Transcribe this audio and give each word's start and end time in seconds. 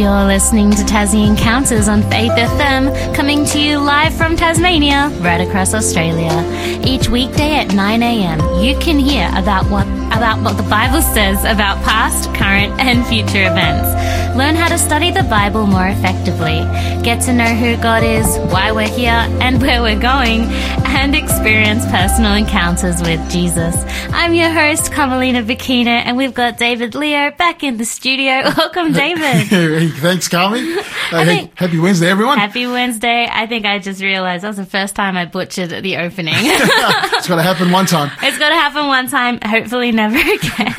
You're 0.00 0.24
listening 0.24 0.70
to 0.70 0.82
Tassie 0.84 1.28
Encounters 1.28 1.86
on 1.86 2.00
Faith 2.04 2.32
FM, 2.32 3.14
coming 3.14 3.44
to 3.44 3.60
you 3.60 3.76
live 3.76 4.14
from 4.14 4.34
Tasmania, 4.34 5.10
right 5.20 5.46
across 5.46 5.74
Australia. 5.74 6.30
Each 6.82 7.10
weekday 7.10 7.56
at 7.56 7.74
9 7.74 8.02
a.m., 8.02 8.64
you 8.64 8.78
can 8.78 8.98
hear 8.98 9.30
about 9.34 9.70
what 9.70 9.86
about 10.12 10.42
what 10.42 10.56
the 10.56 10.68
Bible 10.68 11.02
says 11.02 11.38
about 11.40 11.82
past, 11.84 12.32
current, 12.34 12.72
and 12.80 13.06
future 13.06 13.42
events. 13.42 13.88
Learn 14.36 14.54
how 14.54 14.68
to 14.68 14.78
study 14.78 15.10
the 15.10 15.22
Bible 15.24 15.66
more 15.66 15.86
effectively. 15.86 16.60
Get 17.02 17.22
to 17.22 17.32
know 17.32 17.46
who 17.54 17.76
God 17.82 18.02
is, 18.02 18.26
why 18.52 18.72
we're 18.72 18.88
here, 18.88 19.10
and 19.10 19.60
where 19.62 19.82
we're 19.82 20.00
going, 20.00 20.42
and 21.00 21.14
experience 21.14 21.84
personal 21.86 22.34
encounters 22.34 23.00
with 23.00 23.20
Jesus. 23.30 23.74
I'm 24.12 24.34
your 24.34 24.50
host, 24.50 24.92
Carmelina 24.92 25.42
Bocchino, 25.44 25.88
and 25.88 26.16
we've 26.16 26.34
got 26.34 26.58
David 26.58 26.94
Leo 26.94 27.30
back 27.32 27.62
in 27.62 27.76
the 27.76 27.84
studio. 27.84 28.42
Welcome, 28.56 28.92
David. 28.92 29.48
Thanks, 29.94 30.28
Carmen. 30.28 30.78
Uh, 31.12 31.24
think- 31.24 31.56
happy 31.56 31.78
Wednesday, 31.78 32.08
everyone. 32.08 32.38
Happy 32.38 32.66
Wednesday. 32.66 33.28
I 33.30 33.46
think 33.46 33.64
I 33.66 33.78
just 33.78 34.02
realized 34.02 34.44
that 34.44 34.48
was 34.48 34.56
the 34.56 34.66
first 34.66 34.94
time 34.94 35.16
I 35.16 35.24
butchered 35.24 35.70
the 35.82 35.96
opening. 35.96 36.34
it's 36.36 37.26
got 37.28 37.36
to 37.36 37.42
happen 37.42 37.70
one 37.72 37.86
time. 37.86 38.10
It's 38.22 38.38
got 38.38 38.50
to 38.50 38.54
happen 38.54 38.86
one 38.86 39.08
time, 39.08 39.40
hopefully 39.44 39.92
never 40.08 40.16
again. 40.34 40.74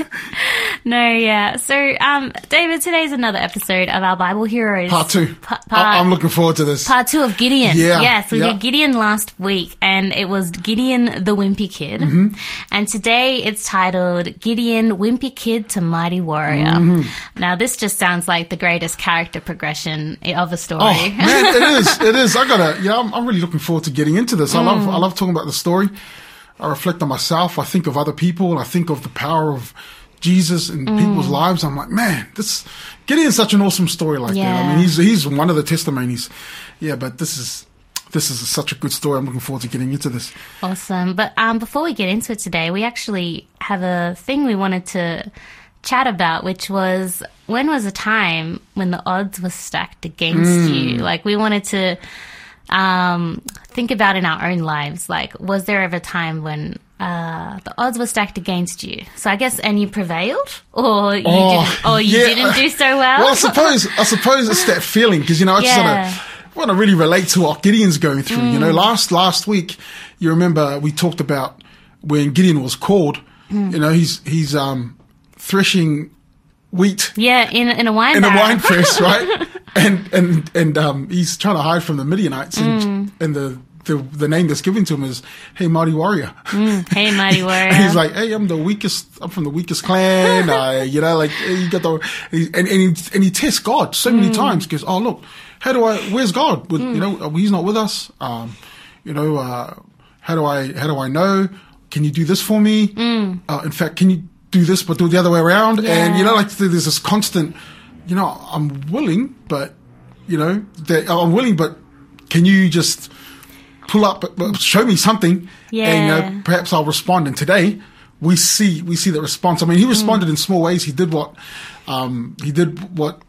no, 0.86 1.10
yeah. 1.12 1.56
So, 1.58 1.76
um, 2.00 2.32
David, 2.50 2.82
today's 2.82 3.12
another 3.12 3.38
episode 3.38 3.90
of 3.90 4.02
our 4.04 4.16
Bible 4.18 4.44
Heroes. 4.46 4.90
Part 4.90 5.10
two. 5.10 5.36
Pa- 5.42 5.60
I- 5.66 5.70
part- 5.70 5.98
I'm 6.02 6.10
looking 6.10 6.30
forward 6.30 6.56
to 6.58 6.66
this. 6.66 6.88
Part 6.88 7.08
two 7.08 7.22
of 7.22 7.38
Gideon. 7.38 7.78
Yeah, 7.78 8.02
Yes, 8.02 8.32
we 8.32 8.40
yeah. 8.40 8.54
did 8.54 8.62
Gideon 8.62 8.94
last 8.94 9.38
week, 9.40 9.76
and 9.82 10.12
it 10.14 10.28
was 10.30 10.50
Gideon 10.52 11.24
the 11.24 11.36
Wimpy 11.36 11.72
Kid. 11.72 12.02
Mm-hmm. 12.02 12.36
And 12.72 12.88
today 12.88 13.44
it's 13.44 13.64
titled 13.66 14.40
Gideon 14.40 14.98
Wimpy 14.98 15.36
Kid 15.36 15.70
to 15.70 15.82
Mighty 15.82 16.22
Warrior. 16.22 16.66
Mm-hmm. 16.66 17.40
Now, 17.40 17.56
this 17.56 17.78
just 17.78 17.98
sounds 17.98 18.28
like 18.28 18.50
the 18.50 18.58
greatest 18.58 18.98
character 18.98 19.40
progression 19.42 20.18
of 20.36 20.52
a 20.54 20.58
story. 20.58 20.82
Oh 20.84 21.10
man, 21.18 21.56
it 21.56 21.62
is. 21.80 22.02
It 22.02 22.16
is. 22.16 22.36
I 22.36 22.48
gotta. 22.48 22.82
Yeah, 22.82 22.98
I'm, 22.98 23.14
I'm 23.14 23.26
really 23.28 23.42
looking 23.42 23.60
forward 23.60 23.84
to 23.86 23.92
getting 23.92 24.16
into 24.16 24.36
this. 24.36 24.56
I 24.56 24.62
love. 24.64 24.82
Mm. 24.82 24.94
I 24.94 24.98
love 24.98 25.14
talking 25.14 25.30
about 25.34 25.46
the 25.46 25.54
story. 25.54 25.88
I 26.62 26.70
reflect 26.70 27.02
on 27.02 27.10
myself. 27.10 27.58
I 27.60 27.64
think 27.66 27.88
of 27.88 27.98
other 27.98 28.14
people. 28.14 28.58
I 28.58 28.64
think 28.64 28.90
of 28.90 29.02
the 29.04 29.10
power 29.10 29.52
of 29.52 29.74
Jesus 30.20 30.70
in 30.70 30.86
Mm. 30.86 31.00
people's 31.00 31.28
lives. 31.28 31.64
I'm 31.64 31.76
like, 31.76 31.90
man, 31.90 32.28
this 32.36 32.64
Gideon's 33.08 33.36
such 33.36 33.54
an 33.54 33.62
awesome 33.62 33.88
story 33.88 34.20
like 34.20 34.36
that. 34.36 34.66
I 34.66 34.68
mean, 34.70 34.80
he's 34.80 34.98
he's 34.98 35.28
one 35.28 35.50
of 35.50 35.56
the 35.56 35.64
testimonies. 35.64 36.30
Yeah, 36.80 36.96
but 36.96 37.18
this 37.18 37.38
is 37.38 37.66
this 38.12 38.30
is 38.30 38.48
such 38.48 38.72
a 38.72 38.76
good 38.76 38.92
story. 38.92 39.18
I'm 39.18 39.26
looking 39.26 39.40
forward 39.40 39.62
to 39.64 39.68
getting 39.70 39.92
into 39.92 40.10
this. 40.10 40.32
Awesome. 40.62 41.16
But 41.16 41.34
um, 41.38 41.58
before 41.60 41.82
we 41.84 41.94
get 41.94 42.10
into 42.10 42.34
it 42.34 42.40
today, 42.40 42.70
we 42.70 42.84
actually 42.84 43.48
have 43.62 43.82
a 43.82 44.16
thing 44.16 44.44
we 44.46 44.54
wanted 44.56 44.86
to 44.88 45.32
chat 45.84 46.06
about, 46.06 46.44
which 46.44 46.70
was 46.70 47.24
when 47.48 47.68
was 47.68 47.86
a 47.86 47.92
time 47.92 48.60
when 48.76 48.92
the 48.92 49.02
odds 49.08 49.42
were 49.42 49.50
stacked 49.50 50.06
against 50.06 50.70
you? 50.70 50.98
Like, 50.98 51.26
we 51.26 51.36
wanted 51.36 51.64
to 51.66 51.98
um, 52.72 53.42
think 53.70 53.92
about 53.92 54.16
in 54.16 54.26
our 54.26 54.50
own 54.50 54.60
lives. 54.60 55.10
Like, 55.10 55.40
was 55.40 55.66
there 55.66 55.82
ever 55.84 55.98
a 55.98 56.00
time 56.00 56.44
when 56.44 56.78
uh, 57.00 57.60
the 57.64 57.74
odds 57.78 57.98
were 58.00 58.08
stacked 58.08 58.38
against 58.38 58.84
you? 58.84 59.04
So 59.16 59.30
I 59.30 59.36
guess, 59.36 59.60
and 59.60 59.80
you 59.80 59.88
prevailed, 59.88 60.62
or 60.74 61.16
you 61.16 61.24
Oh, 61.26 61.66
didn't, 61.66 61.86
or 61.86 62.02
you 62.02 62.18
yeah. 62.20 62.26
didn't 62.28 62.56
do 62.56 62.70
so 62.70 62.98
well. 62.98 63.20
Well, 63.20 63.32
I 63.32 63.36
suppose 63.36 63.88
I 63.98 64.04
suppose 64.04 64.50
it's 64.50 64.66
that 64.66 64.82
feeling 64.84 65.22
because 65.22 65.40
you 65.40 65.46
know 65.46 65.56
I 65.56 65.62
just 65.62 65.76
Yeah. 65.78 66.04
want 66.04 66.14
to 66.16 66.22
want 66.60 66.70
to 66.70 66.76
really 66.76 66.96
relate 66.96 67.28
to 67.30 67.42
what 67.42 67.62
Gideon's 67.64 67.98
going 67.98 68.24
through. 68.24 68.44
You 68.50 68.58
Mm. 68.58 68.62
know, 68.62 68.72
last 68.72 69.12
last 69.12 69.48
week 69.48 69.78
you 70.20 70.30
remember 70.30 70.80
we 70.80 70.92
talked 70.92 71.20
about 71.22 71.62
when 72.02 72.32
Gideon 72.34 72.62
was 72.62 72.76
called. 72.76 73.20
Mm. 73.52 73.74
You 73.74 73.80
know, 73.80 73.90
he's 73.92 74.22
he's 74.26 74.56
um 74.56 74.98
threshing 75.38 76.12
wheat 76.72 77.12
yeah, 77.18 77.50
in 77.50 77.68
in 77.68 77.88
a 77.88 77.92
wine 77.94 78.16
in 78.18 78.24
a 78.24 78.30
wine 78.30 78.60
press, 78.60 79.02
right? 79.02 79.48
And 79.76 80.10
and 80.14 80.52
and 80.54 80.78
um 80.78 81.10
he's 81.10 81.38
trying 81.38 81.56
to 81.56 81.62
hide 81.62 81.84
from 81.84 81.98
the 81.98 82.06
Midianites, 82.06 82.58
and 82.58 82.82
Mm. 83.10 83.12
and 83.22 83.36
the. 83.36 83.58
The, 83.86 83.96
the 83.98 84.28
name 84.28 84.48
that's 84.48 84.62
given 84.62 84.86
to 84.86 84.94
him 84.94 85.04
is 85.04 85.24
Hey 85.56 85.66
Mighty 85.68 85.92
Warrior. 85.92 86.32
hey, 86.46 87.10
mighty 87.18 87.42
warrior. 87.50 87.70
And 87.74 87.76
he's 87.84 87.96
like, 87.96 88.12
"Hey, 88.12 88.32
I'm 88.32 88.48
the 88.48 88.56
weakest. 88.56 89.08
I'm 89.24 89.32
from 89.32 89.44
the 89.44 89.50
weakest 89.50 89.84
clan. 89.84 90.50
I, 90.52 90.84
you 90.84 91.02
know, 91.02 91.18
like 91.18 91.32
you 91.50 91.68
got 91.68 91.82
the 91.82 91.94
and 92.32 92.56
and 92.56 92.68
he, 92.68 92.94
and 93.16 93.24
he 93.24 93.32
tests 93.32 93.58
God 93.58 93.96
so 93.96 94.12
many 94.12 94.32
times 94.32 94.68
because 94.68 94.84
oh 94.84 95.00
look, 95.00 95.24
how 95.58 95.74
do 95.74 95.84
I? 95.84 95.98
Where's 96.14 96.32
God? 96.32 96.72
With, 96.72 96.80
You 96.82 97.00
know, 97.00 97.30
he's 97.32 97.50
not 97.50 97.64
with 97.64 97.76
us. 97.76 98.12
Um, 98.22 98.56
you 99.04 99.16
know, 99.16 99.38
uh, 99.38 99.74
how 100.20 100.36
do 100.36 100.46
I? 100.46 100.72
How 100.74 100.86
do 100.86 101.00
I 101.00 101.08
know? 101.08 101.50
Can 101.90 102.04
you 102.04 102.12
do 102.12 102.24
this 102.24 102.40
for 102.40 102.62
me? 102.62 102.94
Uh, 103.50 103.62
in 103.66 103.72
fact, 103.72 103.96
can 103.96 104.12
you 104.12 104.22
do 104.52 104.64
this 104.64 104.84
but 104.84 105.00
do 105.00 105.08
it 105.08 105.10
the 105.10 105.18
other 105.18 105.32
way 105.32 105.40
around? 105.40 105.80
And 105.84 106.20
you 106.20 106.24
know, 106.24 106.36
like 106.36 106.52
there's 106.52 106.86
this 106.86 107.00
constant. 107.00 107.56
You 108.08 108.16
know, 108.16 108.40
I'm 108.52 108.82
willing, 108.92 109.36
but 109.48 109.74
you 110.28 110.38
know, 110.38 110.66
I'm 111.10 111.32
willing, 111.34 111.56
but 111.56 111.78
can 112.30 112.46
you 112.46 112.70
just 112.70 113.12
pull 113.88 114.06
up, 114.06 114.24
uh, 114.40 114.54
show 114.54 114.86
me 114.86 114.96
something, 114.96 115.32
and 115.32 115.48
Yeah. 115.72 116.06
know, 116.08 116.42
perhaps 116.44 116.72
I'll 116.74 116.86
respond. 116.86 117.28
And 117.28 117.36
today 117.36 117.80
we 118.22 118.36
see 118.36 118.82
we 118.82 118.96
see 118.96 119.10
the 119.12 119.22
response. 119.22 119.62
I 119.62 119.66
mean, 119.66 119.78
he 119.78 119.86
responded 119.86 120.30
in 120.30 120.38
small 120.38 120.62
ways. 120.62 120.84
He 120.84 120.92
did 120.92 121.12
what 121.14 121.36
um, 121.88 122.36
he 122.44 122.52
did 122.52 122.98
what 122.98 123.22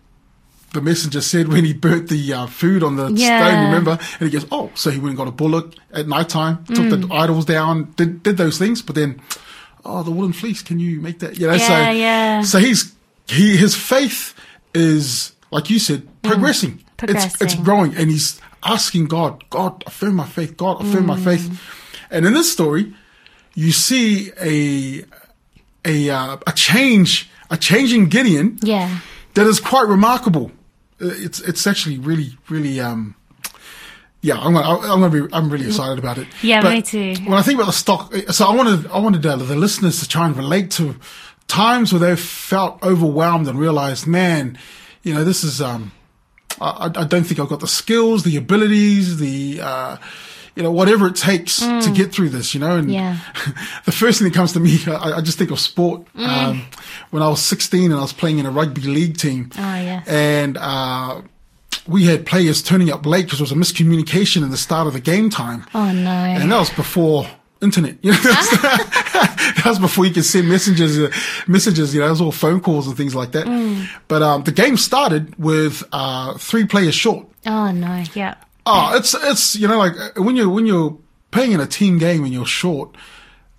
the 0.72 0.80
messenger 0.80 1.20
said 1.20 1.48
when 1.48 1.64
he 1.64 1.72
burnt 1.74 2.08
the 2.08 2.32
uh, 2.32 2.46
food 2.46 2.82
on 2.82 2.96
the 2.96 3.10
Yeah. 3.12 3.36
stone. 3.38 3.64
Remember? 3.64 3.98
And 4.20 4.30
he 4.30 4.38
goes, 4.38 4.46
"Oh, 4.50 4.70
so 4.74 4.90
he 4.90 4.98
went 4.98 5.10
and 5.10 5.16
got 5.18 5.28
a 5.28 5.32
bullock 5.32 5.74
at 5.92 6.06
night 6.08 6.28
time, 6.28 6.64
took 6.74 6.88
the 6.88 7.06
idols 7.10 7.44
down, 7.44 7.92
did 7.96 8.22
did 8.22 8.36
those 8.36 8.58
things, 8.58 8.80
but 8.82 8.94
then." 8.94 9.20
Oh, 9.84 10.04
the 10.04 10.12
woolen 10.12 10.32
fleece. 10.32 10.62
Can 10.62 10.78
you 10.78 11.00
make 11.00 11.18
that? 11.18 11.40
You 11.40 11.48
know, 11.48 11.58
so 11.58 11.74
Yeah, 11.76 11.90
yeah. 11.90 12.40
so 12.42 12.58
he's 12.60 12.94
he 13.26 13.56
his 13.56 13.74
faith 13.74 14.32
is 14.74 15.34
like 15.50 15.70
you 15.70 15.78
said 15.78 16.06
progressing. 16.22 16.82
It's 17.02 17.40
it's 17.40 17.54
growing, 17.56 17.96
and 17.96 18.10
he's 18.10 18.40
asking 18.62 19.06
God, 19.06 19.44
God, 19.50 19.82
affirm 19.86 20.14
my 20.14 20.26
faith. 20.26 20.56
God, 20.56 20.80
affirm 20.80 21.06
my 21.06 21.18
faith. 21.18 21.60
And 22.10 22.24
in 22.26 22.34
this 22.34 22.52
story, 22.52 22.94
you 23.54 23.72
see 23.72 24.30
a 24.40 25.04
a 25.84 26.10
uh, 26.10 26.36
a 26.46 26.52
change, 26.52 27.28
a 27.50 27.56
change 27.56 27.92
in 27.92 28.06
Gideon 28.06 28.58
yeah. 28.62 28.98
that 29.34 29.46
is 29.46 29.60
quite 29.60 29.88
remarkable. 29.88 30.52
Uh, 31.00 31.06
It's 31.08 31.40
it's 31.40 31.66
actually 31.66 31.98
really 31.98 32.36
really 32.48 32.80
um 32.80 33.14
yeah 34.20 34.38
I'm 34.38 34.52
gonna 34.54 34.78
I'm 34.78 35.00
gonna 35.00 35.10
be 35.10 35.34
I'm 35.34 35.50
really 35.50 35.66
excited 35.66 35.98
about 35.98 36.18
it. 36.18 36.28
Yeah, 36.42 36.62
But 36.62 36.72
me 36.72 36.82
too. 36.82 37.14
When 37.24 37.34
I 37.34 37.42
think 37.42 37.56
about 37.58 37.66
the 37.66 37.72
stock, 37.72 38.14
so 38.30 38.46
I 38.46 38.54
wanted 38.54 38.86
I 38.86 38.98
wanted 38.98 39.26
uh, 39.26 39.36
the 39.36 39.56
listeners 39.56 40.00
to 40.00 40.08
try 40.08 40.26
and 40.26 40.36
relate 40.36 40.70
to 40.72 40.94
times 41.48 41.92
where 41.92 42.00
they 42.00 42.16
felt 42.16 42.82
overwhelmed 42.82 43.48
and 43.48 43.58
realized, 43.58 44.06
man, 44.06 44.58
you 45.02 45.12
know 45.14 45.24
this 45.24 45.44
is 45.44 45.60
um 45.60 45.92
I, 46.60 46.90
I 46.94 47.04
don't 47.04 47.24
think 47.24 47.40
I've 47.40 47.48
got 47.48 47.60
the 47.60 47.66
skills, 47.68 48.22
the 48.24 48.36
abilities, 48.36 49.18
the 49.18 49.60
uh 49.62 49.96
you 50.54 50.62
know 50.62 50.70
whatever 50.70 51.06
it 51.06 51.16
takes 51.16 51.56
to 51.60 51.90
get 51.94 52.12
through 52.12 52.28
this. 52.28 52.52
You 52.54 52.60
know, 52.60 52.76
and 52.76 52.88
Mm. 52.88 52.92
Yeah. 52.94 53.16
the 53.86 53.92
first 53.92 54.18
thing 54.18 54.28
that 54.28 54.34
comes 54.34 54.52
to 54.52 54.60
me, 54.60 54.78
I, 54.86 55.14
I 55.18 55.20
just 55.22 55.38
think 55.38 55.50
of 55.50 55.58
sport. 55.58 56.06
Um, 56.14 56.66
when 57.10 57.22
I 57.22 57.28
was 57.28 57.40
16 57.40 57.84
and 57.90 57.94
I 57.94 58.02
was 58.02 58.12
playing 58.12 58.38
in 58.38 58.46
a 58.46 58.50
rugby 58.50 58.82
league 58.82 59.16
team, 59.16 59.50
Oh, 59.58 59.60
yes. 59.76 60.06
and 60.06 60.58
uh, 60.58 61.22
we 61.86 62.04
had 62.04 62.26
players 62.26 62.62
turning 62.62 62.90
up 62.90 63.06
late 63.06 63.24
because 63.24 63.38
there 63.38 63.44
was 63.44 63.52
a 63.52 63.54
miscommunication 63.56 64.42
in 64.42 64.50
the 64.50 64.56
start 64.58 64.86
of 64.86 64.92
the 64.92 65.00
game 65.00 65.30
time, 65.30 65.64
Oh 65.74 65.90
no. 65.90 66.10
and 66.10 66.52
that 66.52 66.58
was 66.58 66.70
before 66.70 67.26
internet. 67.62 67.96
You 68.02 68.10
know, 68.12 68.18
that 68.22 69.62
was 69.64 69.78
before 69.78 70.06
you 70.06 70.12
could 70.12 70.24
send 70.24 70.48
messages, 70.48 70.98
uh, 70.98 71.10
messages. 71.46 71.94
You 71.94 72.00
know, 72.00 72.06
it 72.08 72.10
was 72.10 72.20
all 72.20 72.32
phone 72.32 72.60
calls 72.60 72.86
and 72.86 72.96
things 72.96 73.14
like 73.14 73.32
that. 73.32 73.46
Mm. 73.46 73.86
But 74.08 74.22
um, 74.22 74.42
the 74.44 74.52
game 74.52 74.76
started 74.76 75.36
with 75.38 75.82
uh, 75.92 76.36
three 76.38 76.66
players 76.66 76.94
short. 76.94 77.26
oh 77.46 77.70
no. 77.72 78.04
Yeah. 78.14 78.34
Oh, 78.66 78.92
it's 78.96 79.14
it's 79.14 79.56
you 79.56 79.66
know 79.68 79.78
like 79.78 79.92
uh, 79.98 80.22
when 80.22 80.36
you 80.36 80.48
when 80.48 80.66
you're 80.66 80.96
playing 81.30 81.52
in 81.52 81.60
a 81.60 81.66
team 81.66 81.98
game 81.98 82.22
and 82.24 82.32
you're 82.32 82.46
short, 82.46 82.90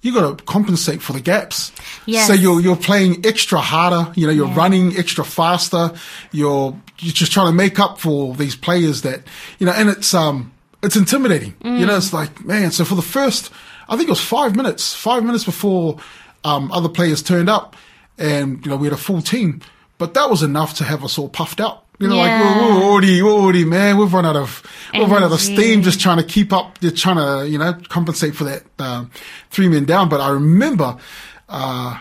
you 0.02 0.14
got 0.14 0.38
to 0.38 0.44
compensate 0.46 1.02
for 1.02 1.12
the 1.14 1.20
gaps. 1.22 1.72
Yes. 2.06 2.28
So 2.28 2.34
you're 2.34 2.62
you're 2.62 2.76
playing 2.78 3.26
extra 3.26 3.60
harder. 3.60 4.12
You 4.16 4.28
know, 4.28 4.34
you're 4.34 4.48
Yeah. 4.48 4.56
running 4.58 4.96
extra 4.98 5.26
faster. 5.26 5.92
You're 6.32 6.78
you're 7.00 7.14
just 7.14 7.32
trying 7.34 7.48
to 7.48 7.54
make 7.54 7.80
up 7.80 8.00
for 8.00 8.34
these 8.36 8.56
players 8.56 9.02
that 9.02 9.22
you 9.60 9.66
know, 9.66 9.74
and 9.74 9.90
it's 9.90 10.14
um 10.14 10.52
it's 10.82 10.96
intimidating. 10.96 11.54
You 11.64 11.86
know, 11.86 11.98
it's 11.98 12.14
like 12.14 12.44
man. 12.46 12.72
So 12.72 12.86
for 12.86 12.96
the 12.96 13.02
first, 13.02 13.52
I 13.90 13.96
think 13.98 14.08
it 14.08 14.12
was 14.12 14.22
five 14.22 14.56
minutes, 14.56 14.94
five 14.96 15.24
minutes 15.24 15.44
before 15.44 15.98
um 16.44 16.72
other 16.72 16.90
players 16.90 17.22
turned 17.24 17.50
up, 17.50 17.76
and 18.18 18.64
you 18.66 18.70
know 18.72 18.78
we 18.78 18.88
had 18.88 18.94
a 18.94 18.98
full 19.02 19.22
team, 19.22 19.62
but 19.98 20.14
that 20.14 20.30
was 20.30 20.44
enough 20.44 20.74
to 20.76 20.84
have 20.84 21.04
us 21.04 21.18
all 21.18 21.30
puffed 21.30 21.60
out. 21.60 21.80
You 22.00 22.10
know, 22.10 22.18
like 22.18 22.28
Yeah. 22.30 22.58
we're, 22.60 22.76
we're 22.80 22.84
already, 22.84 23.22
we're 23.22 23.32
already, 23.32 23.64
man, 23.66 23.98
we've 23.98 24.12
run 24.14 24.26
out 24.26 24.36
of, 24.36 24.64
we've 24.94 25.10
run 25.10 25.24
out 25.24 25.32
of 25.32 25.40
steam 25.40 25.84
just 25.84 26.02
trying 26.02 26.18
to 26.18 26.24
keep 26.24 26.52
up, 26.52 26.80
just 26.82 26.98
trying 26.98 27.18
to, 27.18 27.48
you 27.48 27.60
know, 27.60 27.72
compensate 27.88 28.36
for 28.36 28.46
that, 28.46 28.64
um, 28.80 29.12
three 29.52 29.70
men 29.70 29.86
down. 29.86 30.10
But 30.10 30.20
I 30.20 30.30
remember, 30.32 30.98
uh, 31.48 32.00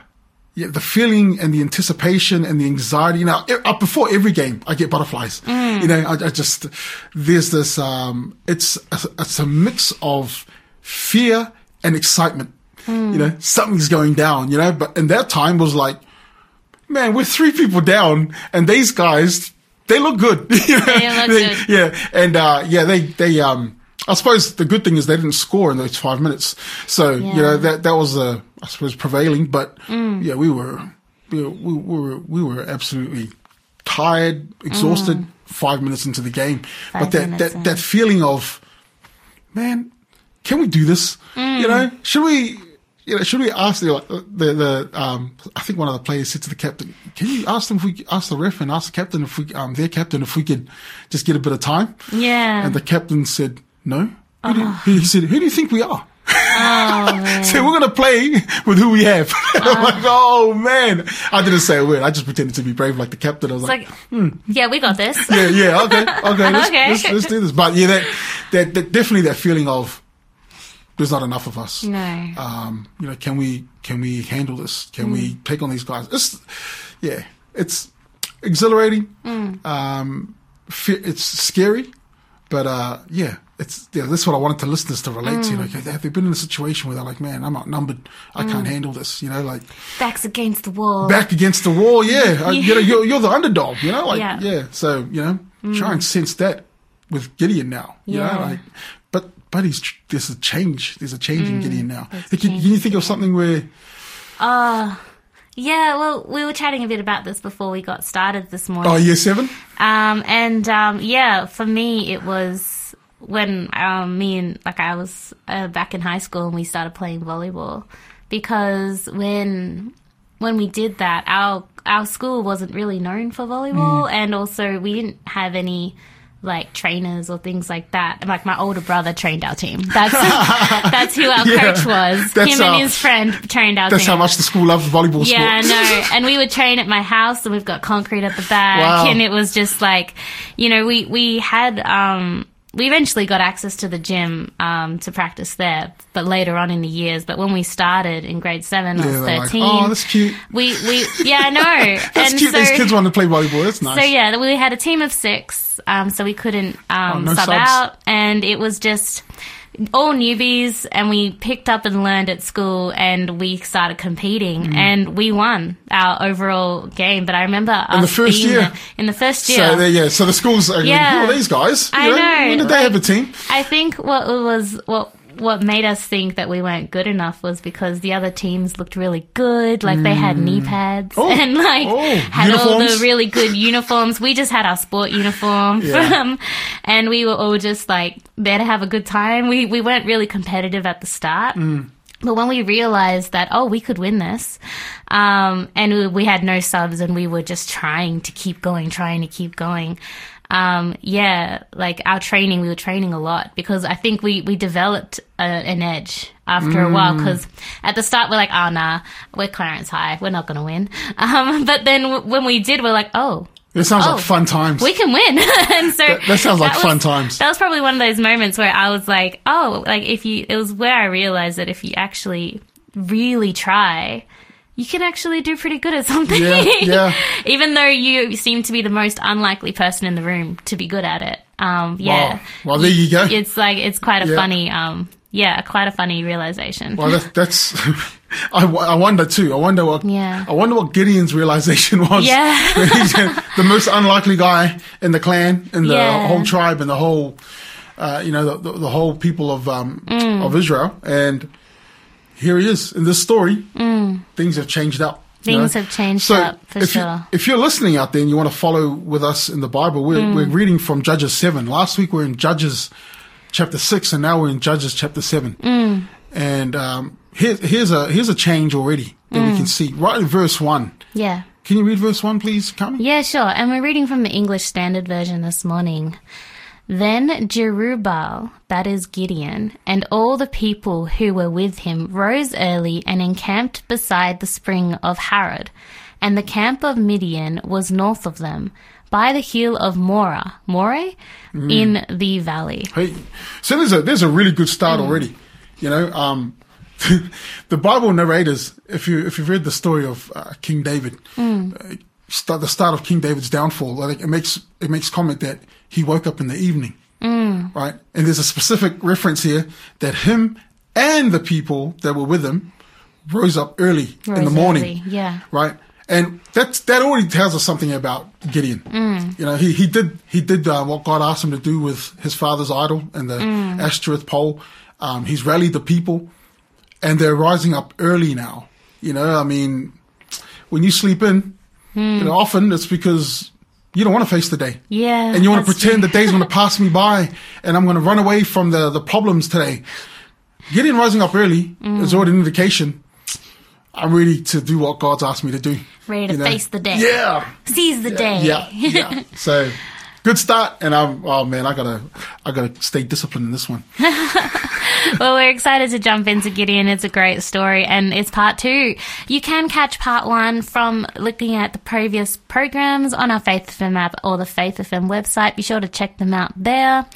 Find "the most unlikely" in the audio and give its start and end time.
228.82-229.72, 243.56-244.36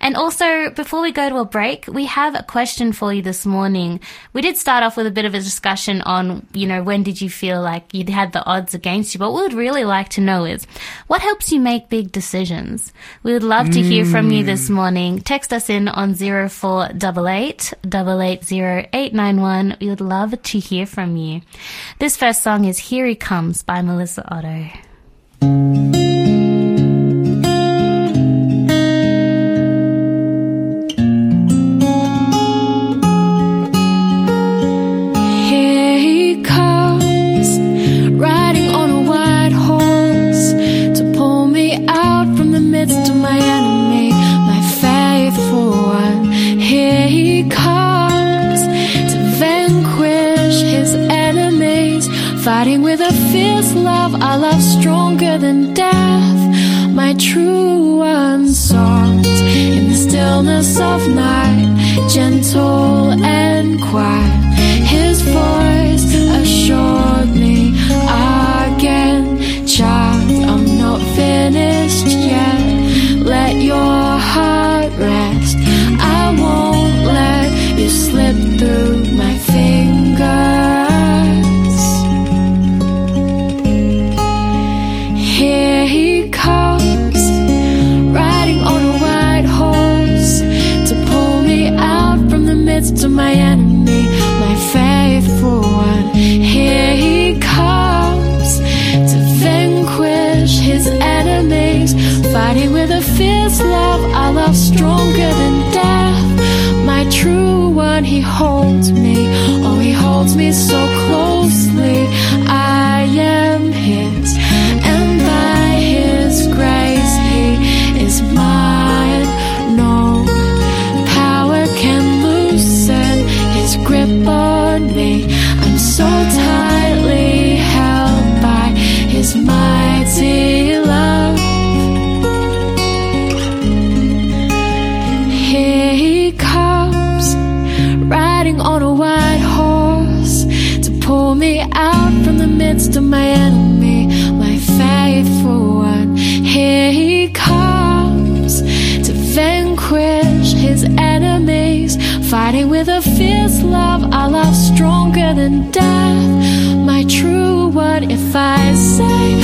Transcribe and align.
And 0.00 0.16
also, 0.16 0.70
before 0.70 1.02
we 1.02 1.12
go 1.12 1.28
to 1.28 1.36
a 1.36 1.44
break, 1.44 1.86
we 1.86 2.06
have 2.06 2.34
a 2.34 2.42
question 2.42 2.92
for 2.92 3.12
you 3.12 3.22
this 3.22 3.46
morning. 3.46 4.00
We 4.32 4.42
did 4.42 4.56
start 4.56 4.82
off 4.82 4.96
with 4.96 5.06
a 5.06 5.10
bit 5.10 5.24
of 5.24 5.34
a 5.34 5.40
discussion 5.40 6.02
on, 6.02 6.46
you 6.52 6.66
know, 6.66 6.82
when 6.82 7.02
did 7.02 7.20
you 7.20 7.30
feel 7.30 7.60
like 7.62 7.92
you'd 7.94 8.08
had 8.08 8.32
the 8.32 8.44
odds 8.44 8.74
against 8.74 9.14
you? 9.14 9.18
But 9.18 9.32
what 9.32 9.50
we'd 9.50 9.56
really 9.56 9.84
like 9.84 10.08
to 10.10 10.20
know 10.20 10.44
is 10.44 10.66
what 11.06 11.22
helps 11.22 11.52
you 11.52 11.60
make 11.60 11.88
big 11.88 12.12
decisions? 12.12 12.92
We 13.22 13.32
would 13.32 13.42
love 13.42 13.70
to 13.70 13.82
hear 13.82 14.04
from 14.04 14.30
you 14.30 14.44
this 14.44 14.68
hmm. 14.68 14.74
morning. 14.74 15.20
Text 15.20 15.52
us 15.52 15.68
in 15.70 15.88
on 15.88 16.14
0488 16.14 17.74
880 17.84 19.76
We 19.80 19.88
would 19.88 20.00
love 20.00 20.42
to 20.42 20.58
hear 20.58 20.86
from 20.86 21.16
you. 21.16 21.40
This 21.98 22.16
first 22.16 22.42
song 22.42 22.64
is 22.64 22.78
Here 22.78 23.06
He 23.06 23.14
Comes 23.14 23.62
by 23.62 23.82
Melissa 23.82 24.24
Otto. 24.32 24.85
Of 60.96 61.08
night, 61.10 61.25
fighting 102.32 102.72
with 102.72 102.90
a 102.90 103.00
fierce 103.00 103.60
love, 103.60 104.02
I 104.12 104.30
love 104.30 104.56
stronger 104.56 105.30
than 105.40 105.72
death. 105.72 106.84
My 106.84 107.04
true 107.10 107.68
one, 107.68 108.04
he 108.04 108.20
holds 108.20 108.92
me, 108.92 109.26
oh, 109.64 109.78
he 109.78 109.92
holds 109.92 110.36
me 110.36 110.52
so 110.52 110.95
fierce 153.56 153.64
love, 153.64 154.02
a 154.02 154.28
love 154.28 154.54
stronger 154.54 155.34
than 155.34 155.70
death. 155.70 156.76
My 156.84 157.04
true 157.04 157.68
one, 157.68 158.10
if 158.10 158.34
I 158.34 158.74
say 158.74 159.35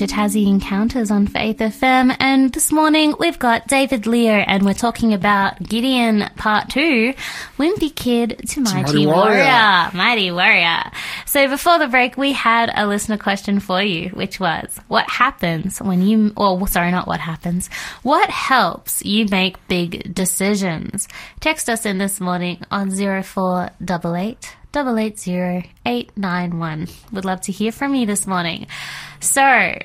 to 0.00 0.06
Tassie 0.06 0.46
Encounters 0.46 1.10
on 1.10 1.26
Faith 1.26 1.58
FM, 1.58 2.16
and 2.18 2.50
this 2.54 2.72
morning 2.72 3.14
we've 3.18 3.38
got 3.38 3.66
David 3.66 4.06
Leo, 4.06 4.32
and 4.32 4.64
we're 4.64 4.72
talking 4.72 5.12
about 5.12 5.62
Gideon 5.62 6.30
Part 6.36 6.70
2 6.70 7.12
Wimpy 7.58 7.94
Kid 7.94 8.40
to 8.48 8.62
Mighty, 8.62 8.82
Mighty 8.82 9.06
warrior. 9.06 9.44
Warrior. 9.44 9.90
Mighty 9.92 10.30
Warrior. 10.30 10.90
So 11.26 11.48
before 11.48 11.78
the 11.78 11.86
break, 11.86 12.16
we 12.16 12.32
had 12.32 12.72
a 12.74 12.86
listener 12.86 13.18
question 13.18 13.60
for 13.60 13.82
you, 13.82 14.08
which 14.10 14.40
was 14.40 14.80
What 14.88 15.06
happens 15.10 15.82
when 15.82 16.00
you, 16.00 16.32
or 16.34 16.66
sorry, 16.66 16.90
not 16.92 17.06
what 17.06 17.20
happens, 17.20 17.68
what 18.02 18.30
helps 18.30 19.04
you 19.04 19.26
make 19.26 19.68
big 19.68 20.14
decisions? 20.14 21.08
Text 21.40 21.68
us 21.68 21.84
in 21.84 21.98
this 21.98 22.20
morning 22.20 22.64
on 22.70 22.90
0488 22.90 24.56
880 24.74 26.90
Would 27.12 27.24
love 27.24 27.40
to 27.42 27.52
hear 27.52 27.72
from 27.72 27.94
you 27.94 28.06
this 28.06 28.26
morning. 28.26 28.66
So, 29.20 29.78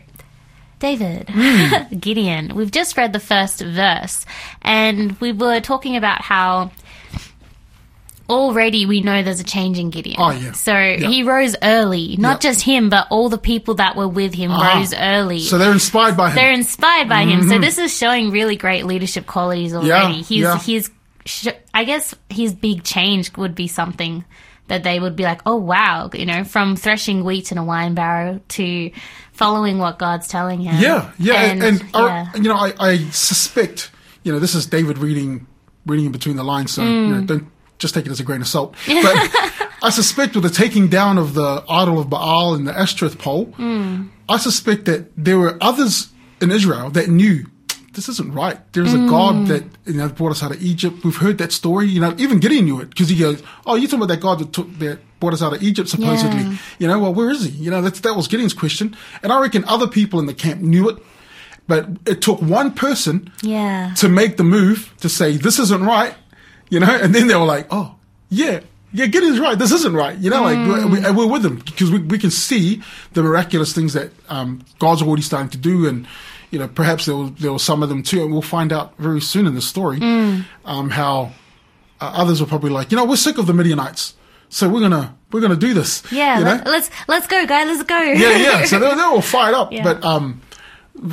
David, 0.80 1.27
Gideon, 2.00 2.56
we've 2.56 2.72
just 2.72 2.98
read 2.98 3.13
the 3.13 3.20
first 3.20 3.62
verse 3.62 4.25
and 4.62 5.20
we 5.20 5.32
were 5.32 5.60
talking 5.60 5.96
about 5.96 6.22
how 6.22 6.72
already 8.30 8.86
we 8.88 9.01
know 9.01 9.22
there's 9.22 9.39
a 9.39 9.44
change 9.44 9.77
in 9.77 9.92
Gideon. 9.92 10.15
Oh, 10.20 10.32
yeah. 10.32 10.51
So 10.54 10.75
Yeah. 10.75 11.08
he 11.08 11.22
rose 11.24 11.56
early. 11.62 12.15
Not 12.18 12.44
Yeah. 12.44 12.50
just 12.50 12.62
him, 12.63 12.89
but 12.89 13.08
all 13.12 13.30
the 13.30 13.38
people 13.38 13.75
that 13.75 13.96
were 13.96 14.08
with 14.08 14.34
him 14.34 14.50
Ah. 14.51 14.77
rose 14.77 14.94
early. 14.96 15.42
So 15.42 15.58
they're 15.60 15.72
inspired 15.72 16.18
by 16.18 16.30
him. 16.30 16.36
They're 16.36 16.54
inspired 16.54 17.08
by 17.08 17.25
him. 17.25 17.48
So 17.48 17.60
this 17.60 17.77
is 17.77 17.96
showing 17.96 18.32
really 18.32 18.56
great 18.56 18.86
leadership 18.86 19.27
qualities 19.27 19.75
already. 19.75 20.24
he's 20.24 20.42
yeah. 20.42 20.58
he's 20.60 20.89
sh- 21.25 21.48
I 21.74 21.84
guess 21.84 22.15
his 22.30 22.54
big 22.54 22.84
change 22.84 23.36
would 23.38 23.54
be 23.54 23.68
something 23.68 24.25
that 24.68 24.84
they 24.84 25.00
would 25.00 25.16
be 25.16 25.24
like, 25.24 25.42
"Oh 25.46 25.58
wow, 25.58 26.10
you 26.14 26.26
know, 26.26 26.44
from 26.44 26.76
threshing 26.76 27.24
wheat 27.24 27.52
in 27.52 27.58
a 27.58 27.64
wine 27.64 27.94
barrel 27.94 28.42
to 28.50 28.92
following 29.32 29.78
what 29.78 30.00
God's 30.00 30.28
telling 30.28 30.62
him." 30.62 30.82
Yeah, 30.82 31.12
yeah, 31.18 31.42
and, 31.42 31.64
and 31.64 31.86
I- 31.94 32.02
uh, 32.02 32.06
yeah. 32.06 32.36
you 32.36 32.44
know, 32.44 32.56
I, 32.56 32.74
I 32.80 32.98
suspect, 33.10 33.92
you 34.24 34.32
know, 34.32 34.40
this 34.40 34.56
is 34.56 34.66
David 34.66 34.98
reading, 34.98 35.48
reading 35.86 36.08
in 36.08 36.12
between 36.12 36.36
the 36.36 36.44
lines, 36.44 36.74
so 36.74 36.84
you 36.84 37.08
know, 37.08 37.22
mm. 37.22 37.28
don't 37.28 37.48
just 37.78 37.94
take 37.94 38.06
it 38.06 38.12
as 38.12 38.20
a 38.20 38.24
grain 38.24 38.42
of 38.42 38.48
salt. 38.48 38.76
But 38.88 39.62
I 39.84 39.90
suspect 39.92 40.36
with 40.36 40.44
the 40.44 40.50
taking 40.50 40.88
down 40.88 41.18
of 41.18 41.34
the 41.34 41.64
idol 41.70 42.00
of 42.00 42.10
Baal 42.10 42.56
and 42.56 42.68
the 42.68 42.78
Ashtoreth 42.78 43.20
pole, 43.20 43.48
mm. 43.58 44.10
I 44.28 44.38
suspect 44.38 44.86
that 44.86 45.12
there 45.16 45.38
were 45.38 45.58
others 45.62 46.10
in 46.42 46.52
Israel 46.52 46.90
that 46.92 47.08
knew 47.08 47.46
this 47.96 48.10
isn't 48.10 48.34
right. 48.34 48.60
There's 48.74 48.94
a 48.94 48.98
God 48.98 49.48
that 49.48 49.64
you 49.86 49.94
know 49.94 50.10
brought 50.10 50.32
us 50.32 50.44
out 50.44 50.52
of 50.52 50.62
Egypt. 50.62 51.04
We've 51.04 51.16
heard 51.16 51.38
that 51.40 51.52
story. 51.52 51.88
You 51.88 52.02
know, 52.02 52.14
even 52.18 52.40
Gideon 52.40 52.66
knew 52.66 52.82
it 52.82 52.90
because 52.90 53.10
he 53.10 53.18
goes, 53.18 53.42
"Oh, 53.66 53.75
you're 53.75 53.88
talking 53.88 54.04
about 54.04 54.14
that 54.14 54.22
God 54.22 54.40
that 54.40 54.54
took 54.54 54.72
that 54.80 55.00
brought 55.20 55.34
us 55.34 55.42
out 55.42 55.54
of 55.54 55.64
Egypt, 55.64 55.90
supposedly." 55.90 56.42
Yeah. 56.42 56.58
You 56.80 56.88
know, 56.88 57.00
well, 57.00 57.14
where 57.14 57.30
is 57.30 57.46
he? 57.46 57.52
You 57.52 57.72
know, 57.72 57.82
that 57.82 57.96
that 57.96 58.16
was 58.16 58.28
Gideon's 58.28 58.54
question, 58.54 58.96
and 59.24 59.32
I 59.32 59.40
reckon 59.40 59.66
other 59.66 59.88
people 59.88 60.20
in 60.20 60.25
the 60.25 60.34
camp 60.34 60.62
knew 60.62 60.90
it, 60.90 60.98
but 61.68 61.88
it 62.06 62.22
took 62.22 62.42
one 62.42 62.74
person 62.74 63.32
yeah. 63.42 63.94
to 63.98 64.10
make 64.10 64.38
the 64.38 64.44
move 64.44 64.94
to 65.00 65.10
say 65.10 65.38
this 65.38 65.60
isn't 65.60 65.84
right, 65.84 66.14
you 66.70 66.80
know, 66.80 66.96
and 67.02 67.16
then 67.16 67.28
they 67.28 67.36
were 67.36 67.46
like, 67.46 67.68
oh 67.72 67.96
yeah, 68.30 68.62
yeah, 68.94 69.08
Gideon's 69.08 69.40
right, 69.40 69.58
this 69.58 69.72
isn't 69.72 69.96
right, 69.96 70.18
you 70.18 70.30
know, 70.30 70.42
like 70.42 70.58
we're, 70.58 70.88
we, 70.88 71.12
we're 71.12 71.32
with 71.32 71.44
them 71.44 71.58
because 71.58 71.92
we, 71.92 72.00
we 72.00 72.18
can 72.18 72.32
see 72.32 72.82
the 73.14 73.24
miraculous 73.24 73.74
things 73.74 73.94
that 73.94 74.12
um, 74.30 74.64
God's 74.80 75.02
already 75.02 75.24
starting 75.24 75.50
to 75.50 75.58
do, 75.58 75.88
and 75.88 76.08
you 76.56 76.60
know, 76.62 76.70
perhaps 76.70 77.06
there 77.06 77.16
was, 77.18 77.32
there 77.44 77.52
were 77.52 77.60
some 77.60 77.84
of 77.84 77.90
them 77.90 78.02
too, 78.02 78.24
and 78.24 78.32
we'll 78.32 78.42
find 78.58 78.72
out 78.72 78.94
very 78.98 79.20
soon 79.20 79.46
in 79.46 79.56
the 79.56 79.62
story 79.62 80.00
um, 80.64 80.90
how 80.90 81.32
uh, 82.00 82.12
others 82.16 82.40
were 82.40 82.48
probably 82.48 82.70
like, 82.72 82.92
you 82.92 82.98
know, 82.98 83.04
we're 83.06 83.18
sick 83.18 83.38
of 83.38 83.46
the 83.46 83.54
Midianites, 83.54 84.14
so 84.48 84.70
we're 84.70 84.80
gonna 84.80 85.16
we're 85.32 85.42
gonna 85.42 85.56
do 85.68 85.74
this, 85.74 86.02
Yeah, 86.12 86.40
you 86.40 86.46
know? 86.46 86.52
let, 86.52 86.66
let's 86.68 86.90
let's 87.10 87.28
go, 87.28 87.46
guys. 87.46 87.68
Let's 87.68 87.84
go. 87.84 87.98
yeah, 88.02 88.38
yeah. 88.38 88.66
So 88.66 88.80
they're, 88.80 88.96
they're 88.96 89.06
all 89.06 89.22
fired 89.22 89.54
up. 89.54 89.72
Yeah. 89.76 89.84
But 89.84 90.04
um, 90.06 90.42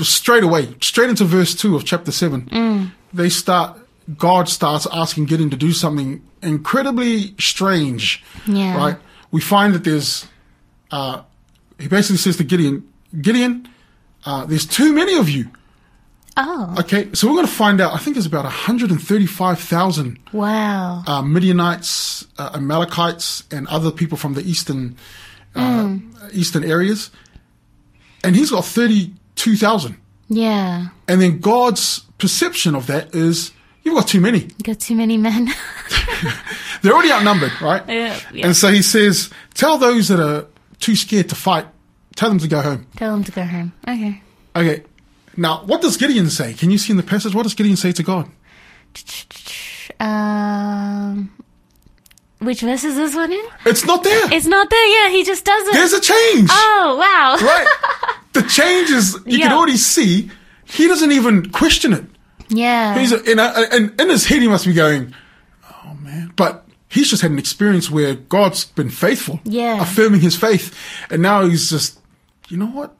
straight 0.03 0.45
away, 0.45 0.75
straight 0.81 1.11
into 1.11 1.25
verse 1.25 1.55
2 1.57 1.75
of 1.75 1.85
chapter 1.85 2.13
7, 2.13 2.43
Mm. 2.43 2.93
they 3.13 3.29
start, 3.29 3.79
God 4.17 4.49
starts 4.49 4.87
asking 4.93 5.25
Gideon 5.27 5.51
to 5.51 5.57
do 5.57 5.73
something 5.73 6.23
incredibly 6.43 7.35
strange. 7.41 8.23
Yeah. 8.47 8.77
Right? 8.77 8.97
We 9.33 9.41
find 9.41 9.75
that 9.75 9.83
there's, 9.85 10.27
uh, 10.93 11.23
he 11.81 11.89
basically 11.89 12.19
says 12.19 12.37
to 12.37 12.45
Gideon, 12.45 12.87
Gideon, 13.21 13.69
uh, 14.25 14.45
there's 14.47 14.67
too 14.67 14.93
many 14.93 15.17
of 15.17 15.29
you. 15.29 15.50
Oh, 16.37 16.75
Okay, 16.79 17.11
so 17.12 17.26
we're 17.26 17.35
going 17.35 17.47
to 17.47 17.52
find 17.52 17.79
out. 17.81 17.93
I 17.93 17.99
think 17.99 18.17
there's 18.17 18.25
about 18.26 18.45
135,000 18.45 20.19
wow. 20.33 21.02
uh, 21.07 21.21
Midianites, 21.23 22.26
uh, 22.38 22.52
Amalekites, 22.55 23.45
and 23.50 23.67
other 23.69 23.91
people 23.91 24.17
from 24.17 24.33
the 24.35 24.43
eastern 24.43 24.97
uh, 25.55 25.99
eastern 26.33 26.64
areas, 26.64 27.11
and 28.25 28.35
he's 28.35 28.50
got 28.50 28.64
thirty-two 28.64 29.57
thousand. 29.57 29.97
Yeah. 30.29 30.87
And 31.07 31.21
then 31.21 31.41
God's 31.41 32.00
perception 32.17 32.75
of 32.75 32.87
that 32.87 33.14
is 33.14 33.52
you've 33.83 33.95
got 33.95 34.09
too 34.09 34.21
many. 34.21 34.38
You've 34.38 34.62
got 34.62 34.81
too 34.81 34.95
many 34.95 35.19
men. 35.19 35.49
They're 36.83 36.95
already 36.95 37.12
outnumbered, 37.12 37.52
right? 37.61 37.83
Yeah, 37.87 38.19
yeah. 38.33 38.47
And 38.47 38.57
so 38.57 38.69
he 38.69 38.81
says, 38.81 39.29
"Tell 39.52 39.76
those 39.76 40.09
that 40.09 40.21
are 40.21 40.47
too 40.81 40.97
scared 40.97 41.29
to 41.29 41.35
fight, 41.35 41.67
tell 42.16 42.28
them 42.28 42.38
to 42.38 42.49
go 42.49 42.61
home." 42.62 42.87
Tell 42.97 43.12
them 43.12 43.25
to 43.25 43.33
go 43.33 43.45
home. 43.45 43.73
Okay. 43.87 44.23
Okay. 44.57 44.83
Now, 45.37 45.64
what 45.64 45.81
does 45.83 45.97
Gideon 45.97 46.28
say? 46.31 46.52
Can 46.54 46.71
you 46.71 46.78
see 46.78 46.90
in 46.92 46.97
the 46.99 47.02
passage? 47.02 47.35
What 47.35 47.45
does 47.45 47.54
Gideon 47.54 47.76
say 47.76 47.92
to 47.92 48.02
God? 48.02 48.28
Um, 50.00 51.33
which 52.40 52.61
verse 52.61 52.85
is 52.85 52.97
this 52.97 53.14
one 53.14 53.33
in? 53.33 53.44
It's 53.66 53.85
not 53.87 54.03
there. 54.05 54.33
It's 54.33 54.46
not 54.46 54.68
there. 54.68 54.88
Yeah, 54.88 55.11
he 55.16 55.25
just 55.25 55.44
does 55.44 55.68
it. 55.68 55.72
There's 55.75 55.92
a 55.92 56.01
change. 56.01 56.48
oh 56.51 56.96
wow. 56.98 57.37
right? 57.46 57.66
The 58.33 58.42
change 58.44 58.88
is 58.88 59.18
you 59.27 59.38
can 59.40 59.53
already 59.53 59.77
see 59.77 60.31
he 60.64 60.88
doesn't 60.88 61.12
even 61.12 61.51
question 61.51 61.92
it. 61.92 62.05
Yeah. 62.48 62.98
He's 62.98 63.12
in, 63.12 63.38
a, 63.38 63.53
in, 63.77 63.94
in 64.01 64.09
his 64.09 64.25
head 64.27 64.40
he 64.40 64.48
must 64.48 64.64
be 64.64 64.72
going, 64.72 65.14
oh 65.85 65.94
man, 66.01 66.33
but 66.35 66.66
he's 66.88 67.11
just 67.11 67.20
had 67.20 67.31
an 67.31 67.38
experience 67.38 67.90
where 67.90 68.14
God's 68.14 68.64
been 68.64 68.88
faithful, 68.88 69.38
Yeah. 69.44 69.83
affirming 69.83 70.20
his 70.20 70.35
faith, 70.35 70.75
and 71.11 71.20
now 71.20 71.44
he's 71.44 71.68
just, 71.68 72.01
you 72.53 72.59
know 72.59 72.67
what? 72.67 72.95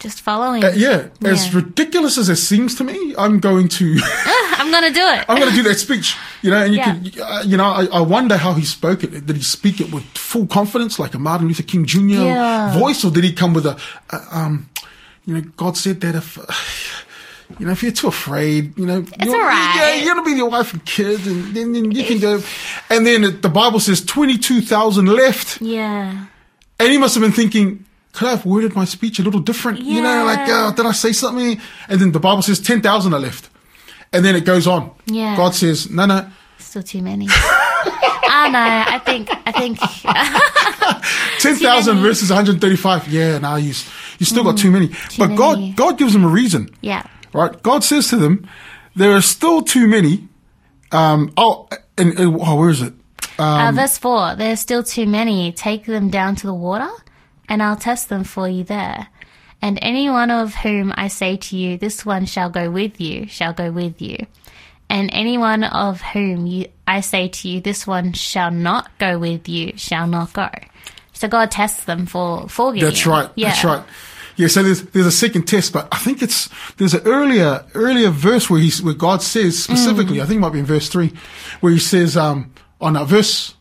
just 0.00 0.20
following. 0.22 0.64
Uh, 0.64 0.72
yeah, 0.74 1.08
as 1.24 1.46
Yeah. 1.46 1.60
ridiculous 1.60 2.18
as 2.18 2.28
it 2.28 2.36
seems 2.36 2.74
to 2.76 2.84
me, 2.84 3.14
I'm 3.16 3.38
going 3.38 3.68
to. 3.78 3.98
I'm 4.58 4.70
gonna 4.70 4.90
do 4.90 5.00
it. 5.00 5.24
I'm 5.28 5.38
going 5.38 5.50
to 5.50 5.54
do 5.54 5.62
that 5.68 5.78
speech, 5.78 6.16
you 6.42 6.50
know, 6.50 6.56
and 6.64 6.72
you 6.74 6.80
Yeah. 6.80 6.94
can, 6.98 7.20
uh, 7.22 7.42
you 7.46 7.56
know, 7.56 7.64
I, 7.64 7.84
I 7.86 8.00
wonder 8.00 8.36
how 8.36 8.54
he 8.54 8.64
spoke 8.64 9.04
it. 9.04 9.10
Did 9.26 9.36
he 9.36 9.42
speak 9.42 9.80
it 9.80 9.92
with 9.92 10.04
full 10.16 10.46
confidence, 10.46 10.98
like 10.98 11.14
a 11.14 11.18
Martin 11.18 11.46
Luther 11.46 11.62
King 11.62 11.84
Jr. 11.86 11.98
Yeah. 11.98 12.78
voice, 12.78 13.04
or 13.04 13.10
did 13.12 13.22
he 13.24 13.32
come 13.32 13.54
with 13.54 13.66
a, 13.66 13.76
uh, 14.10 14.18
um, 14.32 14.68
you 15.24 15.34
know, 15.34 15.40
God 15.56 15.76
said 15.76 16.00
that 16.00 16.14
if, 16.16 16.36
you 17.60 17.66
know, 17.66 17.72
if 17.72 17.82
you're 17.82 17.92
too 17.92 18.08
afraid, 18.08 18.76
you 18.76 18.86
know, 18.86 19.04
it's 19.20 19.32
all 19.32 19.40
right. 19.40 19.74
Yeah, 19.76 19.94
you're 20.02 20.14
going 20.14 20.24
to 20.24 20.30
be 20.30 20.36
your 20.36 20.50
wife 20.50 20.72
and 20.72 20.84
kids, 20.84 21.26
and 21.28 21.54
then, 21.54 21.72
then 21.72 21.92
you 21.92 22.04
can 22.04 22.18
go. 22.18 22.42
And 22.90 23.06
then 23.06 23.40
the 23.40 23.48
Bible 23.48 23.78
says 23.78 24.04
22,000 24.04 25.06
left, 25.06 25.60
yeah. 25.60 26.26
and 26.80 26.92
he 26.92 26.98
must 26.98 27.14
have 27.14 27.22
been 27.22 27.32
thinking, 27.32 27.84
could 28.12 28.28
I 28.28 28.30
have 28.32 28.44
worded 28.46 28.74
my 28.74 28.84
speech 28.84 29.18
a 29.18 29.22
little 29.22 29.40
different? 29.40 29.80
You 29.80 30.02
know, 30.02 30.24
like, 30.24 30.48
uh, 30.48 30.70
did 30.72 30.86
I 30.86 30.92
say 30.92 31.12
something? 31.12 31.60
And 31.88 32.00
then 32.00 32.12
the 32.12 32.20
Bible 32.20 32.42
says 32.42 32.60
10,000 32.60 33.14
are 33.14 33.18
left. 33.20 33.48
And 34.12 34.24
then 34.24 34.36
it 34.36 34.44
goes 34.44 34.66
on. 34.66 34.90
Yeah. 35.06 35.36
God 35.36 35.54
says, 35.54 35.90
no, 35.90 36.04
no, 36.06 36.28
Still 36.58 36.82
too 36.82 37.02
many. 37.02 37.26
I 37.30 38.48
know. 38.50 38.58
I 38.94 38.98
think. 39.04 39.28
I 39.46 39.52
think. 39.52 39.78
10,000 41.40 41.98
versus 41.98 42.30
135. 42.30 43.08
Yeah, 43.08 43.38
now 43.38 43.56
you, 43.56 43.74
you 44.18 44.26
still 44.26 44.44
got 44.44 44.56
too 44.56 44.70
many. 44.70 44.88
but 45.18 45.28
many. 45.28 45.36
God, 45.36 45.76
God 45.76 45.98
gives 45.98 46.12
them 46.12 46.24
a 46.24 46.28
reason. 46.28 46.70
yeah. 46.80 47.02
Right? 47.34 47.62
God 47.62 47.82
says 47.82 48.08
to 48.08 48.16
them, 48.16 48.46
there 48.94 49.12
are 49.12 49.22
still 49.22 49.62
too 49.62 49.86
many. 49.88 50.28
Um, 50.92 51.32
oh, 51.38 51.66
and, 51.96 52.14
oh, 52.18 52.56
where 52.56 52.68
is 52.68 52.82
it? 52.82 52.92
uh, 53.38 53.72
verse 53.74 53.96
four. 53.96 54.34
There 54.36 54.52
are 54.52 54.56
still 54.56 54.82
too 54.82 55.06
many. 55.06 55.50
Take 55.52 55.86
them 55.86 56.10
down 56.10 56.36
to 56.36 56.46
the 56.46 56.52
water, 56.54 56.90
and 57.48 57.62
I'll 57.62 57.76
test 57.76 58.08
them 58.08 58.24
for 58.24 58.48
you 58.48 58.64
there. 58.64 59.08
And 59.60 59.78
any 59.80 60.10
one 60.10 60.30
of 60.30 60.54
whom 60.54 60.92
I 60.96 61.08
say 61.08 61.36
to 61.36 61.56
you, 61.56 61.78
this 61.78 62.04
one 62.04 62.26
shall 62.26 62.50
go 62.50 62.70
with 62.70 63.00
you, 63.00 63.26
shall 63.28 63.52
go 63.52 63.70
with 63.70 64.02
you. 64.02 64.26
And 64.88 65.08
any 65.12 65.38
one 65.38 65.64
of 65.64 66.00
whom 66.02 66.46
you, 66.46 66.66
I 66.86 67.00
say 67.00 67.28
to 67.28 67.48
you, 67.48 67.60
this 67.60 67.86
one 67.86 68.12
shall 68.12 68.50
not 68.50 68.90
go 68.98 69.18
with 69.18 69.48
you, 69.48 69.72
shall 69.76 70.06
not 70.06 70.32
go. 70.32 70.48
So 71.12 71.28
God 71.28 71.50
tests 71.50 71.84
them 71.84 72.06
for 72.06 72.48
for 72.48 72.72
Gideon. 72.72 72.90
That's 72.90 73.06
right. 73.06 73.30
Yeah. 73.36 73.48
That's 73.50 73.64
right. 73.64 73.84
Yeah, 74.36 74.48
so 74.48 74.62
there's 74.62 74.82
there's 74.82 75.06
a 75.06 75.12
second 75.12 75.44
test, 75.46 75.72
but 75.72 75.88
I 75.92 75.98
think 75.98 76.22
it's 76.22 76.48
there's 76.78 76.94
an 76.94 77.02
earlier 77.04 77.64
earlier 77.74 78.10
verse 78.10 78.50
where 78.50 78.58
he's 78.60 78.82
where 78.82 78.94
God 78.94 79.22
says 79.22 79.62
specifically, 79.62 80.16
Mm. 80.16 80.22
I 80.22 80.26
think 80.26 80.38
it 80.38 80.40
might 80.40 80.52
be 80.52 80.58
in 80.58 80.64
verse 80.64 80.88
three, 80.88 81.12
where 81.60 81.72
he 81.72 81.78
says, 81.78 82.16
um, 82.16 82.52
on 82.80 82.94
no, 82.94 83.04
verse 83.04 83.54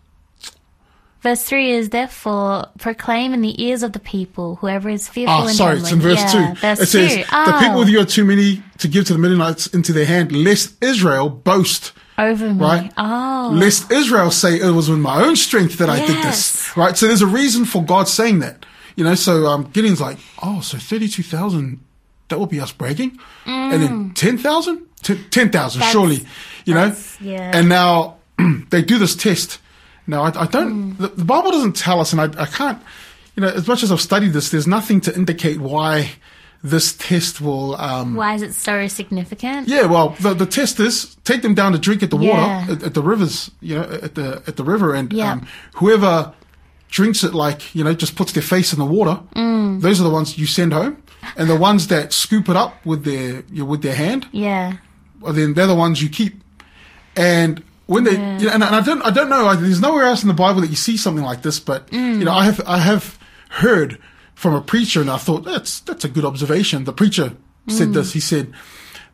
Verse 1.21 1.43
3 1.43 1.71
is 1.71 1.89
therefore 1.89 2.65
proclaim 2.79 3.34
in 3.34 3.41
the 3.41 3.63
ears 3.63 3.84
of 3.84 3.91
the 3.93 3.99
people, 3.99 4.55
whoever 4.55 4.89
is 4.89 5.07
fearful 5.07 5.36
Ah, 5.36 5.47
sorry, 5.47 5.77
it's 5.77 5.91
in 5.91 5.99
verse 6.01 6.17
Yeah, 6.19 6.53
two. 6.53 6.60
Verse 6.60 6.79
it 6.79 6.86
says, 6.88 7.12
two. 7.13 7.17
"The 7.21 7.27
Oh, 7.31 7.60
people 7.60 7.79
with 7.79 7.89
you 7.89 7.99
are 8.01 8.05
too 8.05 8.25
many 8.25 8.63
to 8.79 8.88
give 8.88 9.05
to 9.05 9.13
the 9.13 9.19
Midianites 9.19 9.67
into 9.67 9.93
their 9.93 10.05
hand, 10.05 10.31
lest 10.31 10.84
Israel 10.84 11.29
boast." 11.29 11.93
over 12.17 12.53
me. 12.53 12.60
Right? 12.60 12.91
Oh. 12.97 13.49
Lest 13.53 13.91
Israel 13.91 14.29
say 14.31 14.60
it 14.60 14.69
was 14.71 14.89
with 14.89 14.99
my 14.99 15.23
own 15.23 15.36
strength 15.36 15.77
that 15.79 15.89
I 15.89 16.05
did 16.05 16.17
this. 16.23 16.75
Right? 16.77 16.95
So 16.97 17.07
there's 17.07 17.21
a 17.23 17.27
reason 17.27 17.65
for 17.65 17.84
God 17.84 18.07
saying 18.07 18.39
that. 18.39 18.63
You 18.95 19.03
know, 19.05 19.15
so 19.15 19.47
um, 19.47 19.69
Gideon's 19.73 20.01
like, 20.01 20.19
oh, 20.43 20.62
so 20.62 20.77
32,000, 20.77 21.79
that 22.27 22.38
will 22.38 22.45
be 22.45 22.60
us 22.60 22.71
bragging? 22.71 23.17
And 23.45 23.81
then 23.81 24.12
10,000? 24.13 24.86
10,000, 25.01 25.51
That's- 25.51 25.91
surely. 25.91 26.25
You 26.65 26.75
know? 26.75 26.95
yeah. 27.19 27.51
And 27.57 27.69
now 27.69 28.17
they 28.69 28.84
do 28.84 28.99
this 28.99 29.15
test. 29.15 29.57
Now, 30.12 30.24
I, 30.24 30.41
I 30.43 30.45
don't, 30.45 30.97
the, 30.97 31.08
the 31.08 31.24
Bible 31.26 31.52
doesn't 31.52 31.76
tell 31.76 32.00
us, 32.02 32.12
and 32.13 32.19
I, 32.21 32.26
I 32.41 32.45
can't, 32.45 32.80
you 33.36 33.41
know, 33.41 33.47
as 33.50 33.65
much 33.67 33.82
as 33.82 33.91
I've 33.91 34.02
studied 34.02 34.34
this, 34.34 34.50
there's 34.52 34.67
nothing 34.67 35.00
to 35.02 35.15
indicate 35.15 35.60
why 35.60 36.12
this 36.63 36.93
test 36.95 37.39
will, 37.41 37.76
um, 37.78 38.13
Why 38.15 38.36
is 38.36 38.41
it 38.41 38.54
so 38.54 38.88
significant? 38.88 39.67
yeah, 39.69 39.86
well, 39.86 40.10
the, 40.19 40.34
the 40.34 40.45
test 40.45 40.80
is 40.80 41.15
take 41.24 41.41
them 41.41 41.54
down 41.56 41.71
to 41.71 41.80
drink 41.80 42.04
at 42.04 42.12
the 42.12 42.17
Yeah. 42.17 42.30
water 42.67 42.74
at, 42.74 42.84
at 42.84 42.93
the 42.93 43.02
rivers, 43.02 43.50
you 43.62 43.76
know, 43.76 43.84
at 43.84 44.13
the 44.15 44.43
at 44.45 44.58
the 44.58 44.63
river, 44.63 44.93
and 44.93 45.12
um, 45.19 45.47
whoever 45.76 46.34
drinks 46.89 47.24
it, 47.24 47.34
like 47.34 47.74
you 47.74 47.84
know, 47.86 47.93
just 47.93 48.15
puts 48.15 48.34
their 48.34 48.43
face 48.43 48.74
in 48.74 48.80
the 48.80 48.86
water. 48.86 49.17
Mm. 49.36 49.82
Those 49.82 50.00
are 50.02 50.04
the 50.04 50.10
ones 50.12 50.38
you 50.38 50.45
send 50.45 50.74
home, 50.74 51.02
and 51.38 51.50
the 51.50 51.56
ones 51.58 51.88
that 51.88 52.13
scoop 52.13 52.47
it 52.50 52.56
up 52.58 52.86
with 52.86 53.06
their 53.06 53.43
you 53.52 53.63
know, 53.63 53.65
with 53.65 53.82
their 53.82 53.95
hand, 53.95 54.28
Yeah. 54.32 54.74
well, 55.21 55.34
then 55.34 55.54
they're 55.56 55.67
the 55.67 55.74
ones 55.86 56.04
you 56.04 56.10
keep. 56.10 56.43
And 57.15 57.63
when 57.93 58.04
they, 58.06 58.15
Yeah. 58.17 58.39
you 58.39 58.45
know, 58.47 58.54
and 58.54 58.63
I 58.63 58.82
don't, 58.82 59.01
I 59.10 59.12
don't 59.12 59.30
know. 59.30 59.43
like, 59.43 59.60
There's 59.60 59.82
nowhere 59.82 60.06
else 60.06 60.21
in 60.23 60.27
the 60.34 60.39
Bible 60.45 60.62
that 60.62 60.69
you 60.69 60.75
see 60.88 60.97
something 60.97 61.25
like 61.32 61.41
this, 61.41 61.60
but 61.60 61.88
Mm. 61.91 62.19
you 62.19 62.25
know, 62.25 62.32
I 62.41 62.45
have, 62.45 62.60
I 62.65 62.80
have 62.91 63.17
heard 63.63 63.97
from 64.36 64.54
a 64.54 64.62
preacher, 64.62 65.01
and 65.01 65.10
I 65.10 65.17
thought 65.17 65.43
that's 65.43 65.82
that's 65.82 66.06
a 66.06 66.10
good 66.15 66.25
observation. 66.25 66.86
The 66.86 66.93
preacher 66.93 67.27
Mm. 67.67 67.71
said 67.77 67.93
this. 67.93 68.13
He 68.13 68.19
said 68.21 68.45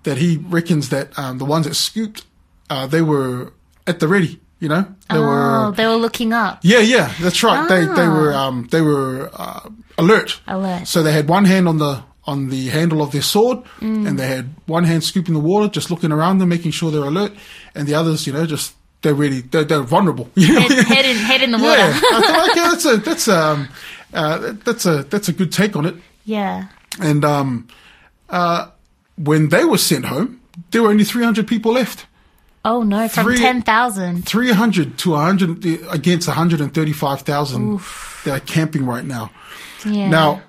that 0.04 0.18
he 0.18 0.38
reckons 0.50 0.90
that 0.90 1.08
um, 1.20 1.38
the 1.38 1.46
ones 1.46 1.66
that 1.68 1.76
scooped, 1.76 2.24
uh, 2.70 2.86
they 2.88 3.02
were 3.02 3.52
at 3.86 4.00
the 4.00 4.08
ready. 4.08 4.40
You 4.60 4.70
know, 4.70 4.86
they 5.10 5.18
oh, 5.18 5.22
were. 5.22 5.72
they 5.76 5.86
were 5.86 5.98
looking 6.02 6.34
up. 6.34 6.60
Yeah, 6.64 6.80
yeah, 6.96 7.12
that's 7.22 7.44
right. 7.44 7.68
They 7.70 7.82
they 7.86 8.08
Ah. 8.08 8.18
were 8.18 8.34
um, 8.34 8.68
they 8.72 8.82
were 8.82 9.30
uh, 9.34 9.70
alert. 9.98 10.40
Alert. 10.48 10.88
So 10.88 11.04
they 11.04 11.12
had 11.14 11.28
one 11.30 11.46
hand 11.46 11.68
on 11.68 11.78
the 11.78 12.02
on 12.28 12.50
the 12.50 12.68
handle 12.68 13.02
of 13.02 13.12
their 13.12 13.22
sword, 13.22 13.60
Mm. 13.80 14.08
and 14.08 14.20
they 14.20 14.28
had 14.28 14.54
one 14.66 14.84
hand 14.84 15.04
scooping 15.04 15.34
the 15.34 15.40
water, 15.40 15.70
just 15.70 15.90
looking 15.90 16.12
around 16.12 16.40
them, 16.40 16.50
making 16.50 16.72
sure 16.72 16.92
they're 16.92 17.04
alert, 17.04 17.32
and 17.74 17.88
the 17.88 17.96
others, 17.96 18.28
you 18.28 18.34
know, 18.34 18.46
just 18.46 18.74
they're 19.02 19.14
really 19.16 19.42
they're, 19.42 19.64
they're 19.64 19.82
vulnerable. 19.84 20.30
You 20.36 20.54
know? 20.54 20.60
Head, 20.60 20.72
head 20.86 21.06
in 21.06 21.18
head 21.18 21.42
in 21.42 21.52
the 21.52 21.58
water. 21.58 21.78
yeah, 21.80 22.00
I 22.04 22.22
thought, 22.22 22.50
okay, 22.52 22.60
that's 22.70 22.86
a 22.86 22.98
that's 22.98 23.28
um 23.28 23.70
uh, 24.14 24.54
that's 24.66 24.86
a 24.86 25.04
that's 25.04 25.30
a 25.30 25.34
good 25.34 25.52
take 25.52 25.76
on 25.76 25.86
it. 25.86 25.96
yeah. 26.26 26.68
And 27.00 27.24
um, 27.24 27.68
uh, 28.30 28.70
when 29.18 29.50
they 29.50 29.64
were 29.64 29.78
sent 29.78 30.06
home, 30.06 30.42
there 30.72 30.82
were 30.82 30.90
only 30.90 31.04
three 31.06 31.24
hundred 31.24 31.48
people 31.48 31.74
left. 31.74 32.08
Oh 32.66 32.82
no, 32.84 33.08
from 33.08 33.24
Three- 33.26 33.38
ten 33.38 33.62
thousand. 33.62 34.26
300 34.26 34.98
to 34.98 35.12
100 35.12 35.66
against 35.92 36.28
135,000 36.28 37.80
that 38.26 38.28
are 38.28 38.40
camping 38.42 38.86
right 38.86 39.06
now. 39.06 39.32
Yeah. 39.86 40.10
Now, 40.10 40.42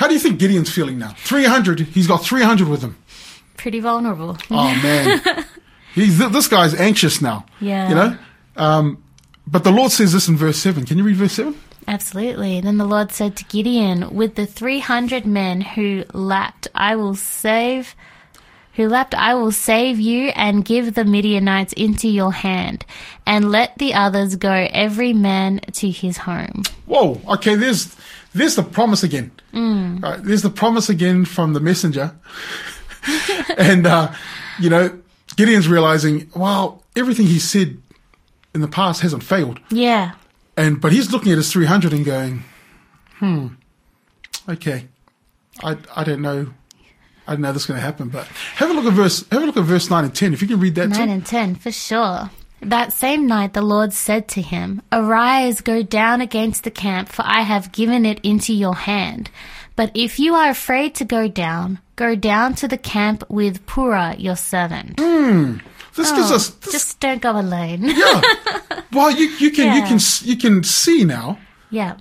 how 0.00 0.08
do 0.08 0.14
you 0.14 0.18
think 0.18 0.38
Gideon's 0.38 0.72
feeling 0.72 0.98
now? 0.98 1.10
300, 1.10 1.80
he's 1.80 2.06
got 2.06 2.24
300 2.24 2.66
with 2.66 2.80
him. 2.80 2.96
pretty 3.58 3.80
vulnerable. 3.80 4.38
Oh 4.50 4.80
man. 4.82 5.44
he's 5.94 6.16
this 6.16 6.48
guy's 6.48 6.74
anxious 6.74 7.20
now. 7.20 7.44
Yeah. 7.60 7.90
You 7.90 7.94
know? 7.94 8.18
Um, 8.56 9.04
but 9.46 9.62
the 9.62 9.70
Lord 9.70 9.92
says 9.92 10.14
this 10.14 10.26
in 10.26 10.38
verse 10.38 10.56
7. 10.56 10.86
Can 10.86 10.96
you 10.96 11.04
read 11.04 11.16
verse 11.16 11.34
7? 11.34 11.54
Absolutely. 11.86 12.62
Then 12.62 12.78
the 12.78 12.86
Lord 12.86 13.12
said 13.12 13.36
to 13.36 13.44
Gideon, 13.44 14.14
With 14.14 14.36
the 14.36 14.46
three 14.46 14.78
hundred 14.78 15.26
men 15.26 15.60
who 15.60 16.04
lapped, 16.14 16.66
I 16.74 16.96
will 16.96 17.14
save 17.14 17.94
who 18.72 18.88
lapped, 18.88 19.14
I 19.14 19.34
will 19.34 19.52
save 19.52 20.00
you 20.00 20.28
and 20.28 20.64
give 20.64 20.94
the 20.94 21.04
Midianites 21.04 21.74
into 21.74 22.08
your 22.08 22.32
hand, 22.32 22.86
and 23.26 23.50
let 23.50 23.76
the 23.76 23.92
others 23.92 24.36
go 24.36 24.66
every 24.70 25.12
man 25.12 25.60
to 25.72 25.90
his 25.90 26.16
home. 26.18 26.62
Whoa. 26.86 27.20
Okay, 27.28 27.54
there's 27.54 27.94
there's 28.32 28.56
the 28.56 28.62
promise 28.62 29.02
again. 29.02 29.32
Mm. 29.52 30.02
Right, 30.02 30.22
there's 30.22 30.42
the 30.42 30.50
promise 30.50 30.88
again 30.88 31.24
from 31.24 31.52
the 31.52 31.60
messenger. 31.60 32.14
and 33.56 33.86
uh, 33.86 34.12
you 34.58 34.70
know, 34.70 34.98
Gideon's 35.36 35.68
realizing, 35.68 36.30
well, 36.34 36.82
everything 36.96 37.26
he 37.26 37.38
said 37.38 37.78
in 38.54 38.60
the 38.60 38.68
past 38.68 39.02
hasn't 39.02 39.22
failed. 39.22 39.60
Yeah. 39.70 40.12
And 40.56 40.80
but 40.80 40.92
he's 40.92 41.10
looking 41.12 41.32
at 41.32 41.38
his 41.38 41.50
300 41.52 41.92
and 41.92 42.04
going, 42.04 42.44
hmm, 43.18 43.48
okay, 44.48 44.88
I 45.62 45.76
I 45.96 46.04
don't 46.04 46.20
know, 46.22 46.52
I 47.26 47.32
don't 47.32 47.40
know 47.40 47.52
this 47.52 47.62
is 47.62 47.66
going 47.68 47.78
to 47.78 47.84
happen. 47.84 48.08
But 48.08 48.26
have 48.56 48.70
a 48.70 48.72
look 48.74 48.84
at 48.84 48.92
verse 48.92 49.26
have 49.30 49.42
a 49.42 49.46
look 49.46 49.56
at 49.56 49.64
verse 49.64 49.88
nine 49.90 50.04
and 50.04 50.14
ten. 50.14 50.32
If 50.34 50.42
you 50.42 50.48
can 50.48 50.60
read 50.60 50.74
that 50.74 50.88
9 50.90 51.06
too. 51.06 51.12
and 51.12 51.24
10, 51.26 51.54
for 51.56 51.72
sure. 51.72 52.30
That 52.62 52.92
same 52.92 53.26
night 53.26 53.54
the 53.54 53.62
Lord 53.62 53.92
said 53.92 54.28
to 54.28 54.42
him, 54.42 54.82
Arise, 54.92 55.60
go 55.62 55.82
down 55.82 56.20
against 56.20 56.64
the 56.64 56.70
camp, 56.70 57.08
for 57.08 57.22
I 57.24 57.40
have 57.42 57.72
given 57.72 58.04
it 58.04 58.20
into 58.22 58.52
your 58.52 58.74
hand. 58.74 59.30
But 59.76 59.90
if 59.94 60.18
you 60.18 60.34
are 60.34 60.50
afraid 60.50 60.94
to 60.96 61.04
go 61.06 61.26
down, 61.26 61.78
go 61.96 62.14
down 62.14 62.54
to 62.56 62.68
the 62.68 62.76
camp 62.76 63.24
with 63.30 63.64
Purah 63.66 64.16
your 64.20 64.36
servant. 64.36 65.00
Hmm. 65.00 65.58
This 65.96 66.12
gives 66.12 66.30
us 66.30 66.48
this, 66.50 66.68
Oh, 66.68 66.72
Just 66.72 67.00
don't 67.00 67.20
go 67.22 67.32
alone. 67.32 67.82
yeah. 67.84 68.20
well, 68.92 69.10
you 69.10 69.26
you 69.38 69.50
can 69.50 69.74
you 69.76 69.82
can 69.82 69.98
you 70.22 70.36
can 70.36 70.62
see 70.62 71.04
now. 71.04 71.38
yeah. 71.70 71.96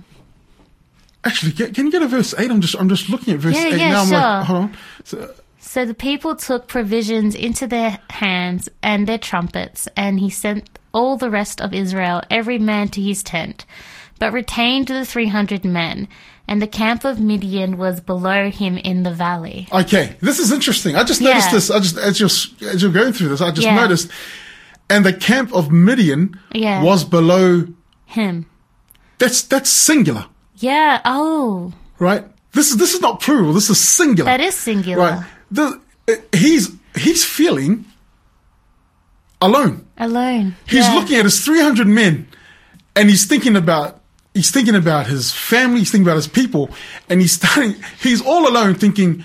Actually, 1.23 1.51
can 1.51 1.85
you 1.85 1.91
get 1.91 2.01
a 2.01 2.07
verse 2.07 2.33
eight? 2.37 2.49
I'm 2.49 2.61
just 2.61 2.75
I'm 2.79 2.87
just 2.87 3.09
looking 3.09 3.33
at 3.33 3.39
verse 3.41 3.55
Yeah, 3.55 3.65
eight 3.67 3.77
yeah, 3.79 3.89
now. 3.91 4.01
I'm 4.01 4.07
sure. 4.07 4.17
like, 4.17 4.45
hold 4.45 4.59
on. 4.63 4.77
So, 5.03 5.35
So 5.59 5.85
the 5.85 5.93
people 5.93 6.35
took 6.35 6.67
provisions 6.67 7.35
into 7.35 7.67
their 7.67 7.99
hands 8.09 8.69
and 8.81 9.05
their 9.07 9.17
trumpets, 9.17 9.87
and 9.95 10.19
he 10.19 10.29
sent 10.29 10.79
all 10.93 11.17
the 11.17 11.29
rest 11.29 11.61
of 11.61 11.73
Israel, 11.73 12.21
every 12.31 12.57
man 12.57 12.87
to 12.89 13.01
his 13.01 13.21
tent, 13.21 13.65
but 14.19 14.33
retained 14.33 14.87
the 14.87 15.05
three 15.05 15.27
hundred 15.27 15.63
men. 15.65 16.07
And 16.47 16.59
the 16.63 16.67
camp 16.67 17.05
of 17.05 17.19
Midian 17.19 17.77
was 17.77 18.01
below 18.01 18.49
him 18.49 18.77
in 18.79 19.03
the 19.03 19.13
valley. 19.13 19.67
Okay, 19.71 20.15
this 20.19 20.39
is 20.39 20.51
interesting. 20.51 20.95
I 20.95 21.03
just 21.03 21.21
noticed 21.21 21.49
Yeah. 21.49 21.53
this. 21.53 21.69
I 21.69 21.79
just 21.79 21.97
as 21.97 22.19
you're 22.19 22.69
as 22.71 22.81
you're 22.81 22.91
going 22.91 23.13
through 23.13 23.29
this, 23.29 23.41
I 23.41 23.51
just 23.51 23.67
Yeah. 23.67 23.75
noticed. 23.75 24.09
And 24.89 25.05
the 25.05 25.13
camp 25.13 25.53
of 25.53 25.71
Midian 25.71 26.39
Yeah. 26.53 26.81
was 26.81 27.03
below. 27.03 27.67
Him. 28.07 28.47
That's 29.19 29.43
that's 29.43 29.69
singular, 29.69 30.25
Yeah. 30.55 31.01
Oh, 31.05 31.73
right? 31.99 32.25
This 32.53 32.71
is 32.71 32.77
this 32.77 32.95
is 32.95 33.01
not 33.01 33.19
plural. 33.19 33.53
This 33.53 33.69
is 33.69 33.79
singular. 33.79 34.25
that 34.31 34.41
is 34.41 34.55
singular. 34.55 35.03
right. 35.03 35.23
The, 35.51 35.79
he's 36.33 36.71
he's 36.95 37.23
feeling 37.25 37.85
alone. 39.41 39.85
Alone. 39.97 40.55
He's 40.67 40.85
Yeah. 40.85 40.93
looking 40.95 41.17
at 41.17 41.25
his 41.25 41.43
300 41.43 41.87
men, 41.87 42.27
and 42.95 43.09
he's 43.09 43.25
thinking 43.25 43.55
about 43.55 44.01
he's 44.33 44.51
thinking 44.51 44.75
about 44.75 45.07
his 45.07 45.31
family. 45.33 45.79
He's 45.79 45.91
thinking 45.91 46.07
about 46.07 46.15
his 46.17 46.27
people, 46.27 46.69
and 47.09 47.19
he's 47.21 47.33
starting. 47.33 47.75
He's 48.01 48.21
all 48.21 48.47
alone, 48.47 48.75
thinking, 48.75 49.23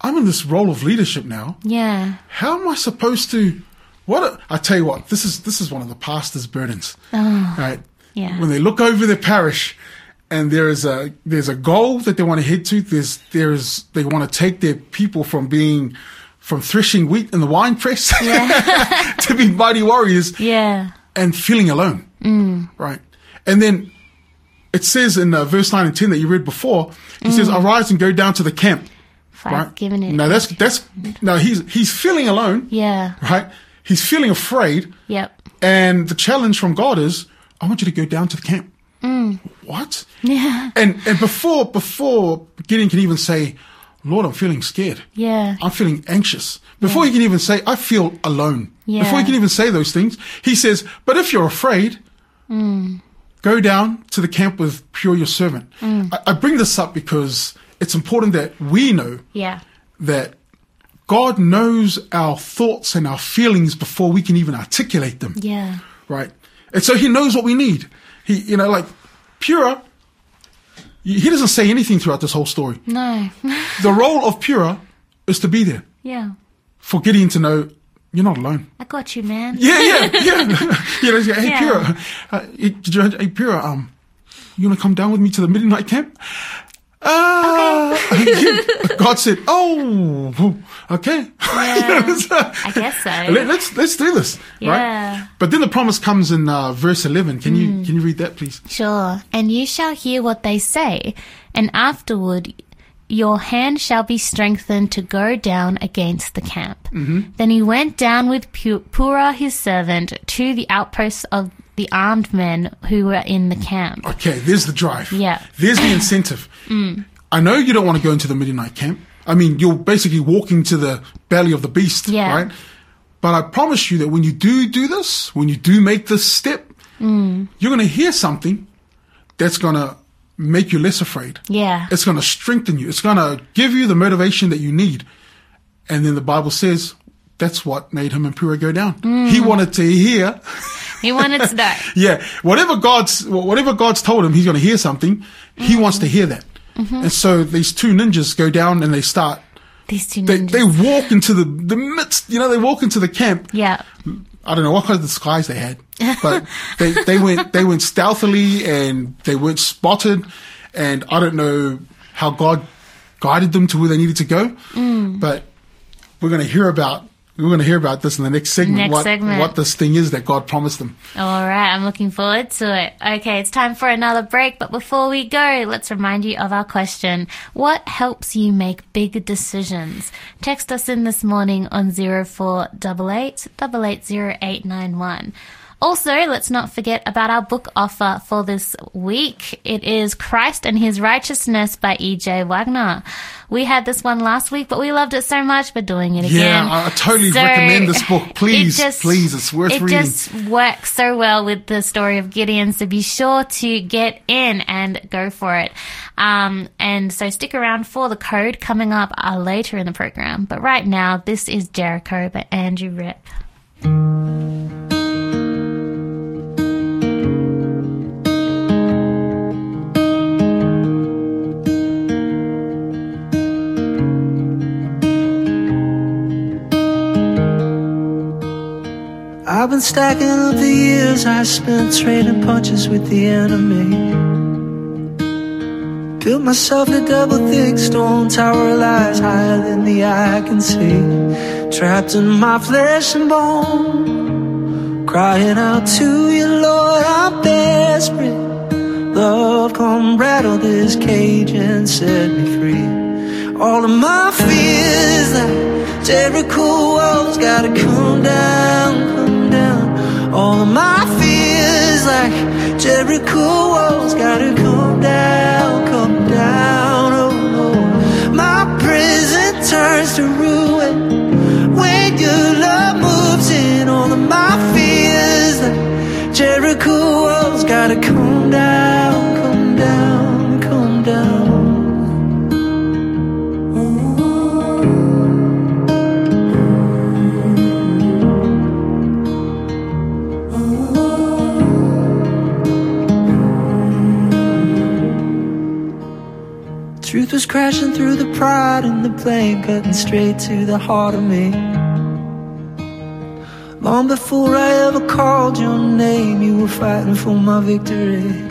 "I'm 0.00 0.16
in 0.16 0.24
this 0.24 0.44
role 0.44 0.70
of 0.70 0.82
leadership 0.82 1.24
now." 1.24 1.56
Yeah. 1.62 2.14
how 2.28 2.60
am 2.60 2.68
I 2.68 2.74
supposed 2.74 3.30
to? 3.32 3.60
What 4.04 4.40
I 4.50 4.58
tell 4.58 4.76
you 4.76 4.84
what, 4.84 5.08
this 5.08 5.24
is 5.24 5.40
this 5.40 5.60
is 5.60 5.72
one 5.72 5.82
of 5.82 5.88
the 5.88 5.96
pastor's 5.96 6.46
burdens, 6.46 6.96
Oh, 7.12 7.54
right? 7.58 7.80
Yeah. 8.14 8.38
When 8.38 8.50
they 8.50 8.60
look 8.60 8.80
over 8.80 9.04
their 9.04 9.16
parish, 9.16 9.76
and 10.30 10.50
there 10.50 10.68
is 10.68 10.84
a 10.84 11.12
there's 11.24 11.48
a 11.48 11.54
goal 11.54 11.98
that 12.00 12.16
they 12.16 12.22
want 12.22 12.40
to 12.40 12.46
head 12.46 12.64
to. 12.66 12.80
There's 12.80 13.18
there's 13.32 13.84
they 13.94 14.04
want 14.04 14.30
to 14.30 14.38
take 14.38 14.60
their 14.60 14.74
people 14.74 15.24
from 15.24 15.46
being 15.48 15.96
from 16.38 16.60
threshing 16.60 17.08
wheat 17.08 17.32
in 17.32 17.40
the 17.40 17.46
wine 17.46 17.76
press 17.76 18.08
to 19.26 19.34
be 19.34 19.50
mighty 19.50 19.82
warriors 19.82 20.38
Yeah. 20.38 20.90
and 21.14 21.34
feeling 21.34 21.70
alone, 21.70 22.08
Mm. 22.22 22.70
right? 22.78 23.00
And 23.46 23.60
then 23.62 23.90
it 24.72 24.84
says 24.84 25.16
in 25.16 25.34
uh, 25.34 25.44
verse 25.44 25.72
nine 25.72 25.86
and 25.86 25.96
ten 25.96 26.10
that 26.10 26.18
you 26.18 26.28
read 26.28 26.44
before, 26.44 26.92
he 27.22 27.30
says, 27.30 27.48
Mm. 27.48 27.64
"Arise 27.64 27.90
and 27.90 27.98
go 27.98 28.12
down 28.12 28.34
to 28.34 28.42
the 28.42 28.52
camp." 28.52 28.88
I've 29.44 29.52
Right? 29.52 29.74
given 29.76 30.02
it. 30.02 30.12
Now 30.12 30.26
that's 30.28 30.46
that's 30.48 30.82
now 31.22 31.36
he's 31.36 31.62
he's 31.72 31.92
feeling 31.92 32.26
alone 32.28 32.66
yeah. 32.70 33.14
right? 33.30 33.46
He's 33.84 34.04
feeling 34.04 34.30
afraid, 34.30 34.92
Yep. 35.06 35.30
and 35.62 36.08
the 36.08 36.16
challenge 36.16 36.58
from 36.58 36.74
God 36.74 36.98
is, 36.98 37.26
I 37.60 37.66
want 37.68 37.80
you 37.80 37.84
to 37.84 37.92
go 37.92 38.04
down 38.04 38.26
to 38.28 38.36
the 38.36 38.42
camp. 38.42 38.72
Mm. 39.02 39.38
What? 39.64 40.04
Yeah. 40.22 40.70
And 40.76 41.00
and 41.06 41.18
before 41.18 41.64
before 41.64 42.46
Gideon 42.66 42.88
can 42.88 42.98
even 42.98 43.16
say, 43.16 43.56
Lord, 44.04 44.26
I'm 44.26 44.32
feeling 44.32 44.62
scared. 44.62 45.02
Yeah. 45.14 45.56
I'm 45.62 45.70
feeling 45.70 46.04
anxious. 46.06 46.60
Before 46.80 47.04
he 47.06 47.12
can 47.12 47.22
even 47.22 47.38
say, 47.38 47.62
I 47.66 47.74
feel 47.76 48.12
alone. 48.22 48.72
Yeah. 48.84 49.02
Before 49.02 49.18
he 49.18 49.24
can 49.24 49.34
even 49.34 49.48
say 49.48 49.70
those 49.70 49.92
things, 49.92 50.16
he 50.42 50.54
says, 50.54 50.84
But 51.06 51.16
if 51.16 51.32
you're 51.32 51.46
afraid, 51.46 51.98
mm. 52.50 53.00
go 53.42 53.60
down 53.60 54.04
to 54.10 54.20
the 54.20 54.28
camp 54.28 54.60
with 54.60 54.90
Purah 54.92 55.16
your 55.16 55.26
servant. 55.26 55.70
Mm. 55.80 56.12
I, 56.12 56.30
I 56.30 56.32
bring 56.34 56.58
this 56.58 56.78
up 56.78 56.94
because 56.94 57.54
it's 57.80 57.94
important 57.94 58.32
that 58.34 58.58
we 58.60 58.92
know 58.92 59.20
Yeah. 59.32 59.60
that 60.00 60.34
God 61.06 61.38
knows 61.38 61.98
our 62.12 62.36
thoughts 62.36 62.94
and 62.94 63.06
our 63.06 63.18
feelings 63.18 63.74
before 63.74 64.10
we 64.12 64.22
can 64.22 64.36
even 64.36 64.54
articulate 64.54 65.20
them. 65.20 65.34
Yeah. 65.36 65.78
Right. 66.08 66.30
And 66.72 66.82
so 66.82 66.94
he 66.96 67.08
knows 67.08 67.34
what 67.34 67.44
we 67.44 67.54
need. 67.54 67.88
He, 68.26 68.40
you 68.40 68.56
know, 68.56 68.68
like 68.68 68.86
Purah, 69.40 69.80
he 71.04 71.30
doesn't 71.30 71.48
say 71.48 71.70
anything 71.70 71.98
throughout 72.00 72.20
this 72.20 72.32
whole 72.32 72.46
story. 72.46 72.80
No. 72.86 73.30
The 73.82 73.92
role 73.92 74.24
of 74.26 74.40
Purah 74.40 74.80
is 75.26 75.38
to 75.40 75.48
be 75.48 75.62
there 75.62 75.84
yeah. 76.02 76.30
for 76.78 77.00
Gideon 77.00 77.28
to 77.30 77.38
know 77.38 77.68
you're 78.12 78.24
not 78.24 78.38
alone. 78.38 78.70
I 78.80 78.84
got 78.84 79.14
you, 79.14 79.22
man. 79.22 79.56
Yeah, 79.58 79.80
yeah, 79.80 80.10
yeah. 80.12 80.40
you 81.02 81.12
know, 81.12 81.20
hey, 81.20 81.48
Yeah. 81.48 81.60
Purah, 81.60 81.96
uh, 82.32 82.40
hey, 83.18 83.26
Purah, 83.28 83.62
um, 83.62 83.92
you 84.56 84.68
want 84.68 84.78
to 84.78 84.82
come 84.82 84.94
down 84.94 85.12
with 85.12 85.20
me 85.20 85.30
to 85.30 85.40
the 85.42 85.48
Midianite 85.48 85.86
camp? 85.86 86.18
Uh, 87.02 87.96
God 88.96 89.18
said, 89.18 89.38
"Oh, 89.46 90.56
okay." 90.90 91.26
I 91.40 92.72
guess 92.74 93.02
so. 93.02 93.10
Let, 93.32 93.48
us 93.50 93.76
let's 93.76 93.96
do 93.96 94.12
this, 94.14 94.38
Yeah. 94.60 94.70
right? 95.20 95.28
But 95.38 95.50
then 95.50 95.60
the 95.60 95.68
promise 95.68 95.98
comes 95.98 96.30
in 96.32 96.48
uh, 96.48 96.72
verse 96.72 97.04
eleven. 97.04 97.38
Can 97.38 97.54
you 97.56 97.84
can 97.84 97.96
you 97.96 98.00
read 98.00 98.18
that, 98.18 98.36
please? 98.36 98.60
Sure. 98.68 99.20
And 99.32 99.52
you 99.52 99.66
shall 99.66 99.94
hear 99.94 100.22
what 100.22 100.42
they 100.42 100.58
say, 100.58 101.14
and 101.54 101.70
afterward 101.74 102.52
your 103.08 103.38
hand 103.38 103.80
shall 103.80 104.02
be 104.02 104.18
strengthened 104.18 104.90
to 104.90 105.00
go 105.00 105.36
down 105.36 105.78
against 105.80 106.34
the 106.34 106.40
camp. 106.40 106.88
Mm-hmm. 106.90 107.30
Then 107.36 107.50
he 107.50 107.62
went 107.62 107.96
down 107.96 108.28
with 108.28 108.50
Pu- 108.52 108.80
Purah 108.90 109.32
his 109.32 109.54
servant 109.54 110.18
to 110.26 110.54
the 110.54 110.66
outposts 110.68 111.22
of 111.30 111.52
the 111.76 111.88
armed 111.92 112.32
men 112.32 112.74
who 112.88 113.04
were 113.06 113.22
in 113.26 113.48
the 113.48 113.56
camp. 113.56 114.06
Okay, 114.06 114.38
there's 114.40 114.66
the 114.66 114.72
drive. 114.72 115.12
Yeah. 115.12 115.38
Mm. 115.38 115.56
There's 115.58 115.78
the 115.78 115.92
incentive. 115.92 116.48
I 117.32 117.40
know 117.40 117.54
you 117.56 117.72
don't 117.72 117.86
want 117.86 117.98
to 117.98 118.04
go 118.04 118.12
into 118.12 118.28
the 118.28 118.34
Midianite 118.34 118.74
camp. 118.74 119.00
I 119.26 119.34
mean, 119.34 119.58
you're 119.58 119.74
basically 119.74 120.20
walking 120.20 120.62
to 120.64 120.76
the 120.76 121.02
belly 121.28 121.52
of 121.52 121.60
the 121.62 121.68
beast, 121.68 122.08
Yeah. 122.08 122.34
right? 122.34 122.52
But 123.20 123.34
I 123.34 123.42
promise 123.42 123.90
you 123.90 123.98
that 123.98 124.08
when 124.08 124.22
you 124.22 124.32
do 124.32 124.68
do 124.68 124.86
this, 124.88 125.34
when 125.34 125.48
you 125.48 125.56
do 125.56 125.80
make 125.80 126.06
this 126.06 126.24
step, 126.24 126.72
Mm. 127.00 127.48
you're 127.58 127.68
going 127.70 127.86
to 127.86 127.94
hear 127.94 128.10
something 128.12 128.66
that's 129.36 129.58
going 129.58 129.74
to 129.74 129.96
make 130.38 130.72
you 130.72 130.78
less 130.78 131.00
afraid. 131.02 131.40
Yeah. 131.48 131.88
It's 131.90 132.04
going 132.04 132.16
to 132.16 132.22
strengthen 132.22 132.78
you. 132.78 132.88
It's 132.88 133.00
going 133.02 133.16
to 133.16 133.42
give 133.54 133.72
you 133.72 133.86
the 133.86 133.94
motivation 133.94 134.48
that 134.50 134.58
you 134.60 134.72
need. 134.72 135.04
And 135.90 136.06
then 136.06 136.14
the 136.14 136.20
Bible 136.22 136.50
says 136.50 136.94
that's 137.38 137.66
what 137.66 137.92
made 137.92 138.12
him 138.12 138.24
and 138.24 138.34
Purah 138.34 138.58
go 138.58 138.72
down. 138.72 138.94
He 139.30 139.40
wanted 139.40 139.72
to 139.74 139.82
hear, 139.82 140.40
He 141.06 141.12
wanted 141.12 141.40
to 141.48 141.54
know. 141.54 141.74
yeah, 141.96 142.22
whatever 142.42 142.76
God's 142.76 143.24
whatever 143.26 143.72
God's 143.72 144.02
told 144.02 144.24
him, 144.24 144.32
he's 144.34 144.44
going 144.44 144.56
to 144.62 144.66
hear 144.70 144.78
something. 144.78 145.24
He 145.56 145.76
wants 145.76 145.98
to 145.98 146.06
hear 146.06 146.26
that. 146.26 146.44
And 146.76 147.10
so 147.10 147.42
these 147.44 147.72
two 147.72 147.94
ninjas 147.94 148.36
go 148.36 148.50
down 148.50 148.82
and 148.82 148.92
they 148.92 149.00
start. 149.00 149.40
These 149.88 150.08
two 150.10 150.22
They 150.22 150.38
ninjas. 150.40 150.50
they 150.50 150.64
walk 150.90 151.10
into 151.12 151.32
the 151.32 151.44
the 151.44 151.76
midst. 151.76 152.28
You 152.28 152.38
know, 152.40 152.48
they 152.50 152.58
walk 152.58 152.82
into 152.82 152.98
the 153.00 153.08
camp. 153.08 153.50
yeah. 153.52 153.82
I 154.48 154.54
don't 154.54 154.62
know 154.62 154.70
what 154.70 154.84
kind 154.84 154.94
of 154.96 155.02
disguise 155.02 155.46
they 155.48 155.58
had, 155.58 155.76
but 156.22 156.44
they, 156.78 156.92
they 157.04 157.18
went 157.18 157.52
they 157.52 157.64
went 157.64 157.82
stealthily 157.82 158.64
and 158.64 159.18
they 159.24 159.34
weren't 159.34 159.58
spotted, 159.58 160.24
and 160.74 161.04
I 161.10 161.18
don't 161.18 161.34
know 161.34 161.80
how 162.12 162.30
God 162.30 162.64
guided 163.20 163.50
them 163.52 163.66
to 163.68 163.78
where 163.80 163.88
they 163.88 163.96
needed 163.96 164.16
to 164.18 164.24
go, 164.24 164.50
Mm. 164.74 165.18
but 165.18 165.42
we're 166.20 166.28
going 166.34 166.42
to 166.46 166.52
hear 166.56 166.68
about 166.68 167.08
we're 167.38 167.48
going 167.48 167.58
to 167.58 167.64
hear 167.64 167.76
about 167.76 168.02
this 168.02 168.18
in 168.18 168.24
the 168.24 168.30
next 168.30 168.50
segment. 168.50 168.78
Next 168.78 168.92
what 168.92 169.04
segment. 169.04 169.40
what 169.40 169.56
this 169.56 169.74
thing 169.74 169.94
is 169.94 170.10
that 170.12 170.24
God 170.24 170.46
promised 170.46 170.78
them. 170.78 170.96
All 171.16 171.46
right, 171.46 171.74
I'm 171.74 171.84
looking 171.84 172.10
forward 172.10 172.50
to 172.52 172.84
it. 172.84 172.94
Okay, 173.00 173.40
it's 173.40 173.50
time 173.50 173.74
for 173.74 173.88
another 173.88 174.22
break, 174.22 174.58
but 174.58 174.70
before 174.70 175.08
we 175.08 175.28
go, 175.28 175.64
let's 175.66 175.90
remind 175.90 176.24
you 176.24 176.38
of 176.38 176.52
our 176.52 176.64
question. 176.64 177.28
What 177.52 177.86
helps 177.88 178.34
you 178.36 178.52
make 178.52 178.90
big 178.92 179.24
decisions? 179.24 180.12
Text 180.40 180.72
us 180.72 180.88
in 180.88 181.04
this 181.04 181.22
morning 181.22 181.66
on 181.68 181.90
0488 181.90 183.48
880891. 183.60 185.32
Also, 185.80 186.10
let's 186.10 186.50
not 186.50 186.72
forget 186.72 187.02
about 187.04 187.28
our 187.28 187.42
book 187.42 187.68
offer 187.76 188.20
for 188.26 188.42
this 188.42 188.74
week. 188.94 189.60
It 189.62 189.84
is 189.84 190.14
Christ 190.14 190.64
and 190.64 190.78
His 190.78 190.98
Righteousness 190.98 191.76
by 191.76 191.96
E.J. 192.00 192.44
Waggoner. 192.44 193.02
We 193.50 193.64
had 193.64 193.84
this 193.84 194.02
one 194.02 194.20
last 194.20 194.50
week, 194.50 194.68
but 194.68 194.80
we 194.80 194.90
loved 194.90 195.12
it 195.12 195.22
so 195.22 195.44
much, 195.44 195.74
we're 195.74 195.82
doing 195.82 196.16
it 196.16 196.24
again. 196.24 196.66
Yeah, 196.66 196.86
I 196.86 196.90
totally 196.96 197.30
recommend 197.30 197.88
this 197.88 198.02
book. 198.08 198.22
Please, 198.34 198.78
just 198.78 199.02
please, 199.02 199.34
it's 199.34 199.52
worth 199.52 199.72
it 199.72 199.82
reading. 199.82 199.98
just 199.98 200.34
works 200.46 200.92
so 200.92 201.16
well 201.16 201.44
with 201.44 201.66
the 201.66 201.82
story 201.82 202.18
of 202.18 202.30
Gideon. 202.30 202.72
So 202.72 202.86
be 202.86 203.02
sure 203.02 203.44
to 203.44 203.80
get 203.80 204.22
in 204.26 204.62
and 204.62 205.00
go 205.10 205.28
for 205.28 205.56
it. 205.56 205.72
Um, 206.16 206.70
and 206.78 207.12
so 207.12 207.28
stick 207.28 207.54
around 207.54 207.86
for 207.86 208.08
the 208.08 208.16
code 208.16 208.60
coming 208.60 208.92
up 208.92 209.12
uh, 209.18 209.38
later 209.38 209.76
in 209.76 209.84
the 209.84 209.92
program. 209.92 210.46
But 210.46 210.62
right 210.62 210.86
now, 210.86 211.18
this 211.18 211.48
is 211.50 211.68
Jericho 211.68 212.30
by 212.30 212.46
Andrew 212.50 212.90
Ripp. 212.90 213.18
I've 229.48 229.70
been 229.70 229.80
stacking 229.80 230.28
up 230.28 230.56
the 230.56 230.66
years 230.66 231.24
I 231.24 231.44
spent 231.44 231.96
trading 231.96 232.42
punches 232.42 232.88
with 232.88 233.08
the 233.08 233.26
enemy. 233.26 233.94
Built 236.18 236.42
myself 236.42 236.88
a 236.88 237.06
double 237.06 237.38
thick 237.46 237.78
stone 237.78 238.28
tower 238.28 238.76
lies 238.76 239.20
higher 239.20 239.58
than 239.58 239.84
the 239.84 240.04
eye 240.04 240.42
can 240.44 240.60
see. 240.60 240.98
Trapped 241.70 242.16
in 242.16 242.26
my 242.26 242.58
flesh 242.58 243.14
and 243.14 243.28
bone. 243.28 245.06
Crying 245.06 245.58
out 245.58 245.86
to 245.98 246.32
you, 246.32 246.48
Lord, 246.48 247.04
I'm 247.06 247.40
desperate. 247.42 248.74
Love, 249.14 249.74
come 249.74 250.18
rattle 250.18 250.58
this 250.58 250.96
cage 250.96 251.52
and 251.52 251.88
set 251.88 252.32
me 252.32 252.58
free. 252.58 253.54
All 253.62 253.84
of 253.84 253.90
my 253.92 254.32
fears 254.32 255.30
that 255.34 256.04
Jericho 256.04 256.96
walls 256.96 257.38
gotta 257.38 257.72
come 257.80 258.24
down. 258.24 259.35
All 260.36 260.60
of 260.60 260.68
my 260.68 261.00
fears 261.18 262.02
like 262.04 262.34
Jericho 262.78 263.46
walls 263.72 264.14
gotta 264.14 264.54
come 264.54 265.00
down, 265.00 265.86
come 265.86 266.28
down. 266.28 267.12
Oh 267.22 267.32
no, 267.56 267.68
my 268.42 268.60
prison 268.78 269.54
turns 269.72 270.14
to 270.16 270.24
ruin 270.42 271.74
when 271.74 272.18
your 272.18 272.44
love 272.66 272.96
moves 273.06 273.48
in. 273.50 273.88
All 273.88 274.12
of 274.12 274.18
my 274.18 274.52
fears 274.74 275.56
like 275.64 276.34
Jericho 276.34 276.98
walls 277.24 277.64
gotta 277.64 277.98
come 277.98 278.50
down, 278.50 278.95
Crashing 297.48 297.94
through 297.94 298.16
the 298.16 298.30
pride 298.34 298.84
and 298.84 299.04
the 299.04 299.08
blame, 299.08 299.62
cutting 299.62 299.92
straight 299.92 300.38
to 300.40 300.66
the 300.66 300.76
heart 300.76 301.14
of 301.14 301.22
me. 301.22 301.52
Long 303.80 304.08
before 304.08 304.54
I 304.54 304.70
ever 304.86 305.06
called 305.06 305.56
your 305.56 305.78
name, 305.78 306.42
you 306.42 306.58
were 306.58 306.68
fighting 306.68 307.14
for 307.14 307.34
my 307.34 307.60
victory. 307.60 308.48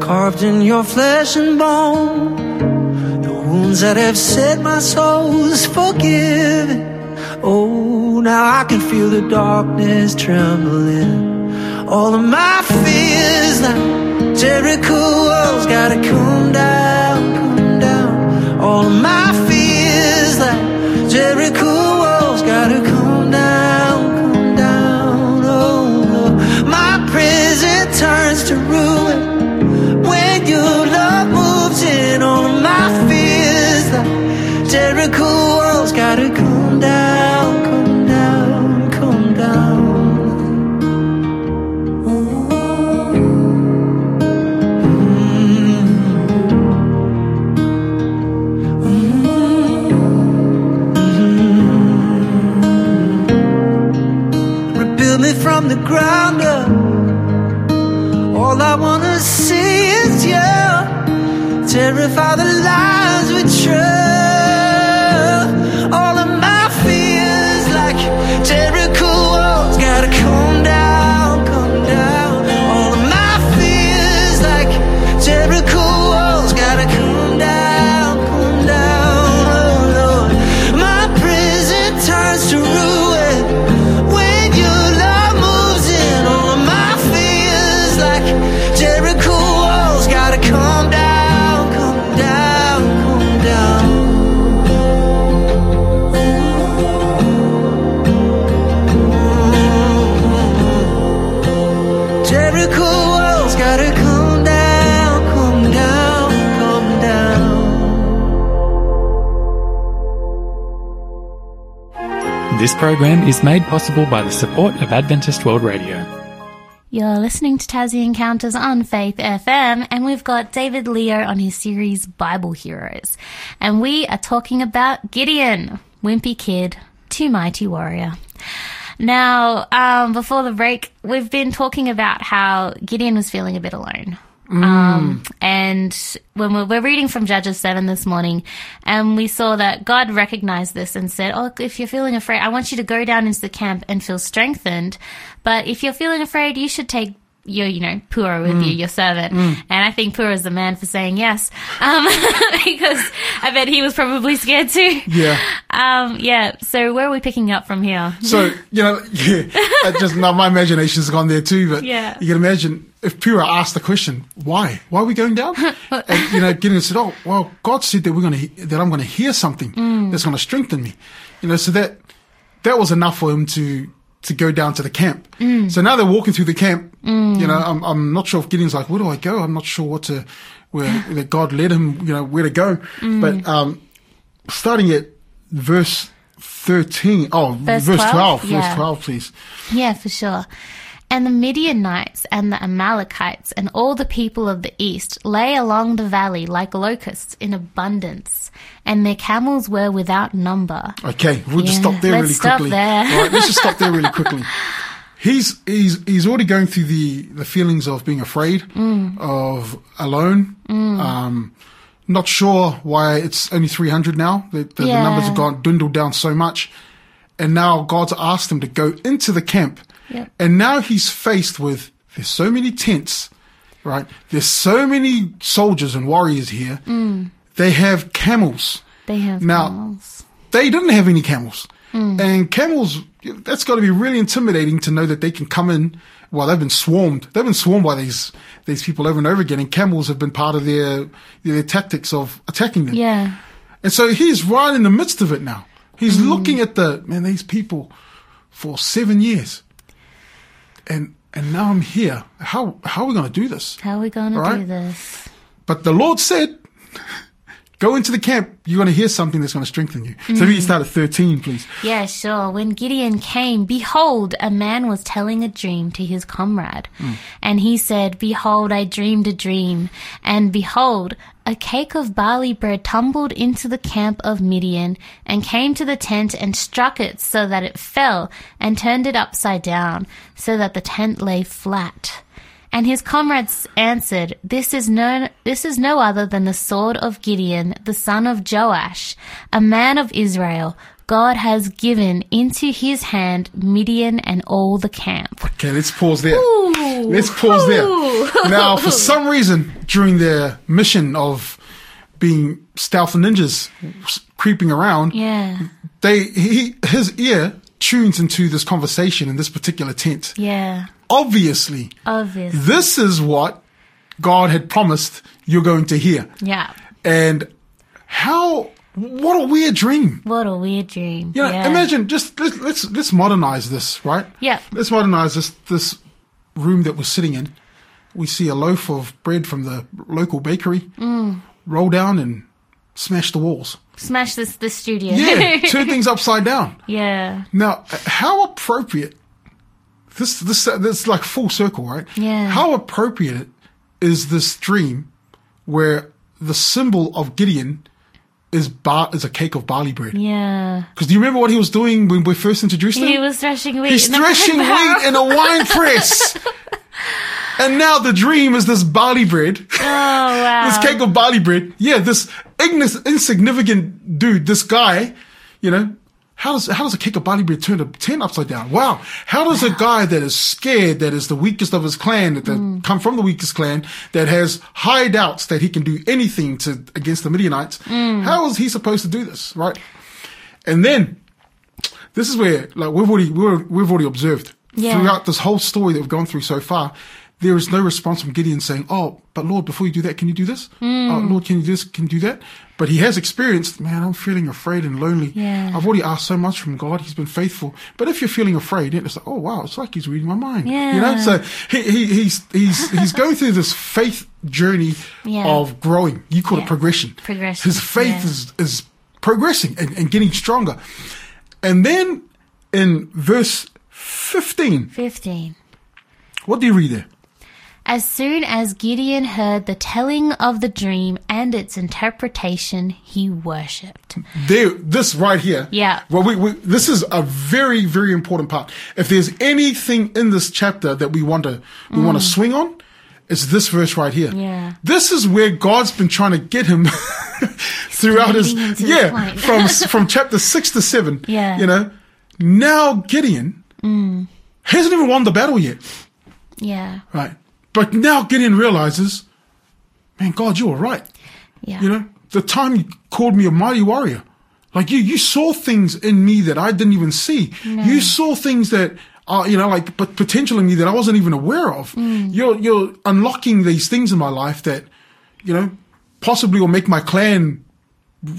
Carved 0.00 0.42
in 0.42 0.62
your 0.62 0.82
flesh 0.82 1.36
and 1.36 1.58
bone, 1.58 3.22
the 3.22 3.32
wounds 3.32 3.82
that 3.82 3.96
have 3.96 4.18
set 4.18 4.60
my 4.60 4.80
soul's 4.80 5.66
forgiven. 5.66 6.80
Oh, 7.42 8.20
now 8.20 8.60
I 8.60 8.64
can 8.64 8.80
feel 8.80 9.08
the 9.08 9.28
darkness 9.28 10.14
trembling. 10.14 11.52
All 11.86 12.14
of 12.14 12.24
my 12.24 12.62
fears 12.62 13.60
now, 13.60 14.34
Jericho 14.34 14.94
walls 14.94 15.66
gotta 15.66 15.96
come 15.96 16.52
down. 16.52 16.95
All 18.66 18.90
my 18.90 19.26
fears 19.46 20.40
like 20.40 21.08
Jericho 21.08 21.72
walls 22.02 22.42
gotta 22.42 22.80
come 22.82 23.30
down, 23.30 24.32
come 24.32 24.56
down. 24.56 25.42
Oh, 25.44 26.04
oh. 26.18 26.64
my 26.76 26.94
prison 27.12 27.86
turns 27.92 28.42
to 28.48 28.65
program 112.78 113.26
is 113.26 113.42
made 113.42 113.62
possible 113.64 114.04
by 114.06 114.22
the 114.22 114.30
support 114.30 114.74
of 114.82 114.92
Adventist 114.92 115.46
World 115.46 115.62
Radio. 115.62 116.04
You're 116.90 117.18
listening 117.18 117.56
to 117.58 117.66
Tassie 117.66 118.04
Encounters 118.04 118.54
on 118.54 118.84
Faith 118.84 119.16
FM, 119.16 119.88
and 119.90 120.04
we've 120.04 120.22
got 120.22 120.52
David 120.52 120.86
Leo 120.86 121.16
on 121.16 121.38
his 121.38 121.54
series 121.54 122.06
Bible 122.06 122.52
Heroes. 122.52 123.16
And 123.60 123.80
we 123.80 124.06
are 124.08 124.18
talking 124.18 124.60
about 124.60 125.10
Gideon, 125.10 125.80
wimpy 126.04 126.36
kid, 126.36 126.76
too 127.08 127.30
mighty 127.30 127.66
warrior. 127.66 128.12
Now, 128.98 129.66
um, 129.72 130.12
before 130.12 130.42
the 130.42 130.52
break, 130.52 130.92
we've 131.02 131.30
been 131.30 131.52
talking 131.52 131.88
about 131.88 132.20
how 132.20 132.74
Gideon 132.84 133.14
was 133.14 133.30
feeling 133.30 133.56
a 133.56 133.60
bit 133.60 133.72
alone. 133.72 134.18
Um, 134.48 135.22
and 135.40 136.16
when 136.34 136.52
we're, 136.54 136.64
we're 136.64 136.80
reading 136.80 137.08
from 137.08 137.26
Judges 137.26 137.58
7 137.58 137.86
this 137.86 138.06
morning, 138.06 138.42
and 138.84 139.16
we 139.16 139.26
saw 139.26 139.56
that 139.56 139.84
God 139.84 140.10
recognized 140.10 140.74
this 140.74 140.94
and 140.96 141.10
said, 141.10 141.32
Oh, 141.34 141.50
if 141.58 141.78
you're 141.78 141.88
feeling 141.88 142.14
afraid, 142.14 142.38
I 142.40 142.48
want 142.48 142.70
you 142.70 142.76
to 142.78 142.82
go 142.84 143.04
down 143.04 143.26
into 143.26 143.40
the 143.40 143.48
camp 143.48 143.84
and 143.88 144.02
feel 144.02 144.18
strengthened. 144.18 144.98
But 145.42 145.66
if 145.66 145.82
you're 145.82 145.92
feeling 145.92 146.22
afraid, 146.22 146.56
you 146.56 146.68
should 146.68 146.88
take 146.88 147.14
your, 147.48 147.68
you 147.68 147.78
know, 147.80 148.00
Purah 148.10 148.42
with 148.42 148.60
you, 148.66 148.72
your 148.72 148.88
servant. 148.88 149.32
And 149.32 149.64
I 149.70 149.92
think 149.92 150.16
Purah 150.16 150.32
is 150.32 150.42
the 150.42 150.50
man 150.50 150.74
for 150.74 150.86
saying 150.86 151.16
yes. 151.16 151.48
Um, 151.80 152.04
because 152.64 152.98
I 153.40 153.52
bet 153.54 153.68
he 153.68 153.82
was 153.82 153.94
probably 153.94 154.34
scared 154.34 154.68
too. 154.68 155.00
Yeah. 155.06 155.38
Um, 155.70 156.18
yeah. 156.18 156.56
So 156.62 156.92
where 156.92 157.06
are 157.06 157.10
we 157.10 157.20
picking 157.20 157.52
up 157.52 157.66
from 157.68 157.84
here? 157.84 158.16
So 158.22 158.50
you 158.72 158.82
know, 158.82 159.00
yeah, 159.12 159.92
just 160.00 160.16
now 160.16 160.32
my 160.32 160.48
imagination's 160.48 161.08
gone 161.08 161.28
there 161.28 161.40
too. 161.42 161.70
But 161.70 161.84
Yeah. 161.84 162.16
you 162.20 162.26
can 162.34 162.36
imagine 162.36 162.92
if 163.06 163.18
Purah 163.20 163.46
asked 163.60 163.74
the 163.74 163.80
question, 163.80 164.24
"Why? 164.34 164.80
Why 164.90 165.00
are 165.00 165.04
we 165.06 165.14
going 165.14 165.34
down?" 165.34 165.54
and 165.90 166.32
you 166.32 166.40
know, 166.40 166.52
Gideon 166.52 166.80
said, 166.80 166.96
"Oh, 166.96 167.12
well, 167.24 167.50
God 167.62 167.84
said 167.84 168.02
that 168.04 168.12
we're 168.12 168.26
going 168.28 168.38
to 168.40 168.66
that 168.66 168.80
I'm 168.80 168.90
going 168.90 169.00
to 169.08 169.12
hear 169.18 169.32
something 169.32 169.72
Mm. 169.72 170.10
that's 170.10 170.24
going 170.24 170.36
to 170.36 170.42
strengthen 170.42 170.82
me." 170.82 170.92
You 171.40 171.48
know, 171.48 171.56
so 171.56 171.70
that 171.72 171.90
that 172.62 172.78
was 172.78 172.90
enough 172.90 173.18
for 173.18 173.30
him 173.30 173.46
to 173.46 173.64
to 174.22 174.34
go 174.34 174.50
down 174.52 174.74
to 174.74 174.82
the 174.82 174.90
camp. 174.90 175.20
Mm. 175.38 175.70
So 175.70 175.80
now 175.82 175.94
they're 175.96 176.12
walking 176.16 176.32
through 176.34 176.46
the 176.46 176.54
camp. 176.66 176.82
You 177.02 177.46
know, 177.46 177.58
I'm 177.70 177.84
I'm 177.84 178.12
not 178.12 178.26
sure 178.26 178.40
if 178.40 178.48
Gideon's 178.48 178.74
like, 178.74 178.88
"Where 178.90 178.98
do 178.98 179.08
I 179.08 179.16
go?" 179.16 179.38
I'm 179.42 179.54
not 179.54 179.64
sure 179.64 179.86
what 179.86 180.02
to 180.04 180.24
where 180.72 180.90
that 181.14 181.30
God 181.30 181.52
led 181.52 181.70
him. 181.70 181.98
You 182.06 182.12
know, 182.14 182.24
where 182.24 182.42
to 182.42 182.50
go. 182.50 182.76
Mm. 183.00 183.20
But 183.20 183.48
um, 183.48 183.80
starting 184.50 184.90
at 184.92 185.06
verse. 185.52 186.10
13. 186.38 187.28
Oh, 187.32 187.52
Verse 187.60 187.84
verse 187.84 188.10
12? 188.10 188.40
12. 188.40 188.42
Verse 188.50 188.74
12, 188.74 189.00
please. 189.00 189.32
Yeah, 189.72 189.94
for 189.94 190.08
sure. 190.08 190.44
And 191.08 191.24
the 191.24 191.30
Midianites 191.30 192.26
and 192.32 192.52
the 192.52 192.60
Amalekites 192.62 193.52
and 193.52 193.70
all 193.72 193.94
the 193.94 194.04
people 194.04 194.48
of 194.48 194.62
the 194.62 194.72
east 194.76 195.24
lay 195.24 195.54
along 195.54 195.96
the 195.96 196.04
valley 196.08 196.46
like 196.46 196.74
locusts 196.74 197.36
in 197.38 197.54
abundance, 197.54 198.50
and 198.84 199.06
their 199.06 199.14
camels 199.14 199.68
were 199.68 199.90
without 199.90 200.34
number. 200.34 200.92
Okay, 201.04 201.44
we'll 201.48 201.64
just 201.64 201.78
stop 201.80 202.00
there 202.02 202.12
let's 202.12 202.22
really 202.22 202.34
stop 202.34 202.56
quickly. 202.58 202.70
there. 202.70 203.04
Right, 203.04 203.32
let's 203.32 203.46
just 203.46 203.58
stop 203.60 203.78
there 203.78 203.92
really 203.92 204.10
quickly. 204.10 204.42
He's 205.18 205.60
he's 205.64 206.04
he's 206.04 206.26
already 206.26 206.44
going 206.44 206.66
through 206.66 206.84
the 206.84 207.22
the 207.22 207.44
feelings 207.44 207.88
of 207.88 208.04
being 208.04 208.20
afraid, 208.20 208.60
Mm. 208.74 209.18
of 209.18 209.78
alone. 209.98 210.56
Um, 210.68 211.52
not 212.06 212.28
sure 212.28 212.72
why 212.82 213.16
it's 213.16 213.50
only 213.52 213.66
three 213.66 213.88
hundred 213.88 214.16
now. 214.18 214.46
The, 214.52 214.64
the, 214.64 214.82
the 214.84 214.86
numbers 214.86 215.24
have 215.24 215.34
gone 215.36 215.62
dwindled 215.62 215.92
down 215.94 216.12
so 216.12 216.34
much, 216.34 216.70
and 217.38 217.54
now 217.54 217.82
God's 217.82 218.12
asked 218.18 218.52
him 218.52 218.60
to 218.60 218.66
go 218.66 218.94
into 219.04 219.32
the 219.32 219.42
camp, 219.42 219.80
Yep. 220.10 220.30
and 220.38 220.58
now 220.58 220.80
he's 220.80 221.10
faced 221.10 221.58
with 221.58 221.90
there's 222.14 222.28
so 222.28 222.50
many 222.50 222.70
tents, 222.72 223.28
right? 223.84 224.06
There's 224.30 224.46
so 224.46 224.86
many 224.86 225.32
soldiers 225.40 225.94
and 225.94 226.06
warriors 226.06 226.48
here. 226.50 226.80
Mm. 226.86 227.30
They 227.56 227.70
have 227.72 228.12
camels 228.12 228.82
They 229.06 229.18
have 229.18 229.42
Now- 229.42 229.68
camels. 229.68 230.24
they 230.50 230.70
didn't 230.70 230.90
have 230.90 231.08
any 231.08 231.22
camels. 231.22 231.66
Mm. 231.92 232.20
And 232.20 232.50
camels, 232.50 233.00
that's 233.44 233.64
got 233.64 233.76
to 233.76 233.80
be 233.80 233.90
really 233.90 234.18
intimidating 234.18 234.78
to 234.80 234.90
know 234.90 235.06
that 235.06 235.20
they 235.20 235.30
can 235.30 235.46
come 235.46 235.70
in. 235.70 236.00
Well, 236.30 236.46
they've 236.48 236.58
been 236.58 236.70
swarmed. 236.70 237.28
They've 237.32 237.44
been 237.44 237.54
swarmed 237.54 237.84
by 237.84 237.94
these 237.94 238.32
these 238.66 238.82
people 238.82 239.06
over 239.06 239.18
and 239.18 239.26
over 239.26 239.40
again, 239.40 239.60
and 239.60 239.70
camels 239.70 240.08
have 240.08 240.18
been 240.18 240.32
part 240.32 240.56
of 240.56 240.64
their 240.64 241.06
their 241.44 241.62
tactics 241.62 242.12
of 242.12 242.42
attacking 242.48 242.86
them. 242.86 242.94
Yeah. 242.94 243.36
And 243.82 243.92
so 243.92 244.08
he's 244.08 244.44
right 244.44 244.74
in 244.74 244.82
the 244.82 244.90
midst 244.90 245.20
of 245.22 245.32
it 245.32 245.40
now. 245.42 245.66
He's 245.96 246.18
mm. 246.18 246.28
looking 246.28 246.60
at 246.60 246.74
the 246.74 247.02
man, 247.06 247.22
these 247.22 247.42
people 247.44 247.90
for 248.50 248.76
seven 248.76 249.20
years, 249.20 249.62
and 250.86 251.14
and 251.34 251.52
now 251.52 251.70
I'm 251.70 251.80
here. 251.82 252.24
How 252.38 252.78
how 252.84 253.02
are 253.02 253.08
we 253.08 253.14
going 253.14 253.26
to 253.26 253.40
do 253.40 253.48
this? 253.48 253.78
How 253.80 253.98
are 253.98 254.00
we 254.00 254.10
going 254.10 254.32
to 254.32 254.56
do 254.58 254.64
this? 254.64 255.28
But 255.66 255.84
the 255.84 255.92
Lord 255.92 256.18
said, 256.18 256.58
"Go 257.78 257.94
into 257.96 258.12
the 258.12 258.18
camp. 258.18 258.58
You're 258.64 258.78
going 258.78 258.86
to 258.88 258.94
hear 258.94 259.08
something 259.08 259.40
that's 259.40 259.52
going 259.52 259.64
to 259.64 259.68
strengthen 259.68 260.04
you." 260.04 260.14
So 260.28 260.46
we 260.46 260.58
mm. 260.58 260.62
start 260.62 260.82
at 260.82 260.88
thirteen, 260.88 261.40
please. 261.40 261.66
Yeah, 261.82 262.06
sure. 262.06 262.50
When 262.50 262.70
Gideon 262.70 263.18
came, 263.18 263.64
behold, 263.64 264.34
a 264.40 264.50
man 264.50 264.88
was 264.88 265.04
telling 265.04 265.44
a 265.44 265.48
dream 265.48 265.90
to 265.92 266.04
his 266.04 266.24
comrade. 266.24 266.88
Mm. 266.98 267.16
And 267.42 267.60
he 267.60 267.76
said, 267.76 268.18
Behold, 268.18 268.72
I 268.72 268.84
dreamed 268.84 269.26
a 269.26 269.32
dream. 269.32 269.90
And 270.22 270.52
behold, 270.52 271.16
a 271.46 271.54
cake 271.54 271.94
of 271.94 272.14
barley 272.14 272.52
bread 272.52 272.82
tumbled 272.82 273.30
into 273.30 273.68
the 273.68 273.78
camp 273.78 274.20
of 274.24 274.40
Midian 274.40 274.98
and 275.24 275.44
came 275.44 275.74
to 275.74 275.84
the 275.84 275.96
tent 275.96 276.34
and 276.34 276.56
struck 276.56 276.98
it 276.98 277.20
so 277.20 277.46
that 277.46 277.62
it 277.62 277.78
fell 277.78 278.30
and 278.58 278.76
turned 278.76 279.06
it 279.06 279.14
upside 279.14 279.62
down 279.62 280.08
so 280.34 280.58
that 280.58 280.74
the 280.74 280.80
tent 280.80 281.22
lay 281.22 281.44
flat. 281.44 282.24
And 282.72 282.84
his 282.84 283.00
comrades 283.00 283.66
answered, 283.76 284.36
This 284.42 284.74
is 284.74 284.90
no 284.90 285.28
this 285.44 285.64
is 285.64 285.78
no 285.78 286.00
other 286.00 286.26
than 286.26 286.44
the 286.44 286.52
sword 286.52 286.96
of 286.96 287.22
Gideon, 287.22 287.74
the 287.84 287.94
son 287.94 288.26
of 288.26 288.42
Joash, 288.50 289.16
a 289.52 289.60
man 289.60 289.98
of 289.98 290.12
Israel. 290.12 290.76
God 291.06 291.36
has 291.36 291.68
given 291.68 292.22
into 292.30 292.72
his 292.72 293.04
hand 293.04 293.50
Midian 293.54 294.18
and 294.20 294.42
all 294.46 294.76
the 294.78 294.88
camp. 294.88 295.44
Okay, 295.44 295.70
let's 295.70 295.90
pause 295.90 296.22
there. 296.22 296.36
Let's 297.04 297.30
pause 297.30 297.66
there. 297.68 297.84
Now, 298.50 298.76
for 298.76 298.90
some 299.08 299.28
reason, 299.28 299.72
during 299.86 300.18
their 300.18 300.58
mission 300.66 301.14
of 301.14 301.58
being 302.18 302.66
stealth 302.76 303.12
ninjas 303.12 303.70
creeping 304.36 304.70
around, 304.72 305.14
Yeah. 305.14 305.58
they 306.00 306.24
he 306.24 306.74
his 306.86 307.16
ear 307.20 307.52
tunes 307.78 308.18
into 308.18 308.48
this 308.48 308.64
conversation 308.64 309.28
in 309.28 309.36
this 309.36 309.48
particular 309.48 309.92
tent. 309.92 310.34
Yeah. 310.36 310.86
Obviously, 311.08 311.90
Obvious. 312.04 312.52
this 312.66 312.98
is 312.98 313.20
what 313.20 313.62
God 314.20 314.50
had 314.50 314.68
promised 314.68 315.22
you're 315.44 315.62
going 315.62 315.84
to 315.86 315.98
hear. 315.98 316.28
Yeah. 316.40 316.72
And 317.04 317.46
how 318.06 318.70
what 318.96 319.42
a 319.42 319.46
weird 319.46 319.74
dream. 319.74 320.22
What 320.24 320.46
a 320.46 320.56
weird 320.56 320.86
dream. 320.86 321.32
You 321.34 321.42
know, 321.42 321.50
yeah. 321.50 321.68
imagine 321.68 322.08
just 322.08 322.40
let's, 322.40 322.58
let's 322.58 322.90
let's 322.90 323.12
modernize 323.12 323.70
this, 323.70 324.04
right? 324.04 324.26
Yeah. 324.40 324.60
Let's 324.72 324.90
modernize 324.90 325.34
this 325.34 325.50
this 325.68 325.98
room 326.56 326.82
that 326.84 326.96
we're 326.96 327.04
sitting 327.04 327.34
in. 327.34 327.52
We 328.14 328.26
see 328.26 328.48
a 328.48 328.54
loaf 328.54 328.88
of 328.88 329.12
bread 329.22 329.46
from 329.46 329.64
the 329.64 329.86
local 330.08 330.40
bakery. 330.40 330.80
Mm. 330.96 331.42
Roll 331.66 331.90
down 331.90 332.18
and 332.18 332.44
smash 332.94 333.32
the 333.32 333.38
walls. 333.38 333.76
Smash 333.96 334.34
this 334.34 334.56
this 334.56 334.74
studio. 334.74 335.12
Yeah, 335.12 335.60
turn 335.68 335.86
things 335.86 336.06
upside 336.06 336.44
down. 336.44 336.82
yeah. 336.86 337.44
Now, 337.52 337.84
how 338.06 338.44
appropriate? 338.44 339.14
This 340.16 340.40
this 340.40 340.64
this 340.64 341.06
like 341.06 341.22
full 341.22 341.50
circle, 341.50 341.84
right? 341.84 342.06
Yeah. 342.16 342.48
How 342.48 342.72
appropriate 342.72 343.48
is 344.00 344.30
this 344.30 344.56
dream 344.56 345.12
where 345.66 346.12
the 346.40 346.54
symbol 346.54 347.14
of 347.14 347.36
Gideon 347.36 347.86
is 348.56 348.68
bar 348.68 349.10
is 349.12 349.24
a 349.24 349.30
cake 349.30 349.54
of 349.54 349.66
barley 349.66 349.92
bread? 349.92 350.14
Yeah. 350.14 350.84
Because 350.94 351.06
do 351.08 351.14
you 351.14 351.20
remember 351.20 351.38
what 351.40 351.50
he 351.50 351.56
was 351.58 351.70
doing 351.70 352.08
when 352.08 352.24
we 352.24 352.34
first 352.34 352.62
introduced 352.62 352.98
him? 352.98 353.06
He 353.08 353.18
was 353.18 353.38
threshing 353.38 353.80
wheat. 353.80 353.92
He's 353.92 354.08
in 354.08 354.14
threshing 354.14 354.58
wheat 354.58 354.96
in 355.06 355.14
a 355.14 355.24
wine 355.24 355.66
press. 355.76 356.36
and 357.58 357.78
now 357.78 357.98
the 357.98 358.12
dream 358.12 358.54
is 358.54 358.66
this 358.66 358.82
barley 358.82 359.24
bread, 359.24 359.66
Oh 359.80 359.84
wow. 359.84 360.64
this 360.68 360.78
cake 360.90 361.00
of 361.00 361.12
barley 361.12 361.38
bread. 361.40 361.72
Yeah, 361.78 361.98
this 361.98 362.30
ignis- 362.60 363.00
insignificant 363.06 364.18
dude, 364.18 364.46
this 364.46 364.62
guy, 364.62 365.14
you 365.60 365.70
know, 365.70 365.94
how 366.36 366.52
does 366.52 366.66
how 366.66 366.84
does 366.88 366.94
a 366.94 367.20
barley 367.20 367.42
bread 367.42 367.62
turn 367.62 367.80
a 367.80 367.86
tent 367.86 368.22
upside 368.22 368.46
down? 368.48 368.70
Wow. 368.70 369.00
How 369.26 369.44
does 369.44 369.62
a 369.62 369.70
guy 369.70 370.06
that 370.06 370.22
is 370.22 370.36
scared, 370.36 371.00
that 371.00 371.12
is 371.14 371.28
the 371.28 371.34
weakest 371.34 371.72
of 371.74 371.82
his 371.82 371.96
clan, 371.96 372.34
that, 372.34 372.44
that 372.44 372.58
Mm. 372.58 372.84
come 372.84 373.00
from 373.00 373.16
the 373.16 373.22
weakest 373.22 373.54
clan, 373.54 373.84
that 374.12 374.28
has 374.28 374.60
high 374.74 375.08
doubts 375.08 375.46
that 375.46 375.62
he 375.62 375.68
can 375.68 375.82
do 375.82 375.98
anything 376.06 376.58
to 376.58 376.70
against 376.94 377.24
the 377.24 377.30
Midianites, 377.30 377.78
Mm. 377.78 378.22
how 378.22 378.46
is 378.48 378.56
he 378.58 378.68
supposed 378.68 379.02
to 379.02 379.08
do 379.08 379.24
this? 379.24 379.56
Right? 379.56 379.78
And 380.66 380.84
then 380.84 381.16
this 382.14 382.28
is 382.28 382.36
where 382.36 382.68
like 382.74 382.92
we've 382.92 383.10
already 383.10 383.30
we're, 383.30 383.62
we've 383.64 383.90
already 383.90 384.06
observed 384.06 384.52
Yeah. 384.74 384.98
throughout 384.98 385.24
this 385.26 385.38
whole 385.38 385.58
story 385.58 385.94
that 385.94 386.00
we've 386.00 386.08
gone 386.08 386.26
through 386.26 386.42
so 386.42 386.60
far. 386.60 386.92
There 387.40 387.56
is 387.56 387.70
no 387.70 387.80
response 387.80 388.22
from 388.22 388.32
Gideon 388.32 388.60
saying, 388.60 388.86
"Oh, 388.88 389.20
but 389.34 389.44
Lord, 389.44 389.64
before 389.66 389.86
you 389.86 389.92
do 389.92 390.00
that, 390.02 390.16
can 390.16 390.26
you 390.28 390.32
do 390.34 390.46
this? 390.46 390.70
Hmm. 390.80 391.10
Oh, 391.10 391.18
Lord, 391.18 391.44
can 391.44 391.56
you 391.56 391.62
do 391.62 391.72
this? 391.72 391.84
Can 391.84 392.04
you 392.04 392.08
do 392.08 392.20
that?" 392.20 392.40
But 392.78 392.90
he 392.90 392.98
has 392.98 393.16
experienced, 393.16 393.80
man, 393.80 394.02
I'm 394.02 394.12
feeling 394.12 394.48
afraid 394.48 394.84
and 394.84 395.00
lonely. 395.00 395.28
Yeah. 395.34 395.72
I've 395.74 395.86
already 395.86 396.02
asked 396.02 396.26
so 396.26 396.36
much 396.36 396.60
from 396.60 396.76
God. 396.76 397.00
He's 397.00 397.14
been 397.14 397.24
faithful. 397.24 397.74
But 397.96 398.08
if 398.08 398.20
you're 398.20 398.28
feeling 398.28 398.54
afraid, 398.54 398.92
it's 398.94 399.16
like, 399.16 399.26
oh 399.26 399.38
wow, 399.38 399.62
it's 399.64 399.78
like 399.78 399.94
he's 399.94 400.06
reading 400.08 400.28
my 400.28 400.34
mind. 400.34 400.68
Yeah. 400.68 400.94
You 400.94 401.00
know, 401.00 401.16
so 401.16 401.38
he, 401.70 401.82
he 401.82 402.06
he's 402.06 402.42
he's 402.52 402.90
he's 402.90 403.12
going 403.12 403.34
through 403.34 403.52
this 403.52 403.72
faith 403.72 404.26
journey 404.44 404.92
Yeah. 405.24 405.46
of 405.48 405.80
growing. 405.80 406.22
You 406.28 406.42
call 406.42 406.58
Yeah. 406.58 406.64
it 406.64 406.68
progression. 406.68 407.14
Progression, 407.14 407.64
His 407.70 407.80
faith 407.80 408.22
is 408.24 408.52
is 408.58 408.82
progressing 409.22 409.74
and, 409.78 409.96
and 409.96 410.10
getting 410.10 410.30
stronger. 410.32 410.76
And 411.62 411.84
then 411.84 412.22
in 412.74 413.08
verse 413.14 413.66
15. 413.88 414.88
15. 414.90 415.54
What 416.44 416.60
do 416.60 416.66
you 416.66 416.74
read 416.74 416.90
there? 416.90 417.06
As 417.88 418.04
soon 418.04 418.42
as 418.42 418.74
Gideon 418.74 419.22
heard 419.22 419.66
the 419.66 419.76
telling 419.76 420.32
of 420.32 420.60
the 420.60 420.68
dream 420.68 421.18
and 421.28 421.54
its 421.54 421.76
interpretation, 421.76 422.90
he 422.90 423.30
worshipped. 423.30 424.18
There, 424.48 424.70
this 424.70 425.14
right 425.14 425.38
here. 425.38 425.68
Yeah. 425.70 426.02
Well, 426.10 426.24
we, 426.24 426.34
we, 426.34 426.50
this 426.50 426.88
is 426.88 427.04
a 427.12 427.22
very, 427.22 427.84
very 427.84 428.12
important 428.12 428.48
part. 428.48 428.72
If 428.96 429.08
there's 429.08 429.30
anything 429.40 430.10
in 430.16 430.30
this 430.30 430.50
chapter 430.50 430.96
that 430.96 431.10
we 431.10 431.22
want 431.22 431.44
to, 431.44 431.62
we 431.92 432.02
want 432.02 432.18
to 432.18 432.24
swing 432.24 432.52
on, 432.52 432.76
it's 433.28 433.46
this 433.46 433.68
verse 433.68 433.96
right 433.96 434.12
here. 434.12 434.32
Mm. 434.32 434.40
Yeah. 434.42 434.74
This 434.82 435.12
is 435.12 435.28
where 435.28 435.50
God's 435.50 435.92
been 435.92 436.08
trying 436.08 436.32
to 436.32 436.38
get 436.38 436.66
him 436.66 436.86
throughout 437.90 438.34
his, 438.34 438.52
leading 438.52 438.68
him 438.68 438.74
to 438.74 438.82
this 438.82 438.90
yeah, 438.90 439.34
from, 439.34 439.68
from 439.88 440.06
chapter 440.08 440.40
six 440.40 440.72
to 440.72 440.82
seven. 440.82 441.24
Yeah. 441.28 441.56
You 441.56 441.66
know, 441.68 441.90
now 442.40 442.94
Gideon 442.94 443.62
hasn't 444.62 444.92
even 444.92 445.06
won 445.06 445.22
the 445.22 445.30
battle 445.30 445.58
yet. 445.58 445.78
Yeah. 446.58 447.00
Right. 447.12 447.36
But 447.76 447.92
now 447.92 448.22
Gideon 448.22 448.56
realizes, 448.56 449.24
man, 450.18 450.30
God, 450.30 450.58
you 450.58 450.68
were 450.68 450.76
right. 450.76 451.06
Yeah. 451.60 451.82
You 451.82 451.88
know, 451.90 452.04
the 452.30 452.40
time 452.40 452.74
you 452.74 452.84
called 453.10 453.36
me 453.36 453.44
a 453.44 453.50
mighty 453.50 453.82
warrior, 453.82 454.22
like 454.74 454.90
you, 454.90 454.96
you 454.96 455.18
saw 455.18 455.52
things 455.52 455.94
in 455.94 456.24
me 456.24 456.40
that 456.40 456.56
I 456.56 456.72
didn't 456.72 456.94
even 456.94 457.12
see. 457.12 457.52
You 457.64 458.00
saw 458.00 458.34
things 458.34 458.70
that 458.70 458.96
are, 459.28 459.46
you 459.46 459.58
know, 459.58 459.68
like 459.68 459.94
but 459.98 460.16
potential 460.16 460.58
in 460.58 460.66
me 460.66 460.74
that 460.76 460.88
I 460.88 460.94
wasn't 460.94 461.18
even 461.18 461.34
aware 461.34 461.70
of. 461.70 461.92
Mm. 461.92 462.34
You're, 462.34 462.58
you're 462.58 462.94
unlocking 463.04 463.64
these 463.64 463.88
things 463.88 464.10
in 464.10 464.18
my 464.18 464.30
life 464.30 464.62
that, 464.62 464.84
you 465.44 465.52
know, 465.52 465.70
possibly 466.20 466.60
will 466.60 466.68
make 466.68 466.88
my 466.88 467.00
clan, 467.00 467.62